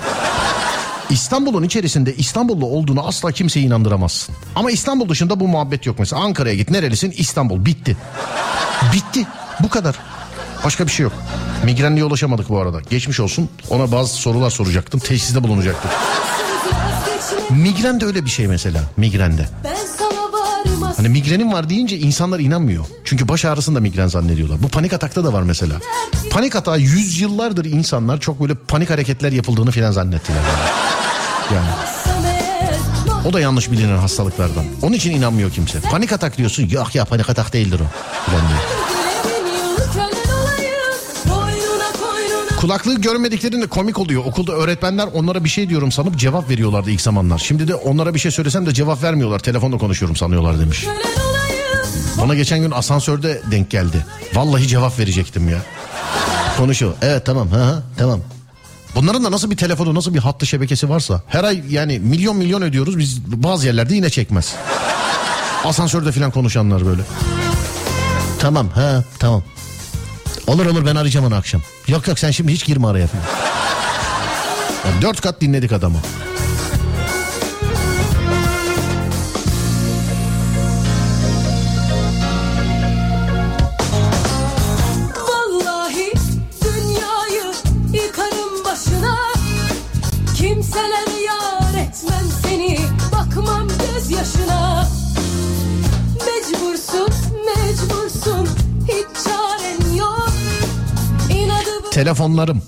İstanbul'un 1.10 1.62
içerisinde 1.62 2.14
İstanbullu 2.16 2.66
olduğunu 2.66 3.06
asla 3.06 3.32
kimseye 3.32 3.60
inandıramazsın. 3.66 4.34
Ama 4.56 4.70
İstanbul 4.70 5.08
dışında 5.08 5.40
bu 5.40 5.48
muhabbet 5.48 5.86
yok 5.86 5.98
mesela. 5.98 6.22
Ankara'ya 6.22 6.54
git 6.54 6.70
nerelisin? 6.70 7.10
İstanbul. 7.10 7.64
Bitti. 7.64 7.96
Bitti. 8.92 9.26
Bu 9.60 9.68
kadar. 9.68 9.96
Başka 10.64 10.86
bir 10.86 10.92
şey 10.92 11.04
yok. 11.04 11.12
Migrenliye 11.64 12.04
ulaşamadık 12.04 12.48
bu 12.48 12.58
arada. 12.58 12.80
Geçmiş 12.90 13.20
olsun. 13.20 13.48
Ona 13.70 13.92
bazı 13.92 14.14
sorular 14.14 14.50
soracaktım. 14.50 15.00
Teşhiste 15.00 15.42
bulunacaktım. 15.42 15.90
Migren 17.50 18.00
de 18.00 18.04
öyle 18.06 18.24
bir 18.24 18.30
şey 18.30 18.46
mesela. 18.46 18.80
Migrende. 18.96 19.48
Ben 19.64 19.86
Hani 21.02 21.12
migrenim 21.12 21.52
var 21.52 21.68
deyince 21.68 21.98
insanlar 21.98 22.40
inanmıyor. 22.40 22.84
Çünkü 23.04 23.28
baş 23.28 23.44
ağrısını 23.44 23.74
da 23.74 23.80
migren 23.80 24.06
zannediyorlar. 24.06 24.62
Bu 24.62 24.68
panik 24.68 24.92
atakta 24.92 25.24
da 25.24 25.32
var 25.32 25.42
mesela. 25.42 25.74
Panik 26.30 26.56
atağı 26.56 26.80
yüzyıllardır 26.80 27.64
insanlar 27.64 28.20
çok 28.20 28.40
böyle 28.40 28.54
panik 28.54 28.90
hareketler 28.90 29.32
yapıldığını 29.32 29.70
filan 29.70 29.92
zannettiler. 29.92 30.38
Yani. 31.50 31.54
yani. 31.54 31.70
O 33.28 33.32
da 33.32 33.40
yanlış 33.40 33.70
bilinen 33.70 33.96
hastalıklardan. 33.96 34.64
Onun 34.82 34.92
için 34.92 35.10
inanmıyor 35.10 35.50
kimse. 35.50 35.80
Panik 35.80 36.12
atak 36.12 36.38
diyorsun. 36.38 36.68
Yok 36.68 36.94
ya 36.94 37.04
panik 37.04 37.30
atak 37.30 37.52
değildir 37.52 37.80
o. 37.80 37.86
Filan 38.26 38.48
diyor. 38.48 38.91
Kulaklığı 42.62 43.00
görmediklerinde 43.00 43.66
komik 43.66 43.98
oluyor. 43.98 44.24
Okulda 44.24 44.52
öğretmenler 44.52 45.08
onlara 45.14 45.44
bir 45.44 45.48
şey 45.48 45.68
diyorum 45.68 45.92
sanıp 45.92 46.18
cevap 46.18 46.50
veriyorlardı 46.50 46.90
ilk 46.90 47.00
zamanlar. 47.00 47.38
Şimdi 47.38 47.68
de 47.68 47.74
onlara 47.74 48.14
bir 48.14 48.18
şey 48.18 48.30
söylesem 48.30 48.66
de 48.66 48.74
cevap 48.74 49.02
vermiyorlar. 49.02 49.38
Telefonla 49.38 49.78
konuşuyorum 49.78 50.16
sanıyorlar 50.16 50.60
demiş. 50.60 50.86
Bana 52.20 52.34
geçen 52.34 52.60
gün 52.60 52.70
asansörde 52.70 53.42
denk 53.50 53.70
geldi. 53.70 54.06
Vallahi 54.34 54.68
cevap 54.68 54.98
verecektim 54.98 55.48
ya. 55.48 55.58
Konuşuyor. 56.56 56.94
Evet 57.02 57.26
tamam. 57.26 57.50
Hı 57.50 57.64
hı, 57.64 57.82
tamam. 57.98 58.20
Bunların 58.94 59.24
da 59.24 59.30
nasıl 59.30 59.50
bir 59.50 59.56
telefonu 59.56 59.94
nasıl 59.94 60.14
bir 60.14 60.18
hattı 60.18 60.46
şebekesi 60.46 60.88
varsa 60.88 61.22
her 61.26 61.44
ay 61.44 61.62
yani 61.70 61.98
milyon 61.98 62.36
milyon 62.36 62.62
ödüyoruz 62.62 62.98
biz 62.98 63.20
bazı 63.26 63.66
yerlerde 63.66 63.94
yine 63.94 64.10
çekmez. 64.10 64.54
Asansörde 65.64 66.12
falan 66.12 66.30
konuşanlar 66.30 66.86
böyle. 66.86 67.02
Tamam 68.38 68.68
ha 68.68 69.04
tamam. 69.18 69.42
Olur 70.46 70.66
olur 70.66 70.86
ben 70.86 70.96
arayacağım 70.96 71.26
onu 71.26 71.34
akşam. 71.34 71.62
Yok 71.88 72.08
yok 72.08 72.18
sen 72.18 72.30
şimdi 72.30 72.52
hiç 72.52 72.64
girme 72.66 72.86
araya 72.86 73.06
falan. 73.06 73.24
Dört 75.02 75.20
kat 75.20 75.40
dinledik 75.40 75.72
adamı. 75.72 75.98
Telefonlarım. 101.92 102.62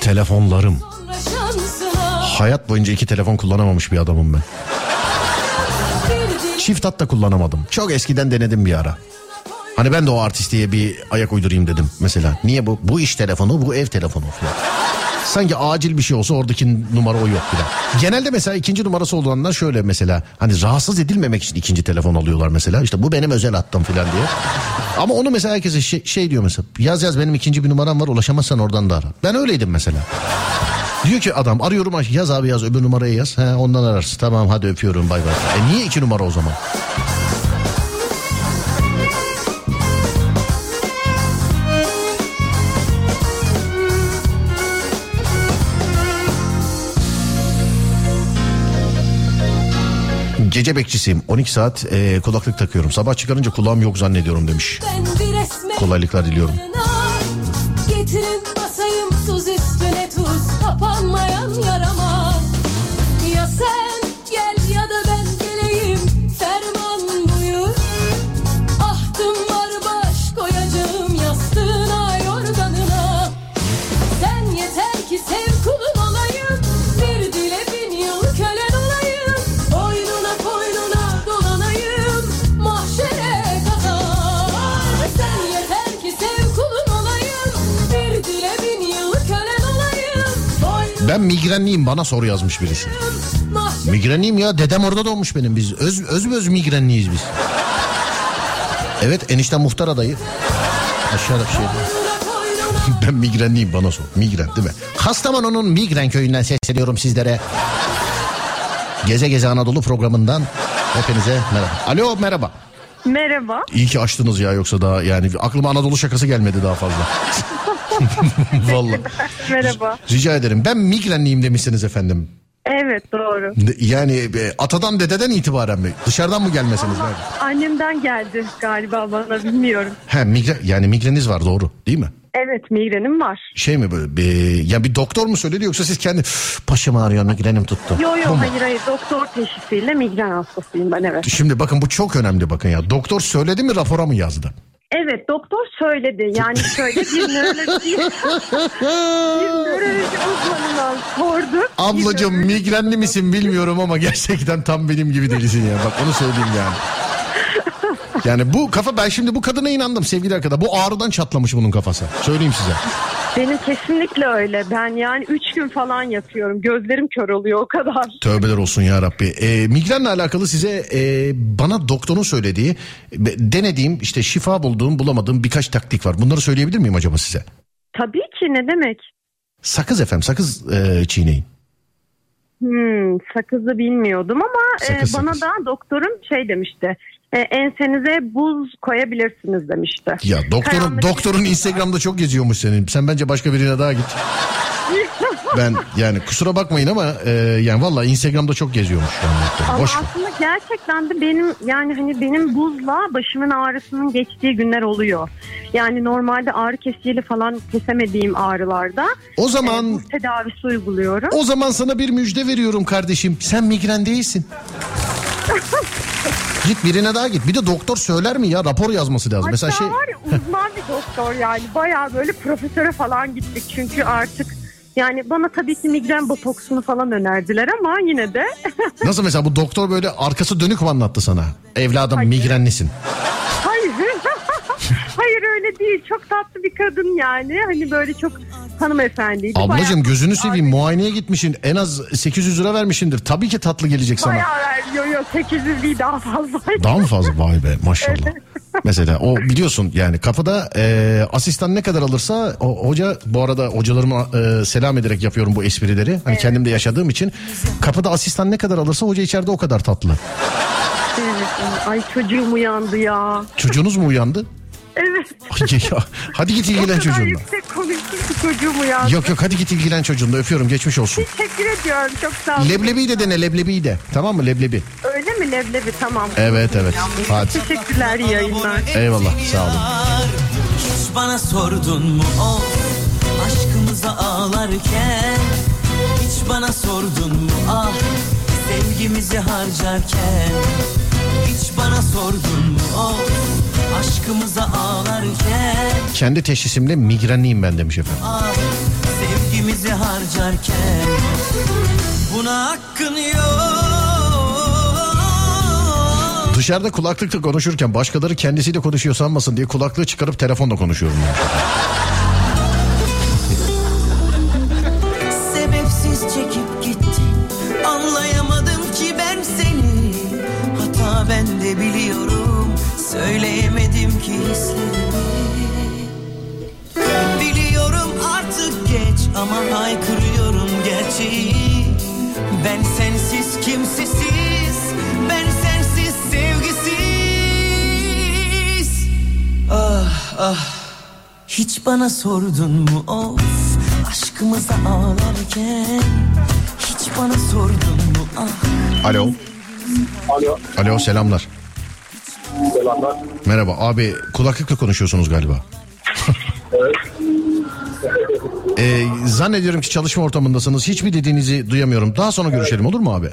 Telefonlarım. 0.00 0.80
Hayat 2.38 2.68
boyunca 2.68 2.92
iki 2.92 3.06
telefon 3.06 3.36
kullanamamış 3.36 3.92
bir 3.92 3.98
adamım 3.98 4.34
ben. 4.34 4.42
Çift 6.58 6.84
hat 6.84 7.00
da 7.00 7.08
kullanamadım. 7.08 7.66
Çok 7.70 7.92
eskiden 7.92 8.30
denedim 8.30 8.66
bir 8.66 8.74
ara. 8.74 8.96
Hani 9.76 9.92
ben 9.92 10.06
de 10.06 10.10
o 10.10 10.20
artistliğe 10.20 10.72
bir 10.72 10.98
ayak 11.10 11.32
uydurayım 11.32 11.66
dedim 11.66 11.90
mesela. 12.00 12.38
Niye 12.44 12.66
bu? 12.66 12.78
Bu 12.82 13.00
iş 13.00 13.16
telefonu, 13.16 13.66
bu 13.66 13.74
ev 13.74 13.86
telefonu 13.86 14.24
falan. 14.40 14.52
Sanki 15.28 15.56
acil 15.56 15.96
bir 15.98 16.02
şey 16.02 16.16
olsa 16.16 16.34
oradaki 16.34 16.94
numara 16.94 17.18
o 17.18 17.20
yok 17.20 17.42
bile. 17.52 17.62
Genelde 18.00 18.30
mesela 18.30 18.56
ikinci 18.56 18.84
numarası 18.84 19.16
olanlar 19.16 19.52
şöyle 19.52 19.82
mesela 19.82 20.22
hani 20.38 20.62
rahatsız 20.62 20.98
edilmemek 20.98 21.42
için 21.44 21.56
ikinci 21.56 21.82
telefon 21.82 22.14
alıyorlar 22.14 22.48
mesela. 22.48 22.82
İşte 22.82 23.02
bu 23.02 23.12
benim 23.12 23.30
özel 23.30 23.54
hattım 23.54 23.82
falan 23.82 24.04
diye. 24.12 24.22
Ama 24.98 25.14
onu 25.14 25.30
mesela 25.30 25.54
herkese 25.54 25.80
şey, 25.80 26.04
şey 26.04 26.30
diyor 26.30 26.42
mesela. 26.42 26.66
Yaz 26.78 27.02
yaz 27.02 27.18
benim 27.18 27.34
ikinci 27.34 27.64
bir 27.64 27.68
numaram 27.68 28.00
var 28.00 28.08
ulaşamazsan 28.08 28.58
oradan 28.58 28.90
da 28.90 28.96
ara. 28.96 29.06
Ben 29.24 29.34
öyleydim 29.34 29.70
mesela. 29.70 29.98
Diyor 31.04 31.20
ki 31.20 31.34
adam 31.34 31.62
arıyorum 31.62 31.94
yaz 32.10 32.30
abi 32.30 32.48
yaz 32.48 32.62
öbür 32.64 32.82
numarayı 32.82 33.14
yaz. 33.14 33.38
He, 33.38 33.54
ondan 33.54 33.84
ararsın. 33.84 34.18
Tamam 34.18 34.48
hadi 34.48 34.66
öpüyorum 34.66 35.10
bay 35.10 35.20
bay. 35.24 35.32
E 35.60 35.72
niye 35.72 35.86
iki 35.86 36.00
numara 36.00 36.22
o 36.22 36.30
zaman? 36.30 36.52
Gece 50.58 50.76
bekçisiyim. 50.76 51.22
12 51.28 51.52
saat 51.52 51.92
e, 51.92 52.20
kulaklık 52.20 52.58
takıyorum. 52.58 52.92
Sabah 52.92 53.14
çıkarınca 53.14 53.50
kulağım 53.50 53.82
yok 53.82 53.98
zannediyorum 53.98 54.48
demiş. 54.48 54.80
Kolaylıklar 55.78 56.26
diliyorum. 56.26 56.54
Getirin 57.88 58.42
basayım 58.56 59.08
tuz 59.26 59.48
üstüne 59.48 60.10
tuz 60.16 60.60
Kapanmayan 60.62 61.54
yarama 61.54 62.07
migrenliyim 91.28 91.86
bana 91.86 92.04
soru 92.04 92.26
yazmış 92.26 92.60
birisi. 92.60 92.88
Migrenliyim 93.90 94.38
ya 94.38 94.58
dedem 94.58 94.84
orada 94.84 95.04
doğmuş 95.04 95.36
benim 95.36 95.56
biz. 95.56 95.72
Öz, 95.72 96.02
öz 96.02 96.32
öz 96.32 96.48
migrenliyiz 96.48 97.12
biz. 97.12 97.20
Evet 99.02 99.30
enişten 99.32 99.60
muhtar 99.60 99.88
adayı. 99.88 100.16
Aşağıda 101.14 101.42
bir 101.42 101.52
şey 101.52 101.60
Ben 103.06 103.14
migrenliyim 103.14 103.72
bana 103.72 103.90
sor. 103.90 104.04
Migren 104.16 104.48
değil 104.56 104.66
mi? 104.66 104.72
Kastamonu'nun 104.96 105.66
Migren 105.66 106.10
köyünden 106.10 106.42
sesleniyorum 106.42 106.98
sizlere. 106.98 107.40
Geze 109.06 109.28
Geze 109.28 109.48
Anadolu 109.48 109.82
programından 109.82 110.42
hepinize 110.94 111.40
merhaba. 111.52 111.70
Alo 111.86 112.16
merhaba. 112.20 112.50
Merhaba. 113.04 113.60
İyi 113.72 113.86
ki 113.86 114.00
açtınız 114.00 114.40
ya 114.40 114.52
yoksa 114.52 114.80
daha 114.80 115.02
yani 115.02 115.30
aklıma 115.38 115.70
Anadolu 115.70 115.96
şakası 115.96 116.26
gelmedi 116.26 116.56
daha 116.62 116.74
fazla. 116.74 117.06
Vallahi. 118.72 119.00
Merhaba. 119.50 119.98
Rica 120.10 120.34
ederim. 120.36 120.62
Ben 120.64 120.78
migrenliyim 120.78 121.42
demişsiniz 121.42 121.84
efendim. 121.84 122.28
Evet 122.66 123.12
doğru. 123.12 123.54
Yani 123.80 124.12
e, 124.16 124.52
atadan 124.58 125.00
dededen 125.00 125.30
itibaren 125.30 125.80
mi? 125.80 125.92
Dışarıdan 126.06 126.42
mı 126.42 126.52
gelmesiniz? 126.52 126.98
Nerede? 126.98 127.14
Annemden 127.40 128.02
geldi 128.02 128.44
galiba 128.60 129.12
bana 129.12 129.44
bilmiyorum. 129.44 129.92
He 130.06 130.24
migren 130.24 130.56
yani 130.64 130.88
migreniz 130.88 131.28
var 131.28 131.44
doğru 131.44 131.70
değil 131.86 131.98
mi? 131.98 132.08
Evet 132.34 132.70
migrenim 132.70 133.20
var. 133.20 133.40
Şey 133.54 133.76
mi 133.78 133.90
böyle 133.90 134.16
bir, 134.16 134.64
ya 134.64 134.84
bir 134.84 134.94
doktor 134.94 135.26
mu 135.26 135.36
söyledi 135.36 135.64
yoksa 135.64 135.84
siz 135.84 135.98
kendi 135.98 136.22
başım 136.70 136.96
ağrıyor 136.96 137.24
migrenim 137.24 137.64
tuttu. 137.64 137.96
Yo 138.00 138.12
Bu 138.12 138.18
yo 138.18 138.28
mu? 138.34 138.40
hayır 138.40 138.60
hayır 138.62 138.80
doktor 138.86 139.26
teşhisiyle 139.26 139.94
migren 139.94 140.30
hastasıyım 140.30 140.92
ben 140.92 141.02
evet. 141.02 141.28
Şimdi 141.28 141.58
bakın 141.58 141.82
bu 141.82 141.88
çok 141.88 142.16
önemli 142.16 142.50
bakın 142.50 142.68
ya. 142.68 142.90
Doktor 142.90 143.20
söyledi 143.20 143.62
mi 143.62 143.76
rapora 143.76 144.06
mı 144.06 144.14
yazdı? 144.14 144.50
Evet 144.96 145.28
doktor 145.28 145.58
söyledi 145.78 146.32
yani 146.38 146.58
şöyle 146.58 147.00
bir 147.00 147.28
nöroloji 147.34 147.98
bir 147.98 147.98
nöroloji 149.38 150.18
uzmanından 150.18 150.96
sorduk. 151.16 151.70
Ablacığım 151.78 152.34
nöroloji- 152.34 152.46
migrenli 152.46 152.96
misin 152.96 153.32
bilmiyorum 153.32 153.80
ama 153.80 153.98
gerçekten 153.98 154.62
tam 154.62 154.88
benim 154.88 155.12
gibi 155.12 155.30
delisin 155.30 155.66
ya. 155.66 155.74
Bak 155.84 155.92
onu 156.04 156.12
söyleyeyim 156.12 156.48
yani. 156.56 156.74
Yani 158.24 158.52
bu 158.54 158.70
kafa 158.70 158.96
ben 158.96 159.08
şimdi 159.08 159.34
bu 159.34 159.40
kadına 159.40 159.70
inandım 159.70 160.04
sevgili 160.04 160.34
arkadaşlar. 160.34 160.60
Bu 160.66 160.76
ağrıdan 160.78 161.10
çatlamış 161.10 161.54
bunun 161.54 161.70
kafası. 161.70 162.04
Söyleyeyim 162.22 162.52
size. 162.52 162.72
Benim 163.38 163.58
kesinlikle 163.58 164.26
öyle. 164.26 164.62
Ben 164.70 164.88
yani 164.88 165.24
3 165.28 165.52
gün 165.54 165.68
falan 165.68 166.02
yatıyorum. 166.02 166.60
Gözlerim 166.60 167.08
kör 167.08 167.28
oluyor 167.28 167.60
o 167.60 167.66
kadar. 167.66 168.06
Tövbeler 168.20 168.56
olsun 168.56 168.82
ya 168.82 169.02
Rabbi. 169.02 169.24
Ee, 169.40 169.66
migrenle 169.68 170.08
alakalı 170.08 170.46
size 170.46 170.82
e, 170.94 171.32
bana 171.34 171.88
doktorun 171.88 172.22
söylediği, 172.22 172.76
denediğim 173.38 173.98
işte 174.02 174.22
şifa 174.22 174.62
bulduğum 174.62 174.98
bulamadığım 174.98 175.44
birkaç 175.44 175.68
taktik 175.68 176.06
var. 176.06 176.16
Bunları 176.18 176.40
söyleyebilir 176.40 176.78
miyim 176.78 176.94
acaba 176.94 177.16
size? 177.18 177.44
Tabii 177.92 178.18
ki 178.40 178.46
ne 178.48 178.68
demek? 178.68 179.00
Sakız 179.62 180.00
efendim 180.00 180.22
sakız 180.22 180.72
e, 180.72 181.04
çiğneyin. 181.04 181.44
Hmm, 182.58 183.18
sakızı 183.34 183.78
bilmiyordum 183.78 184.38
ama 184.42 184.62
e, 184.82 184.84
Sakız, 184.84 185.14
bana 185.14 185.34
sakız. 185.34 185.42
da 185.42 185.66
doktorum 185.66 186.12
şey 186.28 186.48
demişti. 186.48 186.96
E, 187.32 187.38
ensenize 187.38 188.34
buz 188.34 188.74
koyabilirsiniz 188.82 189.68
demişti. 189.68 190.16
Ya 190.24 190.38
doktorun 190.50 190.78
Karanlık- 190.80 191.02
doktorun 191.02 191.44
Instagram'da 191.44 191.98
çok 191.98 192.18
geziyormuş 192.18 192.58
senin. 192.58 192.86
Sen 192.86 193.08
bence 193.08 193.28
başka 193.28 193.52
birine 193.52 193.78
daha 193.78 193.92
git. 193.92 194.04
Ben 195.56 195.74
yani 195.96 196.20
kusura 196.20 196.56
bakmayın 196.56 196.86
ama 196.86 197.04
e, 197.24 197.30
yani 197.62 197.82
valla 197.82 198.04
Instagram'da 198.04 198.54
çok 198.54 198.74
geziyormuş. 198.74 199.10
Yani 199.24 199.34
doktor. 199.50 199.64
Ama 199.74 199.82
Boş 199.82 199.96
ver. 199.96 200.02
aslında 200.10 200.28
gerçekten 200.40 201.10
de 201.10 201.20
benim 201.20 201.46
yani 201.66 201.94
hani 201.94 202.20
benim 202.20 202.54
buzla 202.54 202.98
başımın 203.14 203.50
ağrısının 203.50 204.12
geçtiği 204.12 204.56
günler 204.56 204.82
oluyor. 204.82 205.28
Yani 205.72 206.04
normalde 206.04 206.52
ağrı 206.52 206.76
kesiciyle 206.76 207.22
falan 207.22 207.60
kesemediğim 207.72 208.36
ağrılarda 208.36 209.06
O 209.36 209.48
zaman 209.48 209.92
buz 209.92 210.08
tedavisi 210.08 210.66
uyguluyorum. 210.66 211.28
o 211.32 211.44
zaman 211.44 211.70
sana 211.70 211.98
bir 211.98 212.10
müjde 212.10 212.46
veriyorum 212.46 212.84
kardeşim. 212.84 213.36
Sen 213.40 213.64
migren 213.64 214.06
değilsin. 214.06 214.46
git 216.68 216.84
birine 216.84 217.14
daha 217.14 217.28
git. 217.28 217.46
Bir 217.46 217.54
de 217.54 217.66
doktor 217.66 217.96
söyler 217.96 218.38
mi 218.38 218.48
ya? 218.48 218.64
Rapor 218.64 218.90
yazması 218.90 219.28
lazım. 219.30 219.42
Hatta 219.42 219.50
Mesela 219.50 219.72
şey 219.72 219.86
var 219.86 220.08
ya 220.08 220.16
uzman 220.38 220.70
bir 220.76 220.92
doktor 220.94 221.34
yani 221.34 221.62
bayağı 221.74 222.14
böyle 222.14 222.32
profesöre 222.32 222.92
falan 222.92 223.34
gittik 223.34 223.64
çünkü 223.74 224.02
artık 224.04 224.46
yani 224.96 225.30
bana 225.30 225.48
tabii 225.48 225.74
ki 225.74 225.88
migren 225.88 226.28
botoksunu 226.28 226.82
falan 226.82 227.12
önerdiler 227.12 227.68
ama 227.80 227.96
yine 228.08 228.34
de 228.34 228.44
nasıl 229.04 229.22
mesela 229.22 229.44
bu 229.44 229.56
doktor 229.56 229.90
böyle 229.90 230.10
arkası 230.10 230.60
dönük 230.60 230.82
mü 230.82 230.88
anlattı 230.88 231.20
sana? 231.20 231.44
Evladım 231.76 232.24
migrenlisin. 232.24 232.90
hayır 233.64 233.92
hayır 235.16 235.42
öyle 235.54 235.78
değil 235.78 236.02
çok 236.08 236.28
tatlı 236.30 236.62
bir 236.62 236.74
kadın 236.74 237.16
yani 237.18 237.58
hani 237.66 237.90
böyle 237.90 238.14
çok 238.14 238.32
hanımefendiydi. 238.80 239.58
Ablacığım 239.58 239.90
Bayağı- 239.90 240.02
gözünü 240.02 240.36
seveyim 240.36 240.68
muayeneye 240.68 241.10
gitmişsin. 241.10 241.56
En 241.62 241.76
az 241.76 242.00
800 242.14 242.60
lira 242.60 242.74
vermişindir. 242.74 243.18
Tabii 243.18 243.48
ki 243.48 243.58
tatlı 243.58 243.88
gelecek 243.88 244.20
sana. 244.20 244.34
Bayağı 244.34 244.78
veriyor 244.88 245.06
yok 245.18 245.26
800 245.32 245.82
değil 245.82 245.98
daha 245.98 246.18
fazla. 246.18 246.60
Daha 246.82 246.98
mı 246.98 247.06
fazla? 247.06 247.38
Vay 247.38 247.62
be 247.64 247.76
maşallah. 247.84 248.16
Mesela 248.84 249.18
o 249.18 249.36
biliyorsun 249.36 249.90
yani 249.94 250.18
kafada 250.18 250.70
e, 250.76 251.22
asistan 251.32 251.74
ne 251.74 251.82
kadar 251.82 252.02
alırsa 252.02 252.56
o, 252.60 252.88
hoca 252.88 253.16
bu 253.26 253.42
arada 253.42 253.66
hocalarıma 253.66 254.26
e, 254.60 254.64
selam 254.64 254.98
ederek 254.98 255.22
yapıyorum 255.22 255.56
bu 255.56 255.64
esprileri. 255.64 256.20
Hani 256.24 256.38
kendim 256.38 256.64
de 256.64 256.70
yaşadığım 256.70 257.10
için 257.10 257.32
kapıda 257.80 258.10
asistan 258.10 258.50
ne 258.50 258.58
kadar 258.58 258.78
alırsa 258.78 259.06
hoca 259.06 259.22
içeride 259.22 259.50
o 259.50 259.56
kadar 259.56 259.80
tatlı. 259.80 260.10
Evet, 261.20 261.88
Ay 261.88 262.02
çocuğum 262.14 262.52
uyandı 262.52 262.96
ya. 262.96 263.44
Çocuğunuz 263.56 263.96
mu 263.96 264.06
uyandı? 264.06 264.46
Evet. 264.98 265.26
Ya, 265.92 265.98
hadi 266.32 266.54
git 266.54 266.68
ilgilen 266.68 266.98
çocuğunla. 266.98 267.24
yüksek 267.28 267.74
konuştum 267.74 268.18
ki 268.28 268.34
çocuğum 268.42 268.80
uyandı. 268.80 269.14
Yok 269.14 269.28
yok 269.28 269.38
hadi 269.42 269.56
git 269.56 269.72
ilgilen 269.72 270.02
çocuğunla 270.02 270.36
öpüyorum 270.36 270.68
geçmiş 270.68 270.98
olsun. 270.98 271.24
Teşekkür 271.36 271.66
ediyorum 271.80 272.12
çok 272.22 272.32
sağ 272.46 272.56
olun. 272.56 272.68
Leblebi 272.68 273.08
de 273.08 273.18
dene 273.20 273.40
leblebi 273.40 273.84
de 273.84 273.98
tamam 274.14 274.36
mı 274.36 274.46
leblebi? 274.46 274.82
Öyle 275.14 275.30
mi 275.32 275.50
leblebi 275.52 275.92
tamam. 276.00 276.28
Evet 276.36 276.70
evet 276.76 276.94
hadi 277.28 277.52
Teşekkürler 277.52 278.18
iyi 278.18 278.30
yayınlar. 278.32 278.80
eyvallah 278.94 279.32
sağ 279.52 279.62
olun. 279.64 279.72
Hiç 280.78 281.14
bana 281.14 281.38
sordun 281.38 282.06
mu 282.06 282.22
o 282.40 282.60
aşkımıza 283.46 284.10
ağlarken 284.10 285.38
Hiç 286.20 286.48
bana 286.48 286.72
sordun 286.72 287.36
mu 287.42 287.50
ah 287.70 287.92
sevgimizi 288.68 289.38
harcarken 289.38 290.52
Hiç 291.46 291.76
bana 291.76 292.02
sordun 292.02 292.70
mu 292.72 292.78
o 292.96 293.14
aşkımıza 294.00 294.62
ağlarken 294.62 295.88
Kendi 296.14 296.42
teşhisimle 296.42 296.96
migrenliyim 296.96 297.62
ben 297.62 297.78
demiş 297.78 297.98
efendim. 297.98 298.22
ah 298.26 298.52
sevgimizi 299.20 299.90
harcarken 299.90 301.06
Buna 302.34 302.64
hakkın 302.66 303.16
yok 303.16 303.78
Dışarıda 306.56 306.90
kulaklıkla 306.90 307.40
konuşurken 307.40 307.94
başkaları 307.94 308.34
kendisiyle 308.36 308.80
konuşuyor 308.80 309.14
sanmasın 309.14 309.56
diye 309.56 309.66
kulaklığı 309.66 310.06
çıkarıp 310.06 310.38
telefonla 310.38 310.76
konuşuyorum. 310.76 311.18
ben. 311.26 311.34
Ben 332.78 332.84
sensiz 332.84 333.60
kimsesiz 333.60 334.78
Ben 335.30 335.50
sensiz 335.50 336.14
sevgisiz 336.30 336.88
Ah 339.70 340.34
ah 340.38 340.66
hiç 341.48 341.86
bana 341.86 342.10
sordun 342.10 342.70
mu 342.70 343.04
of 343.06 343.40
Aşkımıza 344.10 344.74
ağlarken 344.74 346.02
Hiç 346.80 347.08
bana 347.18 347.34
sordun 347.50 347.98
mu 348.16 348.28
ah 348.36 348.48
Alo. 349.08 349.30
Alo. 350.28 350.58
Alo 350.78 350.98
selamlar. 350.98 351.48
Selamlar. 352.72 353.16
Merhaba 353.46 353.76
abi 353.78 354.14
kulaklıkla 354.34 354.76
konuşuyorsunuz 354.76 355.28
galiba. 355.28 355.56
Evet. 356.72 356.94
Ee, 358.78 359.04
zannediyorum 359.26 359.80
ki 359.80 359.90
çalışma 359.90 360.24
ortamındasınız. 360.24 360.88
Hiçbir 360.88 361.12
dediğinizi 361.12 361.70
duyamıyorum. 361.70 362.16
Daha 362.16 362.32
sonra 362.32 362.48
görüşelim 362.48 362.86
olur 362.86 363.00
mu 363.00 363.14
abi? 363.14 363.28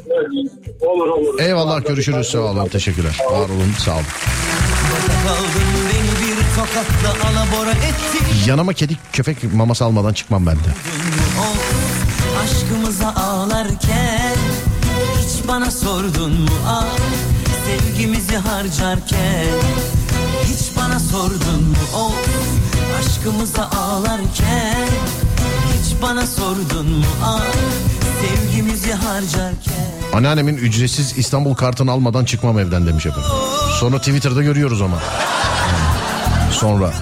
Olur 0.81 1.07
olur. 1.07 1.39
Eyvallah 1.39 1.85
görüşürüz 1.85 2.27
sağ 2.27 2.39
olun 2.39 2.67
teşekkürler. 2.67 3.17
Var 3.31 3.49
olun 3.49 3.71
sağ 3.85 3.93
olun. 3.93 4.03
Yanıma 8.47 8.73
kedi 8.73 8.97
köpek 9.13 9.53
maması 9.53 9.85
almadan 9.85 10.13
çıkmam 10.13 10.45
ben 10.45 10.55
de. 10.55 10.59
Aşkımıza 12.43 13.07
ağlarken 13.09 14.35
Hiç 15.19 15.47
bana 15.47 15.71
sordun 15.71 16.31
mu 16.41 16.49
ah 16.67 16.85
Sevgimizi 17.65 18.35
harcarken 18.35 19.45
Hiç 20.43 20.77
bana 20.77 20.99
sordun 20.99 21.63
mu 21.63 21.75
of 21.95 22.27
Aşkımıza 22.99 23.63
ağlarken 23.63 24.87
bana 26.01 26.27
sordun 26.27 26.89
mu 26.89 27.05
ah 27.23 27.41
Sevgimizi 28.21 28.93
harcarken 28.93 29.73
Anneannemin 30.13 30.57
ücretsiz 30.57 31.17
İstanbul 31.17 31.53
kartını 31.55 31.91
almadan 31.91 32.25
çıkmam 32.25 32.59
evden 32.59 32.87
demiş 32.87 33.05
efendim. 33.05 33.29
Sonra 33.79 33.97
Twitter'da 33.97 34.41
görüyoruz 34.43 34.81
ama. 34.81 34.97
Sonra. 36.51 36.93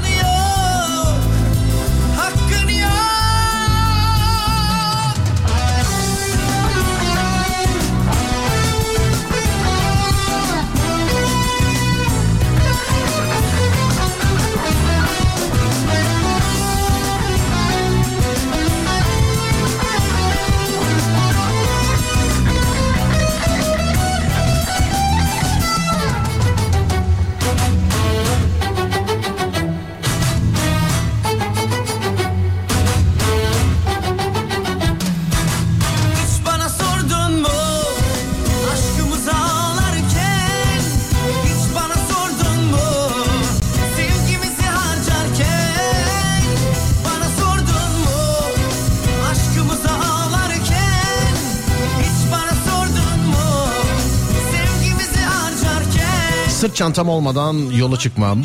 Sırt 56.64 56.76
çantam 56.76 57.10
olmadan 57.10 57.56
yola 57.78 58.00
çıkmam. 58.00 58.44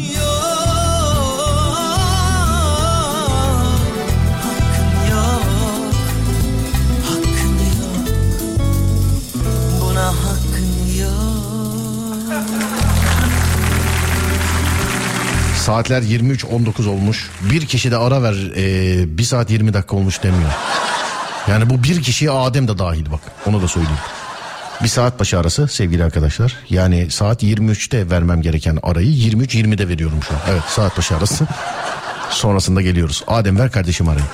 Saatler 15.57 16.03
23.19 16.03 16.89
olmuş. 16.89 17.31
Bir 17.41 17.67
kişi 17.67 17.91
de 17.91 17.97
ara 17.97 18.23
ver 18.23 18.35
ee, 18.57 19.19
1 19.19 19.23
saat 19.23 19.51
20 19.51 19.75
dakika 19.75 19.97
olmuş 19.97 20.23
demiyor. 20.23 20.51
Yani 21.49 21.71
bu 21.71 21.83
bir 21.83 22.03
kişiye 22.03 22.31
Adem 22.31 22.69
de 22.69 22.79
dahil 22.79 23.11
bak 23.11 23.21
onu 23.47 23.63
da 23.63 23.69
söyleyeyim. 23.69 23.99
Bir 24.83 24.89
saat 24.89 25.21
başı 25.21 25.39
arası 25.39 25.69
sevgili 25.69 26.05
arkadaşlar. 26.05 26.57
Yani 26.71 27.11
saat 27.11 27.43
23'te 27.43 28.11
vermem 28.11 28.43
gereken 28.43 28.79
arayı 28.83 29.09
23.20'de 29.09 29.89
veriyorum 29.89 30.21
şu 30.29 30.35
an. 30.35 30.41
Evet 30.51 30.63
saat 30.69 30.99
başı 30.99 31.17
arası. 31.17 31.47
Sonrasında 32.31 32.83
geliyoruz. 32.83 33.25
Adem 33.27 33.59
ver 33.59 33.71
kardeşim 33.73 34.09
arayı. 34.09 34.25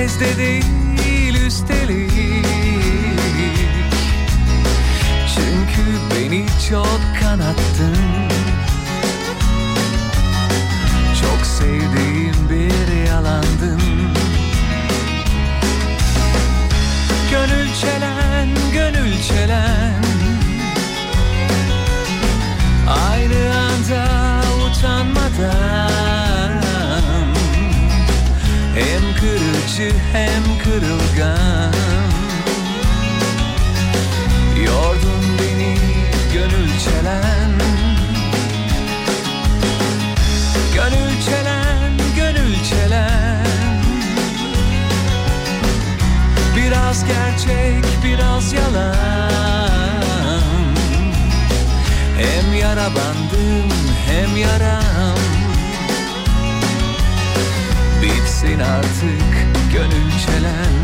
Kez 0.00 0.20
de 0.20 0.36
değil 0.36 1.34
üstelik. 1.46 2.12
Çünkü 5.34 5.84
beni 6.14 6.46
çok 6.70 7.00
kanattın. 7.20 7.96
Çok 11.20 11.46
sevdiğim 11.46 12.50
bir 12.50 13.08
yalandın. 13.08 13.80
Gönül 17.30 17.74
çelen, 17.80 18.48
gönül 18.72 19.22
çelen. 19.22 20.04
Aynı 22.88 23.54
anda 23.58 24.08
utanmadan 24.66 25.89
kırıcı 29.60 29.92
hem 30.12 30.42
kırılgan. 30.64 31.74
Yordun 34.64 35.24
beni 35.38 35.76
gönül 36.32 36.78
çelen. 36.78 37.50
Gönül 40.74 41.22
çelen, 41.24 41.92
gönül 42.16 42.54
çelen. 42.70 43.46
Biraz 46.56 47.04
gerçek, 47.04 47.84
biraz 48.04 48.52
yalan. 48.52 48.94
Hem 52.18 52.54
yara 52.58 52.86
bandım, 52.86 53.70
hem 54.06 54.36
yaram. 54.36 55.18
Bitsin 58.02 58.60
artık 58.60 59.39
gönül 59.72 60.10
çelen 60.26 60.79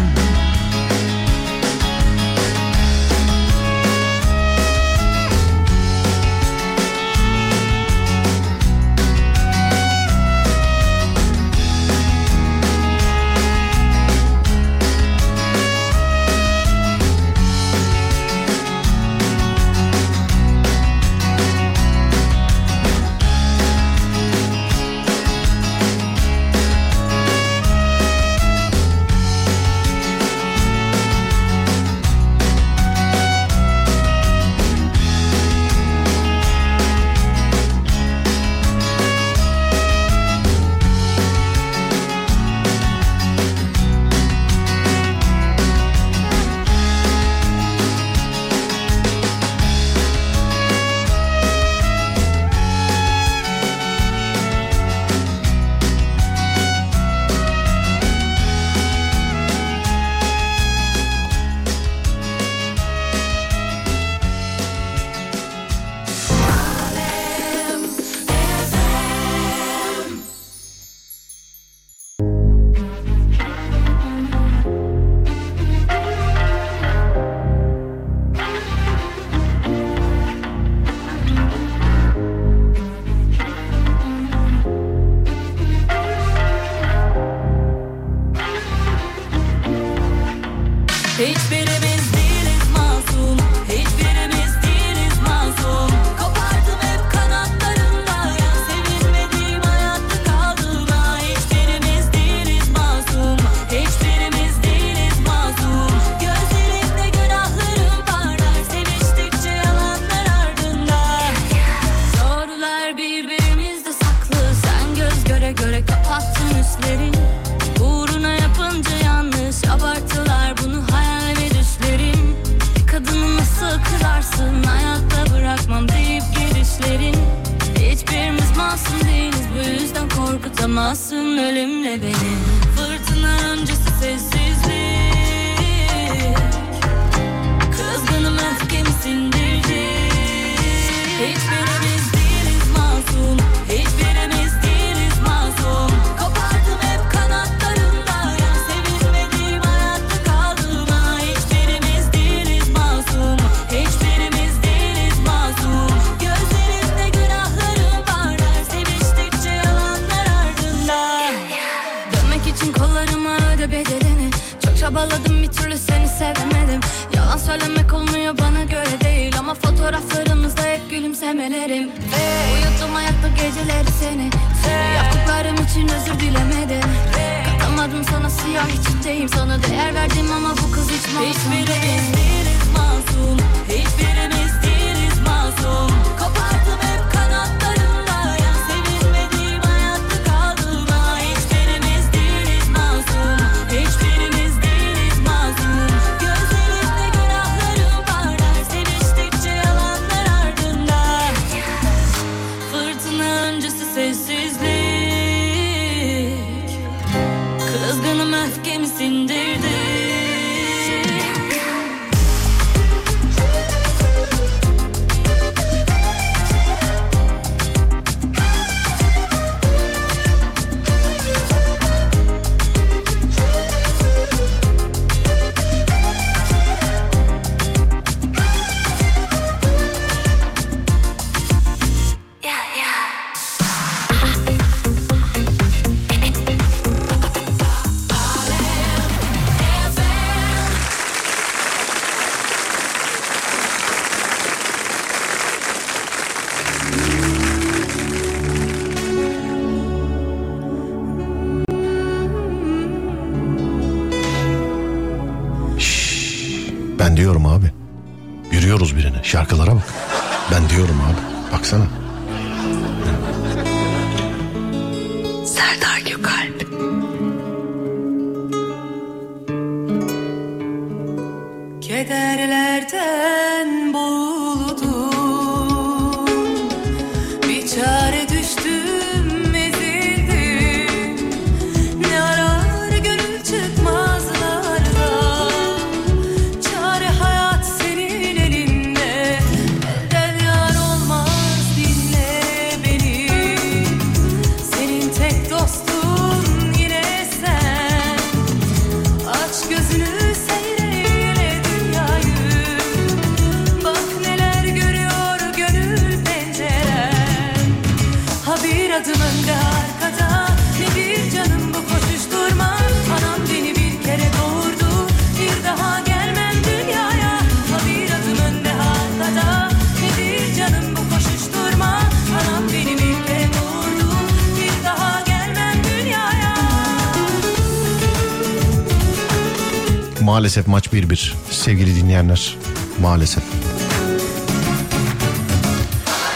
Maalesef 330.56 330.72
maç 330.72 330.86
1-1 330.86 331.32
sevgili 331.50 331.96
dinleyenler. 331.96 332.56
Maalesef. 333.00 333.42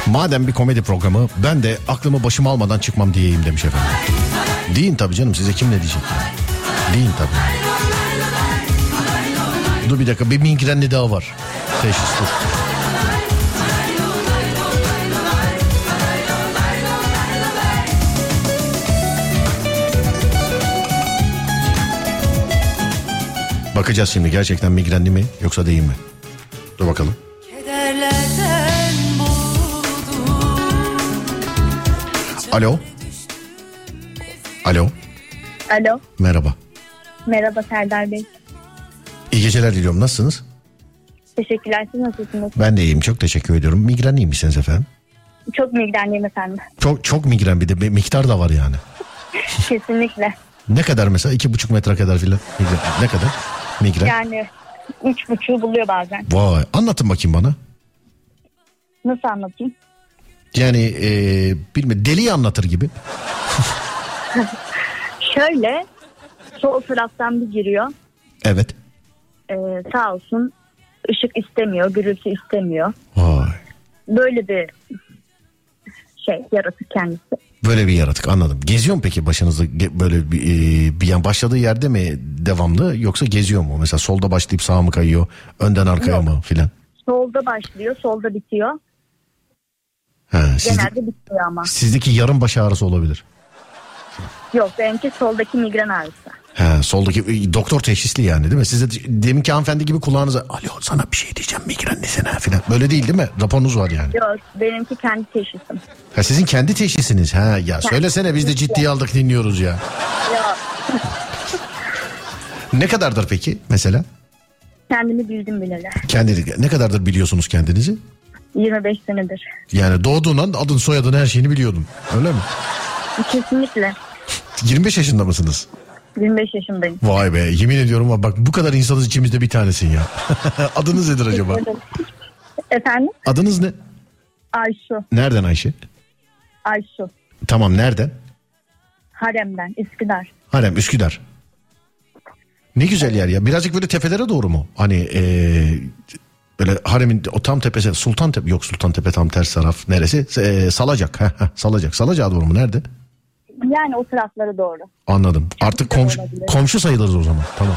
Madem 0.06 0.46
bir 0.46 0.52
komedi 0.52 0.82
programı 0.82 1.28
ben 1.36 1.62
de 1.62 1.78
aklımı 1.88 2.24
başıma 2.24 2.50
almadan 2.50 2.78
çıkmam 2.78 3.14
diyeyim 3.14 3.44
demiş 3.44 3.64
efendim. 3.64 3.88
Deyin 4.74 4.94
tabii 4.94 5.14
canım 5.14 5.34
size 5.34 5.52
kim 5.52 5.70
ne 5.70 5.80
diyecek? 5.80 6.02
Deyin 6.94 7.10
tabii. 7.18 7.28
Dur 9.88 10.00
bir 10.00 10.06
dakika 10.06 10.30
bir 10.30 10.38
migrenli 10.38 10.90
daha 10.90 11.10
var. 11.10 11.34
Teşhis 11.82 12.10
dur. 12.20 12.59
Bakacağız 23.80 24.08
şimdi 24.10 24.30
gerçekten 24.30 24.72
migrenli 24.72 25.10
mi 25.10 25.24
yoksa 25.42 25.66
değil 25.66 25.82
mi? 25.82 25.94
Dur 26.78 26.86
bakalım. 26.86 27.16
Alo. 32.52 32.78
Alo. 34.64 34.88
Alo. 35.70 36.00
Merhaba. 36.18 36.54
Merhaba 37.26 37.62
Serdar 37.62 38.10
Bey. 38.10 38.24
İyi 39.32 39.42
geceler 39.42 39.74
diliyorum. 39.74 40.00
Nasılsınız? 40.00 40.44
Teşekkürler. 41.36 41.86
Siz 41.92 42.00
nasılsınız? 42.00 42.52
Ben 42.56 42.76
de 42.76 42.82
iyiyim. 42.82 43.00
Çok 43.00 43.20
teşekkür 43.20 43.54
ediyorum. 43.54 43.78
Migrenliymişsiniz 43.78 44.56
efendim. 44.56 44.86
Çok 45.52 45.72
migrenliyim 45.72 46.24
efendim. 46.24 46.58
Çok 46.78 47.04
çok 47.04 47.24
migren 47.24 47.60
bir 47.60 47.68
de 47.68 47.80
bir 47.80 47.88
miktar 47.88 48.28
da 48.28 48.38
var 48.38 48.50
yani. 48.50 48.76
Kesinlikle. 49.68 50.34
Ne 50.68 50.82
kadar 50.82 51.08
mesela? 51.08 51.34
iki 51.34 51.52
buçuk 51.52 51.70
metre 51.70 51.96
kadar 51.96 52.18
filan. 52.18 52.38
Ne 53.00 53.08
kadar? 53.08 53.59
Migren. 53.80 54.06
Yani 54.06 54.46
üç 55.04 55.28
buçuğu 55.28 55.62
buluyor 55.62 55.88
bazen. 55.88 56.26
Vay. 56.32 56.64
Anlatın 56.72 57.08
bakayım 57.08 57.34
bana. 57.34 57.54
Nasıl 59.04 59.28
anlatayım? 59.28 59.74
Yani 60.56 60.84
e, 60.84 61.08
bilmiyorum 61.76 62.04
deliyi 62.04 62.32
anlatır 62.32 62.64
gibi. 62.64 62.90
Şöyle 65.34 65.86
sol 66.58 66.80
taraftan 66.80 67.40
bir 67.40 67.52
giriyor. 67.52 67.86
Evet. 68.44 68.74
Ee, 69.50 69.54
sağ 69.92 70.14
olsun 70.14 70.52
ışık 71.10 71.38
istemiyor, 71.38 71.90
gürültü 71.90 72.30
istemiyor. 72.30 72.92
Vay. 73.16 73.48
Böyle 74.08 74.48
bir 74.48 74.70
şey 76.26 76.44
yaratık 76.52 76.90
kendisi. 76.90 77.49
Böyle 77.66 77.86
bir 77.86 77.92
yaratık 77.92 78.28
anladım. 78.28 78.60
Geziyor 78.64 78.96
mu 78.96 79.02
peki 79.04 79.26
başınızda 79.26 79.62
böyle 80.00 80.32
bir, 80.32 80.40
e, 80.42 81.00
bir 81.00 81.06
yan 81.06 81.24
başladığı 81.24 81.58
yerde 81.58 81.88
mi 81.88 82.18
devamlı 82.20 82.96
yoksa 82.96 83.26
geziyor 83.26 83.62
mu? 83.62 83.76
Mesela 83.80 83.98
solda 83.98 84.30
başlayıp 84.30 84.62
sağa 84.62 84.82
mı 84.82 84.90
kayıyor? 84.90 85.26
Önden 85.58 85.86
arkaya 85.86 86.16
Yok. 86.16 86.24
mı 86.24 86.40
filan? 86.40 86.70
Solda 87.06 87.46
başlıyor, 87.46 87.96
solda 88.02 88.34
bitiyor. 88.34 88.70
Ha, 90.26 90.42
sizde- 90.58 90.70
Genelde 90.70 91.06
bitiyor 91.06 91.40
ama. 91.46 91.64
sizdeki 91.64 92.10
yarım 92.10 92.40
baş 92.40 92.56
ağrısı 92.56 92.86
olabilir. 92.86 93.24
Yok 94.54 94.70
benimki 94.78 95.10
soldaki 95.18 95.56
migren 95.56 95.88
ağrısı. 95.88 96.30
He, 96.54 96.82
soldaki 96.82 97.20
e, 97.20 97.52
doktor 97.54 97.80
teşhisli 97.80 98.22
yani 98.22 98.44
değil 98.44 98.54
mi? 98.54 98.66
Size 98.66 98.90
de- 98.90 98.94
deminki 99.22 99.52
hanımefendi 99.52 99.84
gibi 99.84 100.00
kulağınıza 100.00 100.46
alo 100.48 100.80
sana 100.80 101.02
bir 101.12 101.16
şey 101.16 101.36
diyeceğim 101.36 101.62
migren 101.66 102.02
desene 102.02 102.38
falan. 102.38 102.62
Böyle 102.70 102.90
değil 102.90 103.02
değil 103.02 103.14
mi? 103.18 103.28
Raporunuz 103.40 103.76
var 103.76 103.90
yani. 103.90 104.16
Yok 104.16 104.36
benimki 104.60 104.96
kendi 104.96 105.24
teşhisim. 105.32 105.80
Ha, 106.16 106.22
sizin 106.22 106.44
kendi 106.44 106.74
teşhisiniz. 106.74 107.34
Ha 107.34 107.58
ya 107.64 107.80
söylesene 107.82 108.34
biz 108.34 108.46
de 108.46 108.56
ciddiye 108.56 108.88
aldık 108.88 109.14
dinliyoruz 109.14 109.60
ya. 109.60 109.78
Yok 110.34 110.56
Ne 112.72 112.86
kadardır 112.86 113.26
peki 113.28 113.58
mesela? 113.68 114.04
kendimi 114.88 115.28
bildim 115.28 115.62
bileli. 115.62 115.88
Kendi 116.08 116.54
ne 116.58 116.68
kadardır 116.68 117.06
biliyorsunuz 117.06 117.48
kendinizi? 117.48 117.96
25 118.54 118.98
senedir. 119.06 119.42
Yani 119.72 120.04
doğduğundan 120.04 120.52
adın 120.52 120.76
soyadın 120.76 121.12
her 121.12 121.26
şeyini 121.26 121.50
biliyordum. 121.50 121.86
Öyle 122.16 122.28
mi? 122.32 122.38
Kesinlikle. 123.32 123.92
25 124.64 124.96
yaşında 124.98 125.24
mısınız? 125.24 125.66
25 126.16 126.54
yaşındayım. 126.54 126.98
Vay 127.02 127.32
be 127.34 127.38
yemin 127.40 127.76
ediyorum 127.76 128.22
bak 128.22 128.34
bu 128.38 128.52
kadar 128.52 128.72
insanız 128.72 129.06
içimizde 129.06 129.40
bir 129.40 129.48
tanesin 129.48 129.90
ya. 129.90 130.02
Adınız 130.76 131.08
nedir 131.08 131.26
acaba? 131.26 131.56
Efendim? 132.70 133.10
Adınız 133.26 133.60
ne? 133.60 133.68
Ayşu. 134.52 135.04
Nereden 135.12 135.44
Ayşe? 135.44 135.72
Ayşu. 136.64 137.10
Tamam 137.46 137.76
nereden? 137.76 138.10
Harem'den. 139.12 139.74
Üsküdar. 139.78 140.32
Harem 140.48 140.76
Üsküdar. 140.76 141.20
Ne 142.76 142.86
güzel 142.86 143.14
yer 143.14 143.28
ya. 143.28 143.46
Birazcık 143.46 143.74
böyle 143.74 143.86
tepelere 143.88 144.28
doğru 144.28 144.48
mu? 144.48 144.66
Hani 144.76 144.96
eee, 144.96 145.80
böyle 146.60 146.78
haremin 146.84 147.22
o 147.32 147.40
tam 147.42 147.60
tepesi 147.60 147.94
Sultan 147.94 148.32
Tepe 148.32 148.50
yok 148.50 148.64
Sultan 148.64 148.92
Tepe 148.92 149.10
tam 149.12 149.28
ters 149.28 149.54
taraf 149.54 149.88
neresi? 149.88 150.26
Eee, 150.36 150.70
Salacak. 150.70 151.18
Salacak. 151.54 151.94
Salacak'a 151.94 152.30
doğru 152.34 152.46
mu? 152.46 152.54
Nerede? 152.54 152.82
Yani 153.68 153.96
o 153.96 154.04
taraflara 154.04 154.58
doğru. 154.58 154.78
Anladım. 155.06 155.48
Artık 155.60 155.90
komşu, 155.90 156.20
komşu 156.48 156.80
sayılırız 156.80 157.16
o 157.16 157.22
zaman. 157.22 157.42
Tamam. 157.58 157.76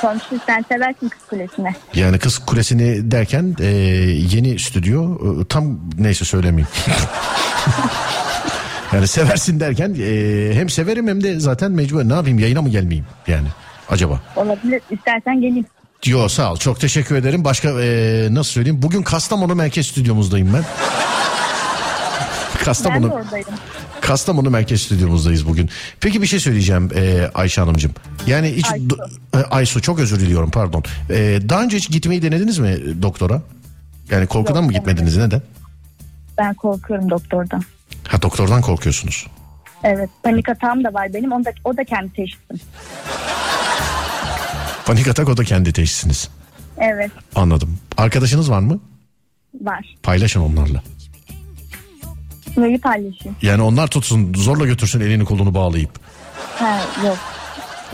Komşu 0.00 0.38
sen 0.46 0.64
seversin 0.68 1.08
kız 1.08 1.20
kulesine. 1.30 1.74
Yani 1.94 2.18
kız 2.18 2.38
kulesini 2.38 3.10
derken 3.10 3.56
eee, 3.58 3.66
yeni 4.32 4.58
stüdyo 4.58 5.18
eee, 5.38 5.44
tam 5.48 5.78
neyse 5.98 6.24
söylemeyeyim. 6.24 6.68
yani 8.92 9.08
seversin 9.08 9.60
derken 9.60 9.94
eee, 9.94 10.54
hem 10.54 10.70
severim 10.70 11.08
hem 11.08 11.22
de 11.22 11.40
zaten 11.40 11.72
mecbur 11.72 12.08
ne 12.08 12.12
yapayım 12.14 12.38
yayına 12.38 12.62
mı 12.62 12.68
gelmeyeyim 12.68 13.06
yani 13.26 13.48
acaba? 13.90 14.20
Olabilir. 14.36 14.82
İstersen 14.90 15.40
geleyim. 15.40 15.64
Yo 16.06 16.28
sağ 16.28 16.52
ol 16.52 16.56
çok 16.56 16.80
teşekkür 16.80 17.16
ederim. 17.16 17.44
Başka 17.44 17.80
eee, 17.82 18.28
nasıl 18.34 18.50
söyleyeyim 18.50 18.82
bugün 18.82 19.02
Kastamonu 19.02 19.54
merkez 19.54 19.86
stüdyomuzdayım 19.86 20.54
ben. 20.54 20.62
Ben 20.62 22.60
de 22.60 22.64
Kastamonu, 22.64 23.12
oradayım. 23.12 23.46
Kastamonu 24.00 24.50
merkez 24.50 24.82
stüdyomuzdayız 24.82 25.46
bugün. 25.48 25.70
Peki 26.00 26.22
bir 26.22 26.26
şey 26.26 26.40
söyleyeceğim 26.40 26.90
eee, 26.94 27.30
Ayşe 27.34 27.60
Hanımcığım. 27.60 27.92
Yani 28.26 28.52
hiç 28.56 28.70
Aysu. 28.72 28.86
do- 28.88 29.10
e, 29.34 29.44
Aysu 29.44 29.82
çok 29.82 29.98
özür 29.98 30.20
diliyorum 30.20 30.50
pardon. 30.50 30.82
Eee, 31.10 31.48
daha 31.48 31.62
önce 31.62 31.76
hiç 31.76 31.90
gitmeyi 31.90 32.22
denediniz 32.22 32.58
mi 32.58 32.68
e, 32.68 33.02
doktora? 33.02 33.42
Yani 34.10 34.26
korkudan 34.26 34.60
Yok, 34.62 34.66
mı 34.70 34.72
gitmediniz 34.72 35.16
neden? 35.16 35.42
Ben 36.38 36.54
korkuyorum 36.54 37.10
doktordan. 37.10 37.62
Ha 38.08 38.22
doktordan 38.22 38.62
korkuyorsunuz. 38.62 39.26
Evet. 39.84 40.10
Panik 40.22 40.48
atağım 40.48 40.84
da 40.84 40.94
var 40.94 41.14
benim. 41.14 41.32
O 41.32 41.44
da, 41.44 41.52
o 41.64 41.76
da 41.76 41.84
kendi 41.84 42.12
teşhisim. 42.12 42.60
Panik 44.86 45.08
atak 45.08 45.28
o 45.28 45.36
da 45.36 45.44
kendi 45.44 45.72
teşhisiniz. 45.72 46.28
Evet. 46.78 47.10
Anladım. 47.34 47.78
Arkadaşınız 47.96 48.50
var 48.50 48.60
mı? 48.60 48.80
Var. 49.60 49.94
Paylaşın 50.02 50.40
onlarla. 50.40 50.82
Neyi 52.56 52.80
paylaşayım? 52.80 53.36
Yani 53.42 53.62
onlar 53.62 53.86
tutsun 53.86 54.34
zorla 54.34 54.66
götürsün 54.66 55.00
elini 55.00 55.24
kolunu 55.24 55.54
bağlayıp. 55.54 55.90
Ha, 56.58 56.80
yok. 57.06 57.16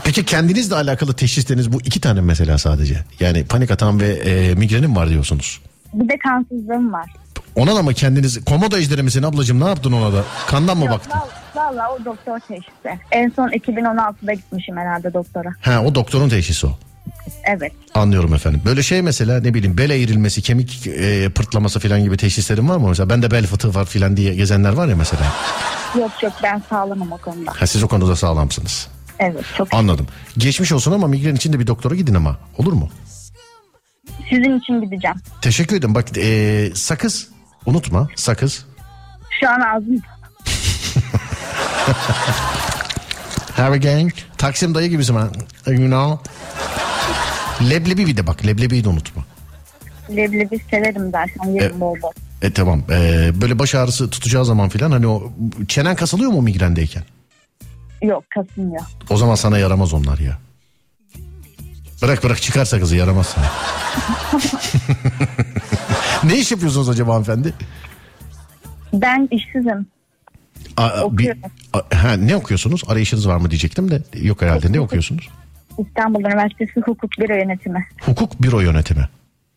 Peki 0.04 0.24
kendinizle 0.24 0.74
alakalı 0.74 1.14
teşhisleriniz 1.14 1.72
bu 1.72 1.80
iki 1.80 2.00
tane 2.00 2.20
mesela 2.20 2.58
sadece. 2.58 3.04
Yani 3.20 3.44
panik 3.44 3.70
atan 3.70 4.00
ve 4.00 4.08
e, 4.12 4.54
migrenim 4.54 4.96
var 4.96 5.08
diyorsunuz. 5.08 5.60
Bir 5.94 6.08
de 6.08 6.18
kansızlığım 6.18 6.92
var. 6.92 7.10
Ona 7.56 7.74
da 7.76 7.82
mı 7.82 7.94
kendiniz 7.94 8.44
komodo 8.44 8.76
ejderi 8.76 9.02
misin 9.02 9.22
ablacığım 9.22 9.60
ne 9.60 9.68
yaptın 9.68 9.92
ona 9.92 10.12
da? 10.12 10.24
Kandan 10.46 10.76
mı 10.78 10.84
Yok, 10.84 10.94
baktın? 10.94 11.10
val- 11.12 11.28
Valla 11.56 11.92
o 11.94 12.04
doktor 12.04 12.38
teşhisi. 12.48 12.98
En 13.10 13.32
son 13.36 13.48
2016'da 13.48 14.32
gitmişim 14.32 14.76
herhalde 14.76 15.14
doktora. 15.14 15.48
Ha 15.60 15.82
o 15.86 15.94
doktorun 15.94 16.28
teşhisi 16.28 16.66
o. 16.66 16.78
Evet. 17.44 17.72
Anlıyorum 17.94 18.34
efendim. 18.34 18.62
Böyle 18.64 18.82
şey 18.82 19.02
mesela 19.02 19.40
ne 19.40 19.54
bileyim 19.54 19.78
bel 19.78 19.90
eğrilmesi, 19.90 20.42
kemik 20.42 20.86
e, 20.86 21.28
pırtlaması 21.28 21.80
falan 21.80 22.02
gibi 22.04 22.16
teşhislerin 22.16 22.68
var 22.68 22.76
mı? 22.76 22.88
Mesela 22.88 23.10
bende 23.10 23.30
bel 23.30 23.46
fıtığı 23.46 23.74
var 23.74 23.84
falan 23.84 24.16
diye 24.16 24.34
gezenler 24.34 24.72
var 24.72 24.88
ya 24.88 24.96
mesela. 24.96 25.22
Yok 25.98 26.22
yok 26.22 26.32
ben 26.42 26.62
sağlamam 26.70 27.12
o 27.12 27.18
konuda. 27.18 27.52
Ha 27.56 27.66
siz 27.66 27.82
o 27.82 27.88
konuda 27.88 28.16
sağlamsınız. 28.16 28.88
Evet 29.18 29.44
çok. 29.56 29.74
Anladım. 29.74 30.06
Geçmiş 30.38 30.72
olsun 30.72 30.92
ama 30.92 31.06
migren 31.06 31.34
için 31.34 31.52
de 31.52 31.58
bir 31.60 31.66
doktora 31.66 31.94
gidin 31.94 32.14
ama. 32.14 32.38
Olur 32.58 32.72
mu? 32.72 32.88
Sizin 34.30 34.58
için 34.58 34.80
gideceğim. 34.80 35.16
Teşekkür 35.42 35.76
ederim. 35.76 35.94
Bak 35.94 36.18
e, 36.18 36.70
sakız 36.74 37.28
unutma 37.66 38.08
sakız. 38.16 38.64
Şu 39.40 39.48
an 39.48 39.60
ağzım 39.60 39.96
Have 43.56 43.74
again. 43.74 44.10
Taksim 44.38 44.74
dayı 44.74 44.90
gibisin 44.90 45.14
ha. 45.14 45.28
You 45.66 45.86
know. 45.86 46.18
Leblebi 47.70 48.06
bir 48.06 48.16
de 48.16 48.26
bak 48.26 48.46
leblebiyi 48.46 48.84
de 48.84 48.88
unutma. 48.88 49.24
leblebi 50.10 50.58
severim 50.70 51.10
zaten 51.10 51.50
yerim 51.50 51.76
E- 51.76 51.80
bol. 51.80 51.96
E 52.42 52.52
tamam. 52.52 52.82
E, 52.90 53.30
böyle 53.40 53.58
baş 53.58 53.74
ağrısı 53.74 54.10
tutacağı 54.10 54.44
zaman 54.44 54.68
filan 54.68 54.90
hani 54.90 55.06
o 55.06 55.32
çenen 55.68 55.96
kasılıyor 55.96 56.30
mu 56.30 56.42
migrendeyken? 56.42 57.02
Yok 58.02 58.24
kasılmıyor. 58.30 58.82
O 59.10 59.16
zaman 59.16 59.34
sana 59.34 59.58
yaramaz 59.58 59.92
onlar 59.92 60.18
ya. 60.18 60.38
Bırak 62.02 62.24
bırak 62.24 62.42
çıkarsa 62.42 62.80
kızı 62.80 62.96
yaramaz 62.96 63.26
sana. 63.26 63.44
ne 66.24 66.38
iş 66.38 66.50
yapıyorsunuz 66.52 66.88
acaba 66.88 67.12
hanımefendi? 67.12 67.54
Ben 68.92 69.28
işsizim. 69.30 69.86
Aa, 70.76 71.18
bir, 71.18 71.32
a- 71.72 72.02
ha, 72.02 72.12
ne 72.12 72.36
okuyorsunuz? 72.36 72.82
Arayışınız 72.86 73.28
var 73.28 73.36
mı 73.36 73.50
diyecektim 73.50 73.90
de 73.90 74.02
yok 74.14 74.42
herhalde. 74.42 74.72
Ne 74.72 74.80
okuyorsunuz? 74.80 75.28
İstanbul 75.78 76.20
Üniversitesi 76.20 76.80
Hukuk 76.80 77.10
Büro 77.18 77.34
Yönetimi. 77.34 77.86
Hukuk 78.00 78.42
büro 78.42 78.60
yönetimi. 78.60 79.08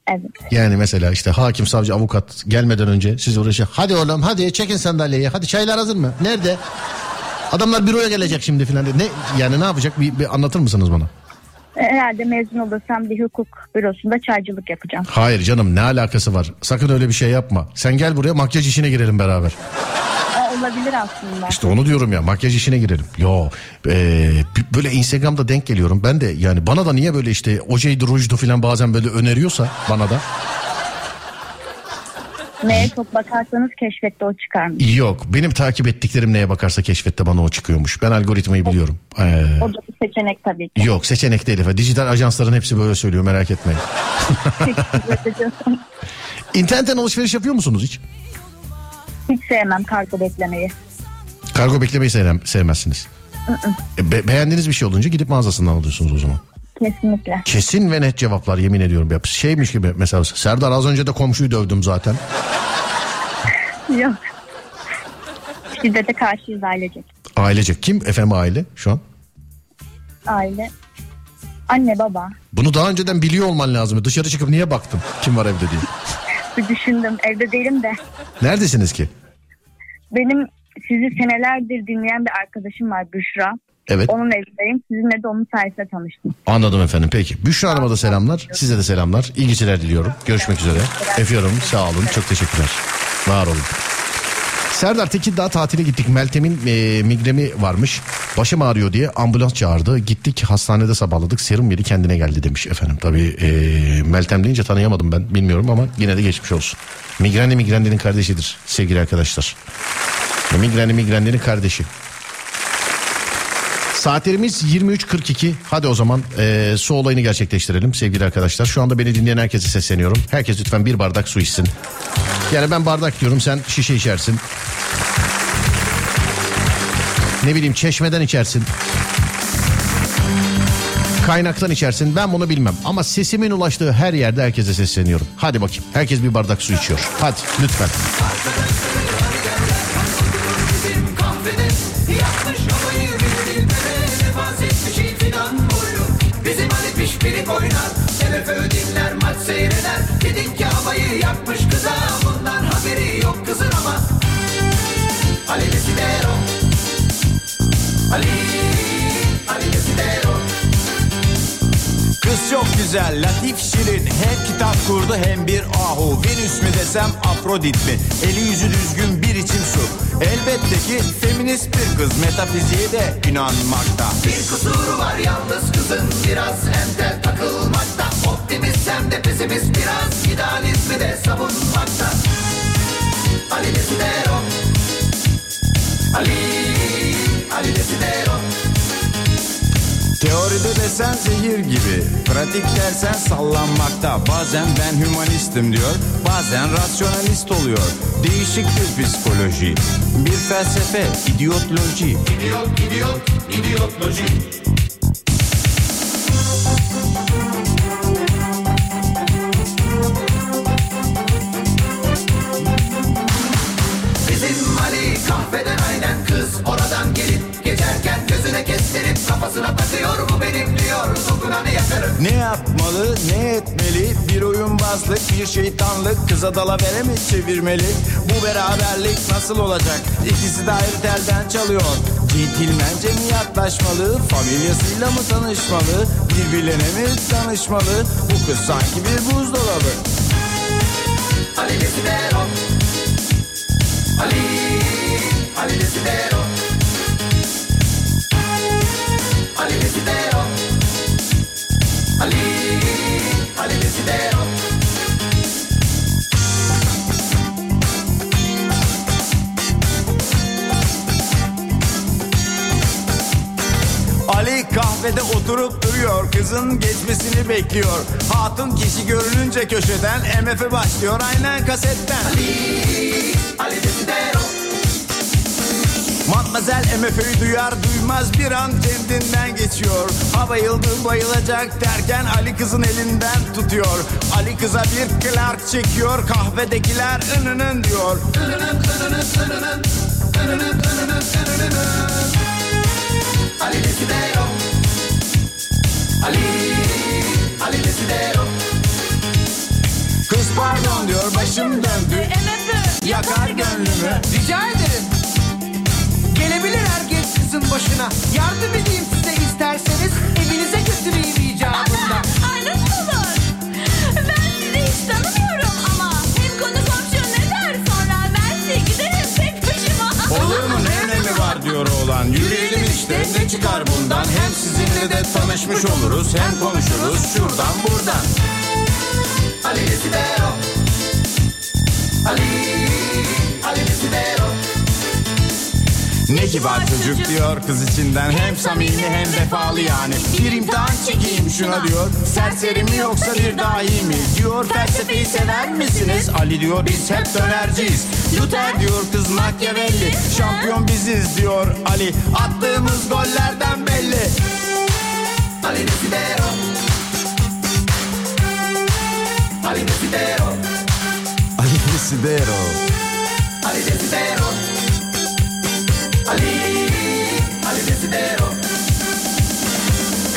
Evet. 0.07 0.51
Yani 0.51 0.77
mesela 0.77 1.11
işte 1.11 1.31
hakim, 1.31 1.67
savcı, 1.67 1.95
avukat 1.95 2.43
gelmeden 2.47 2.87
önce 2.87 3.17
siz 3.17 3.37
uğraşın. 3.37 3.67
Hadi 3.71 3.95
oğlum 3.95 4.21
hadi 4.21 4.53
çekin 4.53 4.77
sandalyeyi. 4.77 5.27
Hadi 5.27 5.47
çaylar 5.47 5.77
hazır 5.77 5.95
mı? 5.95 6.13
Nerede? 6.21 6.55
Adamlar 7.51 7.87
büroya 7.87 8.09
gelecek 8.09 8.41
şimdi 8.41 8.65
filan. 8.65 8.85
Ne 8.85 9.05
yani 9.39 9.59
ne 9.59 9.63
yapacak? 9.63 9.99
Bir, 9.99 10.19
bir 10.19 10.35
anlatır 10.35 10.59
mısınız 10.59 10.91
bana? 10.91 11.03
Herhalde 11.75 12.23
mezun 12.25 12.57
olursam 12.57 13.09
bir 13.09 13.23
hukuk 13.23 13.47
bürosunda 13.75 14.19
çaycılık 14.19 14.69
yapacağım. 14.69 15.05
Hayır 15.09 15.41
canım 15.41 15.75
ne 15.75 15.81
alakası 15.81 16.33
var? 16.33 16.53
Sakın 16.61 16.89
öyle 16.89 17.07
bir 17.07 17.13
şey 17.13 17.29
yapma. 17.29 17.67
Sen 17.75 17.97
gel 17.97 18.17
buraya 18.17 18.33
makyaj 18.33 18.67
işine 18.67 18.89
girelim 18.89 19.19
beraber. 19.19 19.51
Olabilir 20.59 20.93
aslında. 20.93 21.47
İşte 21.49 21.67
onu 21.67 21.85
diyorum 21.85 22.13
ya 22.13 22.21
makyaj 22.21 22.55
işine 22.55 22.77
girelim. 22.77 23.05
Yo 23.17 23.49
e, 23.89 24.31
böyle 24.75 24.91
Instagram'da 24.91 25.47
denk 25.47 25.65
geliyorum. 25.65 26.01
Ben 26.03 26.21
de 26.21 26.25
yani 26.37 26.67
bana 26.67 26.85
da 26.85 26.93
niye 26.93 27.13
böyle 27.13 27.31
işte 27.31 27.61
ojeydi 27.61 28.07
rujdu 28.07 28.37
falan 28.37 28.63
bazen 28.63 28.93
böyle 28.93 29.09
öneriyorsa 29.09 29.69
bana 29.89 30.09
da. 30.09 30.19
Neye 32.63 32.89
çok 32.95 33.13
bakarsanız 33.15 33.69
keşfette 33.79 34.25
o 34.25 34.33
çıkarmış. 34.33 34.97
Yok 34.97 35.21
benim 35.33 35.51
takip 35.51 35.87
ettiklerim 35.87 36.33
neye 36.33 36.49
bakarsa 36.49 36.81
keşfette 36.81 37.25
bana 37.25 37.43
o 37.43 37.49
çıkıyormuş. 37.49 38.01
Ben 38.01 38.11
algoritmayı 38.11 38.65
biliyorum. 38.65 38.99
Ee, 39.19 39.43
O 39.61 39.69
da 39.73 39.77
bir 39.89 40.07
seçenek 40.07 40.43
tabii 40.43 40.69
ki. 40.69 40.87
yok 40.87 41.05
seçenek 41.05 41.47
değil 41.47 41.59
efendim. 41.59 41.77
Dijital 41.77 42.07
ajansların 42.07 42.53
hepsi 42.53 42.77
böyle 42.77 42.95
söylüyor 42.95 43.23
merak 43.23 43.51
etmeyin. 43.51 43.79
İnternetten 46.53 46.97
alışveriş 46.97 47.33
yapıyor 47.33 47.55
musunuz 47.55 47.83
hiç? 47.83 47.99
Hiç 49.29 49.41
sevmem 49.49 49.83
kargo 49.83 50.19
beklemeyi. 50.19 50.71
Kargo 51.53 51.81
beklemeyi 51.81 52.09
sevmem, 52.09 52.41
sevmezsiniz. 52.45 53.07
E, 53.97 54.11
be- 54.11 54.27
beğendiğiniz 54.27 54.67
bir 54.67 54.73
şey 54.73 54.87
olunca 54.87 55.09
gidip 55.09 55.29
mağazasından 55.29 55.71
alıyorsunuz 55.71 56.13
o 56.13 56.17
zaman. 56.17 56.37
Kesinlikle. 56.79 57.41
Kesin 57.45 57.91
ve 57.91 58.01
net 58.01 58.17
cevaplar 58.17 58.57
yemin 58.57 58.81
ediyorum. 58.81 59.11
Ya 59.11 59.19
Şeymiş 59.23 59.71
gibi 59.71 59.93
mesela 59.97 60.23
Serdar 60.23 60.71
az 60.71 60.85
önce 60.85 61.07
de 61.07 61.11
komşuyu 61.11 61.51
dövdüm 61.51 61.83
zaten. 61.83 62.15
Yok. 63.99 64.13
Şiddete 65.81 66.13
karşıyız 66.13 66.63
ailecek. 66.63 67.03
Ailecek 67.35 67.83
kim 67.83 67.97
efendim 68.05 68.33
aile 68.33 68.65
şu 68.75 68.91
an? 68.91 68.99
Aile. 70.27 70.69
Anne 71.69 71.99
baba. 71.99 72.29
Bunu 72.53 72.73
daha 72.73 72.89
önceden 72.89 73.21
biliyor 73.21 73.47
olman 73.47 73.73
lazım. 73.73 74.05
Dışarı 74.05 74.29
çıkıp 74.29 74.49
niye 74.49 74.71
baktın 74.71 74.99
kim 75.21 75.37
var 75.37 75.45
evde 75.45 75.59
diye. 75.59 75.81
Bir 76.57 76.67
düşündüm 76.67 77.17
evde 77.23 77.51
değilim 77.51 77.83
de. 77.83 77.93
Neredesiniz 78.41 78.93
ki? 78.93 79.09
Benim 80.11 80.47
sizi 80.87 81.15
senelerdir 81.17 81.87
dinleyen 81.87 82.25
bir 82.25 82.31
arkadaşım 82.41 82.91
var 82.91 83.05
Büşra. 83.13 83.53
Evet. 83.87 84.09
Onun 84.09 84.31
evindeyim. 84.31 84.81
Sizinle 84.87 85.23
de 85.23 85.27
onun 85.27 85.47
sayesinde 85.55 85.87
tanıştım. 85.87 86.35
Anladım 86.45 86.81
efendim 86.81 87.09
peki. 87.11 87.45
Büşra 87.45 87.69
Hanım'a 87.69 87.89
da 87.89 87.97
selamlar. 87.97 88.47
Size 88.53 88.77
de 88.77 88.83
selamlar. 88.83 89.31
İyi 89.35 89.47
geceler 89.47 89.81
diliyorum. 89.81 90.13
Görüşmek 90.25 90.59
üzere. 90.59 90.79
Öpüyorum. 91.19 91.51
Sağ 91.63 91.83
olun. 91.89 92.05
Çok 92.13 92.27
teşekkürler. 92.27 92.69
Var 93.27 93.47
olun. 93.47 93.57
Serdar 94.75 95.09
Tekirdağ 95.09 95.49
tatile 95.49 95.83
gittik. 95.83 96.09
Meltem'in 96.09 96.59
e, 96.67 97.03
migreni 97.03 97.51
varmış. 97.59 98.01
Başım 98.37 98.61
ağrıyor 98.61 98.93
diye 98.93 99.09
ambulans 99.09 99.53
çağırdı. 99.53 99.97
Gittik 99.97 100.43
hastanede 100.43 100.95
sabahladık. 100.95 101.41
Serum 101.41 101.71
yedi 101.71 101.83
kendine 101.83 102.17
geldi 102.17 102.43
demiş 102.43 102.67
efendim. 102.67 102.97
Tabii 103.01 103.35
e, 103.41 103.47
Meltem 104.03 104.43
deyince 104.43 104.63
tanıyamadım 104.63 105.11
ben 105.11 105.35
bilmiyorum 105.35 105.69
ama 105.69 105.87
yine 105.97 106.17
de 106.17 106.21
geçmiş 106.21 106.51
olsun. 106.51 106.79
Migrenli 107.19 107.55
migrenlerin 107.55 107.97
kardeşidir 107.97 108.57
sevgili 108.65 108.99
arkadaşlar. 108.99 109.55
Migrenli 110.59 110.93
migrenlerin 110.93 111.39
kardeşi. 111.39 111.83
Saatlerimiz 113.93 114.63
23.42. 114.63 115.51
Hadi 115.63 115.87
o 115.87 115.95
zaman 115.95 116.23
e, 116.37 116.75
su 116.77 116.93
olayını 116.93 117.21
gerçekleştirelim 117.21 117.93
sevgili 117.93 118.25
arkadaşlar. 118.25 118.65
Şu 118.65 118.81
anda 118.81 118.99
beni 118.99 119.15
dinleyen 119.15 119.37
herkese 119.37 119.69
sesleniyorum. 119.69 120.17
Herkes 120.31 120.59
lütfen 120.59 120.85
bir 120.85 120.99
bardak 120.99 121.27
su 121.29 121.39
içsin. 121.39 121.67
Yani 122.53 122.71
ben 122.71 122.85
bardak 122.85 123.21
diyorum 123.21 123.41
sen 123.41 123.59
şişe 123.67 123.95
içersin. 123.95 124.39
Ne 127.45 127.55
bileyim 127.55 127.73
çeşmeden 127.73 128.21
içersin. 128.21 128.63
Kaynaktan 131.25 131.71
içersin 131.71 132.15
ben 132.15 132.33
bunu 132.33 132.49
bilmem. 132.49 132.75
Ama 132.85 133.03
sesimin 133.03 133.51
ulaştığı 133.51 133.91
her 133.91 134.13
yerde 134.13 134.43
herkese 134.43 134.73
sesleniyorum. 134.73 135.27
Hadi 135.37 135.61
bakayım 135.61 135.83
herkes 135.93 136.23
bir 136.23 136.33
bardak 136.33 136.61
su 136.61 136.73
içiyor. 136.73 136.99
Hadi 137.19 137.39
lütfen. 137.63 137.89
Bizim 140.83 141.05
kıza 151.69 151.93
Bundan 152.23 152.63
haberi 152.63 153.23
yok 153.23 153.45
kızın 153.45 153.71
ama 153.71 153.95
Ali 155.49 155.71
Desidero 155.71 156.64
Ali 158.15 158.25
Ali 159.47 159.71
Kız 162.21 162.49
çok 162.51 162.65
güzel, 162.77 163.23
latif 163.23 163.59
şirin. 163.59 164.05
Hem 164.05 164.45
kitap 164.47 164.87
kurdu 164.87 165.15
hem 165.25 165.47
bir 165.47 165.61
ahu. 165.61 166.21
Venüs 166.23 166.61
mü 166.61 166.73
desem 166.79 167.09
Afrodit 167.23 167.75
mi? 167.75 167.99
Eli 168.23 168.39
yüzü 168.39 168.69
düzgün 168.69 169.21
bir 169.21 169.35
içim 169.35 169.61
su. 169.73 169.79
Elbette 170.21 170.75
ki 170.87 171.03
feminist 171.21 171.67
bir 171.67 171.97
kız. 171.97 172.19
Metafiziğe 172.19 172.91
de 172.91 173.29
inanmakta. 173.29 174.05
Bir 174.25 174.49
kusuru 174.49 174.97
var 174.97 175.17
yalnız 175.17 175.71
kızın 175.71 176.09
Biraz 176.27 176.67
entel 176.67 177.21
takılmakta. 177.23 178.29
Optimist 178.31 178.89
hem 178.89 179.11
de 179.11 179.21
pesimist 179.21 179.65
Biraz 179.65 180.33
idealizmi 180.33 180.99
de 180.99 181.17
savunmakta. 181.25 182.11
Ali 183.51 183.75
Desidero 183.75 184.39
Ali 186.15 186.74
Ali 187.55 187.75
Desidero 187.75 188.35
Teoride 190.21 190.75
desen 190.83 191.13
zehir 191.13 191.59
gibi 191.59 192.03
Pratik 192.25 192.63
dersen 192.75 193.13
sallanmakta. 193.13 194.19
Bazen 194.27 194.67
ben 194.79 195.05
hümanistim 195.05 195.73
diyor 195.73 195.95
Bazen 196.27 196.71
rasyonalist 196.71 197.51
oluyor. 197.51 197.91
Değişik 198.23 198.65
bir 198.65 199.03
psikoloji 199.03 199.75
Bir 200.25 200.31
felsefe, 200.31 201.07
idiotloji. 201.35 202.09
İdiot, 202.09 202.79
idiot, 202.79 203.21
idiotloji 203.49 204.25
Kafasına 219.45 219.75
takıyor 219.75 220.29
bu 220.29 220.41
benim 220.41 220.79
diyor 220.79 221.17
Dokunanı 221.29 221.69
yakarım. 221.69 222.15
Ne 222.21 222.33
yapmalı 222.33 223.15
ne 223.31 223.49
etmeli? 223.49 224.15
Bir 224.29 224.41
oyunbazlık 224.41 225.19
bir 225.31 225.45
şeytanlık 225.47 226.29
Kıza 226.29 226.55
dalavere 226.55 227.03
mi 227.03 227.13
çevirmeli? 227.29 227.87
Bu 228.23 228.45
beraberlik 228.45 229.19
nasıl 229.31 229.59
olacak? 229.59 230.01
İkisi 230.25 230.67
de 230.67 230.71
ayrı 230.71 231.01
telden 231.01 231.49
çalıyor. 231.49 231.81
Centilmence 232.33 233.07
mi 233.07 233.31
yaklaşmalı 233.31 234.17
Familyasıyla 234.17 235.11
mı 235.11 235.19
tanışmalı? 235.29 236.05
Birbirlerine 236.29 237.01
mi 237.01 237.09
tanışmalı? 237.31 238.05
Bu 238.23 238.45
kız 238.51 238.59
sanki 238.59 238.99
bir 239.05 239.25
buzdolabı. 239.25 239.91
Ali 241.57 241.81
Desidero 241.81 242.39
Ali 244.21 244.41
Ali 245.57 245.81
Desidero 245.81 246.64
Ali 252.21 252.35
Ali 253.57 253.81
Desidero 253.81 254.39
Ali 264.27 264.65
kahvede 264.75 265.21
oturup 265.21 265.83
duruyor 265.83 266.31
Kızın 266.31 266.79
geçmesini 266.79 267.49
bekliyor. 267.49 268.05
Hatun 268.33 268.75
kişi 268.75 269.07
görününce 269.07 269.67
köşeden 269.67 270.21
MF 270.43 270.71
başlıyor 270.71 271.19
aynen 271.23 271.65
kasetten. 271.65 272.25
Ali 273.59 273.83
Desidero 273.83 274.34
Matmazel 276.29 276.83
MF'yi 276.99 277.41
duyar 277.41 277.73
duymaz 277.83 278.33
bir 278.39 278.51
an 278.51 278.71
kendinden 278.81 279.55
geçiyor. 279.55 280.09
Ha 280.33 280.49
bayıldı 280.49 280.87
bayılacak 281.05 281.81
derken 281.81 282.25
Ali 282.25 282.55
kızın 282.55 282.83
elinden 282.83 283.53
tutuyor. 283.55 283.99
Ali 284.37 284.57
kıza 284.57 284.83
bir 284.83 285.21
Clark 285.21 285.67
çekiyor 285.67 286.27
kahvedekiler 286.27 287.21
ınının 287.41 287.83
diyor. 287.83 288.17
Önünün 288.37 288.59
önünün 288.59 289.25
Ali 293.61 293.83
Desidero 293.83 294.45
Ali 296.25 296.39
Ali 297.67 297.83
Desidero 297.83 298.43
Kız 300.29 300.49
pardon 300.57 301.07
diyor 301.07 301.35
başım 301.35 301.71
döndü. 301.73 302.29
Yakar 303.05 303.49
gönlümü. 303.49 304.21
Rica 304.33 304.67
ederim. 304.69 305.14
Gelebilir 306.47 306.77
herkes 306.77 307.33
kızın 307.33 307.61
başına. 307.71 308.09
Yardım 308.35 308.73
edeyim 308.81 309.03
size 309.13 309.33
isterseniz. 309.45 310.11
Evinize 310.41 310.77
götüreyim 310.79 311.55
icabında. 311.55 312.17
Ay 312.53 312.59
nasıl 312.65 313.07
olur? 313.07 313.37
Ben 314.15 314.45
sizi 314.59 314.79
hiç 314.79 315.07
tanımıyorum 315.07 315.75
ama 315.91 316.11
hem 316.37 316.59
konu 316.59 316.85
komşu 316.85 317.21
ne 317.31 317.49
der 317.49 317.75
sonra 317.87 318.17
ben 318.35 318.59
size 318.59 318.75
giderim 318.75 319.29
tek 319.35 319.63
başıma. 319.67 320.35
Olur 320.35 320.63
mu 320.63 320.77
ne 320.83 321.13
önemi 321.13 321.39
var 321.39 321.63
diyor 321.63 321.87
oğlan 321.87 322.25
Yürüyelim 322.25 322.83
işte 322.95 323.27
ne 323.39 323.49
çıkar 323.49 323.83
bundan 323.87 324.25
Hem 324.25 324.53
sizinle 324.53 325.09
de 325.09 325.23
tanışmış 325.33 325.85
oluruz 325.85 326.35
Hem 326.37 326.59
konuşuruz 326.59 327.33
şuradan 327.33 327.75
buradan 327.83 328.25
Ali 329.63 329.87
Desidero 329.87 330.49
Ali 332.27 332.49
Ali 333.63 333.87
Desidero 333.87 334.45
Ne 336.29 336.47
kibar 336.47 336.79
çocuk 336.87 337.29
diyor 337.29 337.61
kız 337.67 337.89
içinden. 337.89 338.31
Hem 338.31 338.57
samimi 338.57 339.01
hem 339.09 339.33
vefalı 339.33 339.81
yani. 339.81 340.15
Bir 340.39 340.51
imtihan 340.51 340.89
çekeyim 341.05 341.49
şuna 341.49 341.87
diyor. 341.87 342.07
Serseri 342.33 342.83
mi 342.83 342.97
yoksa 342.97 343.33
bir 343.33 343.57
dahi 343.57 344.05
mi? 344.05 344.15
Diyor 344.37 344.65
felsefeyi 344.67 345.25
sever 345.25 345.73
misiniz? 345.73 346.29
Ali 346.39 346.59
diyor 346.59 346.85
biz 346.85 347.11
hep 347.11 347.25
dönerciyiz. 347.33 348.05
Luther 348.41 348.79
diyor 348.79 349.03
kız 349.11 349.29
Machiavelli. 349.29 350.11
Şampiyon 350.37 350.87
biziz 350.87 351.37
diyor 351.37 351.67
Ali. 351.85 352.13
Attığımız 352.35 353.09
gollerden 353.09 353.87
belli. 353.87 354.19
Ali 355.63 355.87
Desidero 355.87 356.47
Ali 359.67 359.87
Desidero 359.87 360.53
Ali 361.59 361.71
Desidero 361.93 362.59
Ali 363.65 363.85
Desidero 363.85 364.54
Ali 366.35 366.89
Ali 367.69 367.87
Desidero 367.87 368.45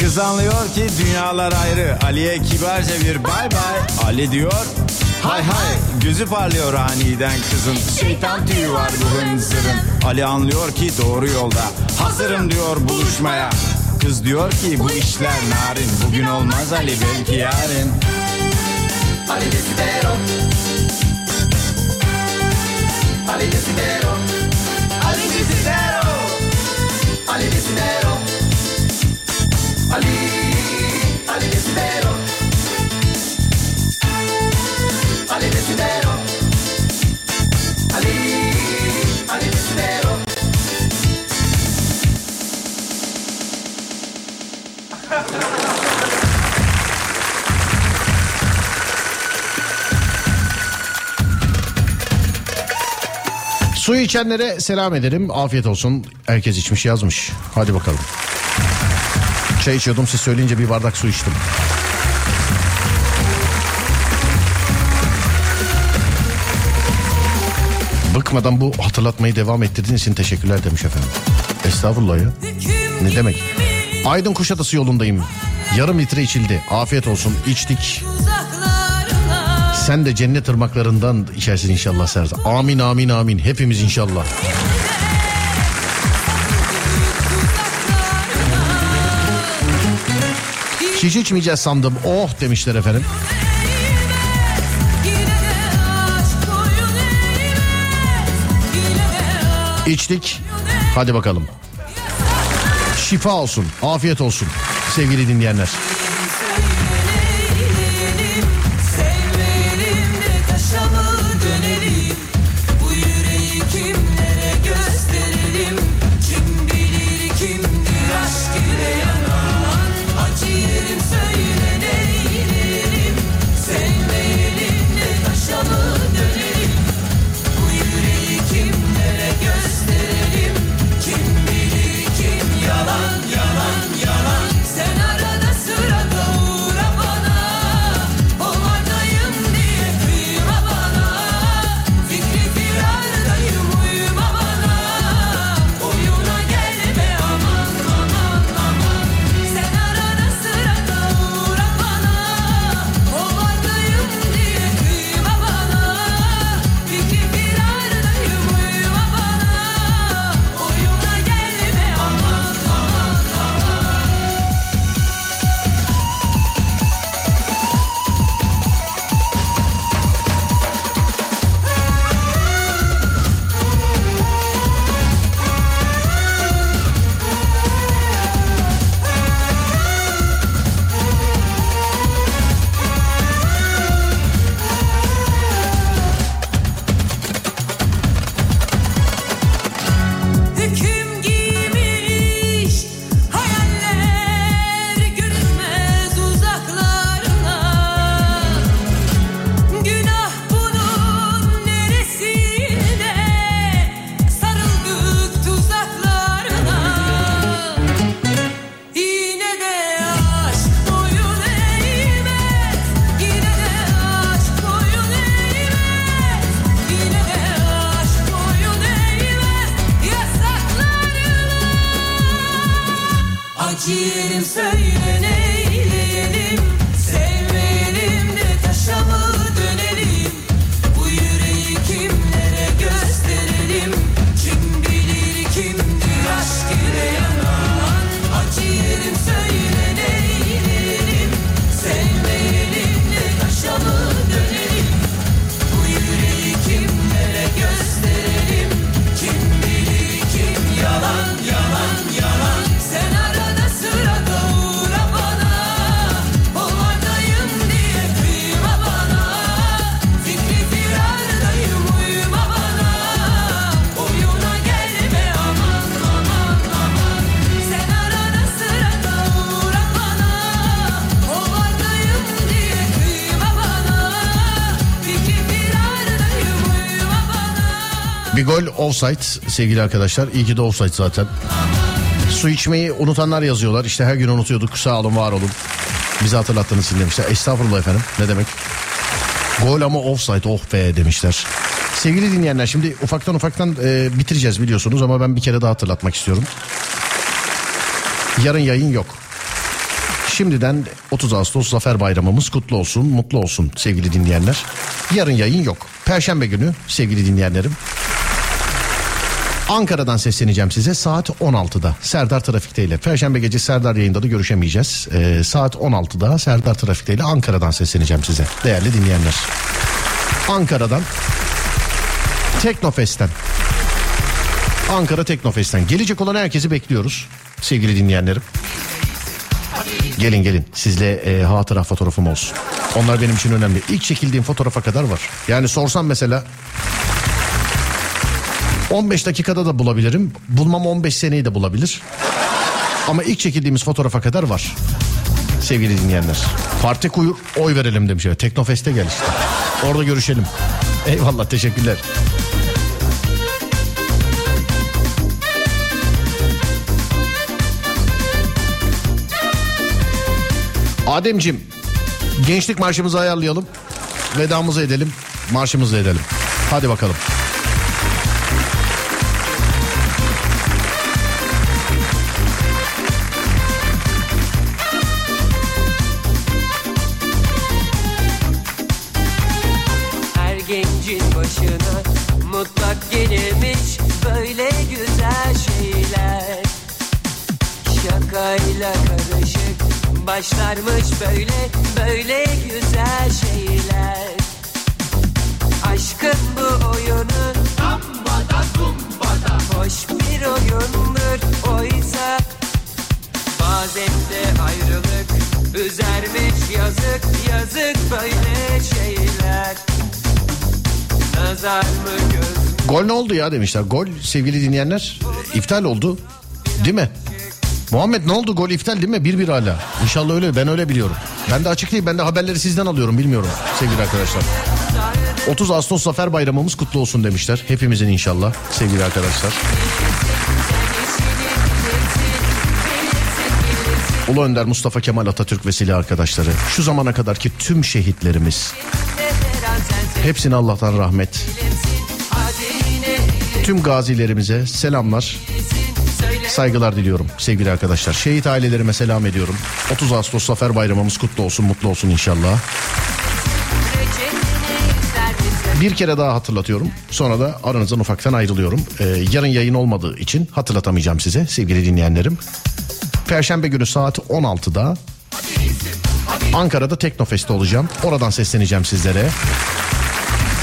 Kız 0.01 0.19
anlıyor 0.19 0.75
ki 0.75 0.87
dünyalar 0.99 1.53
ayrı. 1.63 1.99
Ali'ye 2.05 2.43
kibarca 2.43 3.01
bir 3.01 3.25
bay 3.25 3.51
bay. 3.51 4.07
Ali 4.07 4.33
diyor 4.33 4.67
hay 5.23 5.43
hay 5.43 5.77
Gözü 6.01 6.27
parlıyor 6.27 6.75
aniden 6.75 7.41
kızın. 7.51 7.77
Şeytan 8.01 8.47
tüyü 8.47 8.73
var 8.73 8.91
bu 9.03 9.21
hınzırın. 9.21 10.07
Ali 10.07 10.25
anlıyor 10.25 10.73
ki 10.73 10.91
doğru 11.03 11.29
yolda. 11.29 11.65
Hazırım 11.99 12.51
diyor 12.51 12.77
buluşmaya. 12.89 13.51
Kız 14.03 14.25
diyor 14.25 14.51
ki 14.51 14.79
bu 14.79 14.91
işler 14.91 15.31
narin. 15.51 15.91
Bugün 16.07 16.27
olmaz 16.27 16.73
Ali 16.73 16.93
belki 17.03 17.35
yarın. 17.35 17.91
Ali 19.31 19.53
Desidero 19.53 20.17
Ali 23.29 23.53
desidero, 23.53 24.13
Su 53.89 53.97
içenlere 53.97 54.61
selam 54.61 54.95
ederim. 54.95 55.31
Afiyet 55.31 55.67
olsun. 55.67 56.05
Herkes 56.27 56.59
içmiş 56.59 56.87
yazmış. 56.87 57.31
Hadi 57.55 57.75
bakalım. 57.75 57.99
Çay 59.65 59.77
içiyordum 59.77 60.07
siz 60.07 60.21
söyleyince 60.21 60.59
bir 60.59 60.71
bardak 60.71 60.97
su 60.97 61.09
içtim. 61.09 61.33
Bıkmadan 68.15 68.61
bu 68.61 68.73
hatırlatmayı 68.79 69.37
devam 69.37 69.63
ettirdiğiniz 69.63 70.01
için 70.01 70.15
teşekkürler 70.15 70.65
demiş 70.65 70.85
efendim. 70.85 71.09
Estağfurullah 71.65 72.19
ya. 72.19 72.33
Ne 73.03 73.17
demek? 73.17 73.43
Aydın 74.07 74.35
Kuşadası 74.35 74.77
yolundayım. 74.77 75.25
Yarım 75.77 75.99
litre 75.99 76.23
içildi. 76.23 76.63
Afiyet 76.71 77.07
olsun. 77.07 77.35
İçtik. 77.47 78.05
Sen 79.87 80.07
de 80.07 80.15
cennet 80.15 80.49
ırmaklarından 80.49 81.27
içersin 81.37 81.73
inşallah 81.73 82.07
Serdar. 82.07 82.39
Amin 82.45 82.79
amin 82.79 83.09
amin. 83.09 83.39
Hepimiz 83.39 83.83
inşallah. 83.83 84.25
Hiç 91.03 91.17
içmeyeceğiz 91.17 91.61
sandım. 91.61 91.95
Oh 92.05 92.41
demişler 92.41 92.75
efendim. 92.75 93.05
İçtik. 99.87 100.41
Hadi 100.95 101.15
bakalım. 101.15 101.49
Şifa 103.09 103.31
olsun. 103.31 103.67
Afiyet 103.83 104.21
olsun. 104.21 104.49
Sevgili 104.97 105.29
dinleyenler. 105.29 105.69
Offside 278.79 279.51
sevgili 279.51 279.83
arkadaşlar. 279.83 280.29
İyi 280.29 280.45
ki 280.45 280.57
de 280.57 280.63
offside 280.63 280.89
zaten. 280.89 281.27
Su 282.31 282.49
içmeyi 282.49 282.93
unutanlar 282.93 283.43
yazıyorlar. 283.43 283.85
İşte 283.85 284.05
her 284.05 284.15
gün 284.15 284.29
unutuyorduk. 284.29 284.79
Sağ 284.79 285.01
olun 285.01 285.17
var 285.17 285.33
olun. 285.33 285.51
Bizi 286.25 286.37
hatırlattığınız 286.37 286.87
için 286.87 287.01
demişler. 287.01 287.25
Estağfurullah 287.31 287.79
efendim. 287.79 288.03
Ne 288.19 288.29
demek? 288.29 288.47
Gol 289.63 289.81
ama 289.81 289.99
offside 289.99 290.49
oh 290.49 290.61
be 290.73 290.97
demişler. 290.97 291.47
Sevgili 291.95 292.33
dinleyenler 292.33 292.67
şimdi 292.67 292.97
ufaktan 293.03 293.35
ufaktan 293.35 293.77
e, 293.83 294.19
bitireceğiz 294.19 294.63
biliyorsunuz 294.63 295.03
ama 295.03 295.21
ben 295.21 295.37
bir 295.37 295.41
kere 295.41 295.61
daha 295.61 295.71
hatırlatmak 295.71 296.15
istiyorum. 296.15 296.45
Yarın 298.45 298.59
yayın 298.59 298.93
yok. 298.93 299.07
Şimdiden 300.29 300.85
30 301.11 301.33
Ağustos 301.33 301.69
Zafer 301.69 302.01
Bayramımız 302.01 302.49
kutlu 302.49 302.77
olsun, 302.77 303.07
mutlu 303.07 303.39
olsun 303.39 303.71
sevgili 303.77 304.13
dinleyenler. 304.13 304.65
Yarın 305.15 305.33
yayın 305.33 305.63
yok. 305.63 305.87
Perşembe 306.05 306.47
günü 306.47 306.73
sevgili 306.89 307.27
dinleyenlerim. 307.27 307.73
Ankara'dan 309.69 310.17
sesleneceğim 310.17 310.71
size 310.71 310.95
saat 310.95 311.31
16'da 311.31 311.97
Serdar 312.01 312.41
Trafik'te 312.41 312.85
ile. 312.85 312.97
Perşembe 312.97 313.39
gece 313.39 313.59
Serdar 313.59 313.97
yayında 313.97 314.23
da 314.23 314.27
görüşemeyeceğiz. 314.27 315.09
Ee, 315.13 315.45
saat 315.45 315.75
16'da 315.75 316.39
Serdar 316.39 316.75
Trafik'te 316.75 317.15
ile 317.15 317.23
Ankara'dan 317.23 317.71
sesleneceğim 317.71 318.25
size 318.25 318.47
değerli 318.65 318.95
dinleyenler. 318.95 319.35
Ankara'dan 320.49 321.03
Teknofest'ten. 322.63 323.29
Ankara 324.91 325.25
Teknofest'ten. 325.25 325.87
Gelecek 325.87 326.21
olan 326.21 326.35
herkesi 326.35 326.71
bekliyoruz 326.71 327.27
sevgili 327.61 327.97
dinleyenlerim. 327.97 328.43
Gelin 330.19 330.43
gelin 330.43 330.67
sizle 330.75 331.13
e, 331.13 331.43
hatıra 331.43 331.83
fotoğrafım 331.85 332.27
olsun. 332.27 332.57
Onlar 332.97 333.23
benim 333.23 333.35
için 333.35 333.53
önemli. 333.53 333.83
İlk 333.89 334.03
çekildiğim 334.03 334.45
fotoğrafa 334.45 334.81
kadar 334.81 335.03
var. 335.03 335.21
Yani 335.49 335.69
sorsam 335.69 336.07
mesela 336.07 336.45
15 338.91 339.27
dakikada 339.27 339.67
da 339.67 339.79
bulabilirim. 339.79 340.33
Bulmam 340.49 340.87
15 340.87 341.17
seneyi 341.17 341.45
de 341.45 341.55
bulabilir. 341.55 342.03
Ama 343.09 343.23
ilk 343.23 343.39
çekildiğimiz 343.39 343.85
fotoğrafa 343.85 344.21
kadar 344.21 344.43
var. 344.43 344.75
Sevgili 345.61 346.01
dinleyenler. 346.03 346.39
Parti 346.83 347.09
kuyu 347.09 347.37
oy 347.57 347.75
verelim 347.75 348.09
demiş. 348.09 348.27
Teknofest'e 348.39 348.93
gel 348.93 349.07
işte. 349.07 349.25
Orada 349.87 350.05
görüşelim. 350.05 350.45
Eyvallah 351.07 351.45
teşekkürler. 351.45 351.97
Ademcim 361.07 361.61
gençlik 362.47 362.79
marşımızı 362.79 363.21
ayarlayalım. 363.21 363.67
Vedamızı 364.39 364.83
edelim. 364.83 365.13
Marşımızı 365.53 365.97
edelim. 365.97 366.21
Hadi 366.71 366.89
bakalım. 366.89 367.17
Böyle 391.21 391.69
böyle 391.97 392.45
güzel 392.65 393.31
şeyler 393.31 394.29
Aşkın 395.87 396.41
bu 396.57 396.87
oyunu 396.87 397.55
Sambada 397.79 398.65
zumbada 398.77 399.59
Hoş 399.75 400.09
bir 400.09 400.47
oyundur 400.47 401.69
oysa 401.69 402.39
Bazen 403.61 404.09
de 404.09 404.63
ayrılık 404.63 405.31
üzermiş 405.75 406.77
yazık 406.77 407.25
yazık 407.51 407.97
böyle 408.11 408.81
şeyler 408.95 409.77
Nazar 411.37 411.83
mı 411.83 412.33
göz 412.33 412.69
Gol 412.89 413.03
ne 413.05 413.13
oldu 413.13 413.35
ya 413.35 413.53
demişler. 413.53 413.81
Gol 413.83 414.07
sevgili 414.23 414.63
dinleyenler 414.63 415.21
iptal 415.55 415.85
oldu. 415.85 416.19
Değil 416.85 416.95
mi? 416.95 417.11
Muhammed 417.93 418.27
ne 418.27 418.33
oldu 418.33 418.55
gol 418.55 418.71
iptal 418.71 418.97
değil 418.97 419.09
mi? 419.09 419.17
1-1 419.17 419.47
hala. 419.47 419.79
İnşallah 420.03 420.35
öyle 420.35 420.57
ben 420.57 420.69
öyle 420.69 420.89
biliyorum. 420.89 421.17
Ben 421.51 421.65
de 421.65 421.69
açık 421.69 421.93
değil 421.93 422.07
ben 422.07 422.19
de 422.19 422.23
haberleri 422.23 422.59
sizden 422.59 422.87
alıyorum 422.87 423.19
bilmiyorum 423.19 423.49
sevgili 423.81 424.03
arkadaşlar. 424.03 424.43
30 425.49 425.71
Ağustos 425.71 426.03
Zafer 426.03 426.33
Bayramımız 426.33 426.75
kutlu 426.75 427.01
olsun 427.01 427.25
demişler. 427.25 427.65
Hepimizin 427.69 428.09
inşallah 428.09 428.53
sevgili 428.71 429.05
arkadaşlar. 429.05 429.53
Ulu 434.29 434.43
Önder 434.45 434.65
Mustafa 434.65 435.01
Kemal 435.01 435.27
Atatürk 435.27 435.67
ve 435.67 435.73
silah 435.73 435.99
arkadaşları. 435.99 436.51
Şu 436.77 436.83
zamana 436.83 437.13
kadarki 437.13 437.51
tüm 437.59 437.85
şehitlerimiz. 437.85 438.73
Hepsine 440.23 440.55
Allah'tan 440.55 440.99
rahmet. 440.99 441.47
Tüm 443.65 443.83
gazilerimize 443.83 444.67
selamlar. 444.67 445.37
Saygılar 446.49 446.97
diliyorum 446.97 447.27
sevgili 447.39 447.71
arkadaşlar. 447.71 448.13
Şehit 448.13 448.47
ailelerime 448.47 448.93
selam 448.93 449.27
ediyorum. 449.27 449.57
30 449.93 450.13
Ağustos 450.13 450.45
Zafer 450.45 450.77
Bayramımız 450.77 451.19
kutlu 451.19 451.43
olsun, 451.43 451.67
mutlu 451.67 451.89
olsun 451.89 452.11
inşallah. 452.11 452.59
Bir 455.81 455.95
kere 455.95 456.19
daha 456.19 456.35
hatırlatıyorum. 456.35 456.89
Sonra 457.11 457.41
da 457.41 457.61
aranızdan 457.65 458.01
ufaktan 458.01 458.33
ayrılıyorum. 458.33 458.81
Ee, 459.01 459.05
yarın 459.33 459.47
yayın 459.47 459.75
olmadığı 459.75 460.19
için 460.19 460.49
hatırlatamayacağım 460.53 461.21
size 461.21 461.47
sevgili 461.47 461.85
dinleyenlerim. 461.87 462.39
Perşembe 463.29 463.69
günü 463.69 463.87
saat 463.87 464.19
16'da 464.19 464.97
Ankara'da 466.55 466.97
Teknofest'te 466.99 467.53
olacağım. 467.53 467.89
Oradan 468.05 468.31
sesleneceğim 468.31 468.85
sizlere. 468.85 469.29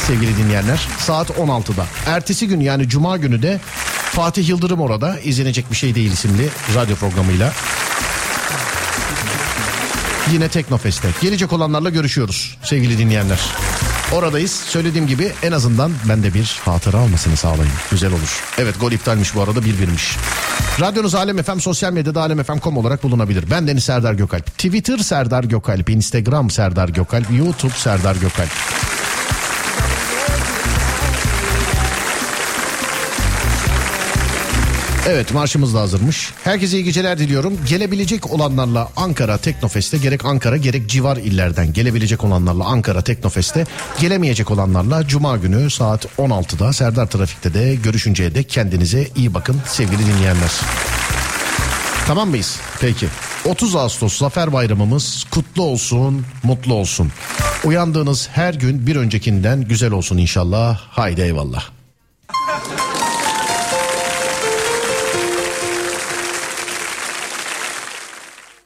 Sevgili 0.08 0.38
dinleyenler 0.38 0.88
saat 1.00 1.30
16'da. 1.30 1.86
Ertesi 2.06 2.48
gün 2.48 2.60
yani 2.60 2.90
cuma 2.90 3.18
günü 3.18 3.42
de 3.42 3.60
Fatih 4.16 4.50
Yıldırım 4.50 4.82
orada 4.82 5.20
izlenecek 5.20 5.72
bir 5.72 5.76
şey 5.76 5.96
değil 5.96 6.12
isimli 6.12 6.50
radyo 6.76 6.96
programıyla. 6.96 7.54
Yine 10.32 10.50
Teknofest'te. 10.50 11.08
Gelecek 11.22 11.54
olanlarla 11.54 11.90
görüşüyoruz 11.90 12.58
sevgili 12.64 12.98
dinleyenler. 12.98 13.40
Oradayız. 14.14 14.52
Söylediğim 14.52 15.08
gibi 15.08 15.32
en 15.44 15.52
azından 15.52 15.92
ben 16.10 16.24
de 16.24 16.34
bir 16.34 16.60
hatıra 16.66 16.98
almasını 16.98 17.38
sağlayın. 17.38 17.74
Güzel 17.92 18.12
olur. 18.12 18.44
Evet 18.58 18.80
gol 18.80 18.92
iptalmiş 18.92 19.36
bu 19.36 19.42
arada 19.42 19.66
bir 19.66 19.80
birmiş. 19.80 20.18
Radyonuz 20.80 21.16
Alem 21.16 21.44
FM 21.44 21.60
sosyal 21.60 21.94
medyada 21.94 22.22
alemfm.com 22.22 22.78
olarak 22.78 23.04
bulunabilir. 23.04 23.46
Ben 23.52 23.68
Deniz 23.68 23.84
Serdar 23.84 24.14
Gökalp. 24.14 24.46
Twitter 24.46 24.98
Serdar 24.98 25.44
Gökalp. 25.44 25.90
Instagram 25.90 26.50
Serdar 26.50 26.90
Gökalp. 26.90 27.32
YouTube 27.32 27.74
Serdar 27.74 28.16
Gökalp. 28.16 28.52
Evet 35.08 35.34
marşımız 35.34 35.76
da 35.76 35.82
hazırmış. 35.82 36.34
Herkese 36.44 36.78
iyi 36.78 36.84
geceler 36.84 37.18
diliyorum. 37.18 37.60
Gelebilecek 37.70 38.32
olanlarla 38.32 38.90
Ankara 38.96 39.38
Teknofest'e 39.38 39.98
gerek 39.98 40.26
Ankara 40.26 40.58
gerek 40.58 40.90
civar 40.90 41.18
illerden 41.18 41.74
gelebilecek 41.74 42.24
olanlarla 42.24 42.66
Ankara 42.66 43.02
Teknofest'e 43.02 43.66
gelemeyecek 44.00 44.52
olanlarla 44.52 45.08
Cuma 45.08 45.38
günü 45.38 45.70
saat 45.70 46.06
16'da 46.06 46.74
Serdar 46.74 47.06
Trafik'te 47.06 47.54
de 47.54 47.76
görüşünceye 47.76 48.36
dek 48.36 48.50
kendinize 48.50 49.08
iyi 49.16 49.34
bakın 49.34 49.62
sevgili 49.68 50.00
dinleyenler. 50.00 50.52
Tamam 52.08 52.30
mıyız? 52.30 52.60
Peki. 52.82 53.08
30 53.46 53.76
Ağustos 53.76 54.18
Zafer 54.18 54.54
Bayramımız 54.54 55.26
kutlu 55.32 55.64
olsun, 55.64 56.26
mutlu 56.44 56.74
olsun. 56.74 57.12
Uyandığınız 57.64 58.30
her 58.32 58.54
gün 58.54 58.88
bir 58.88 58.96
öncekinden 58.96 59.62
güzel 59.62 59.92
olsun 59.92 60.18
inşallah. 60.18 60.80
Haydi 60.90 61.22
eyvallah. 61.22 61.76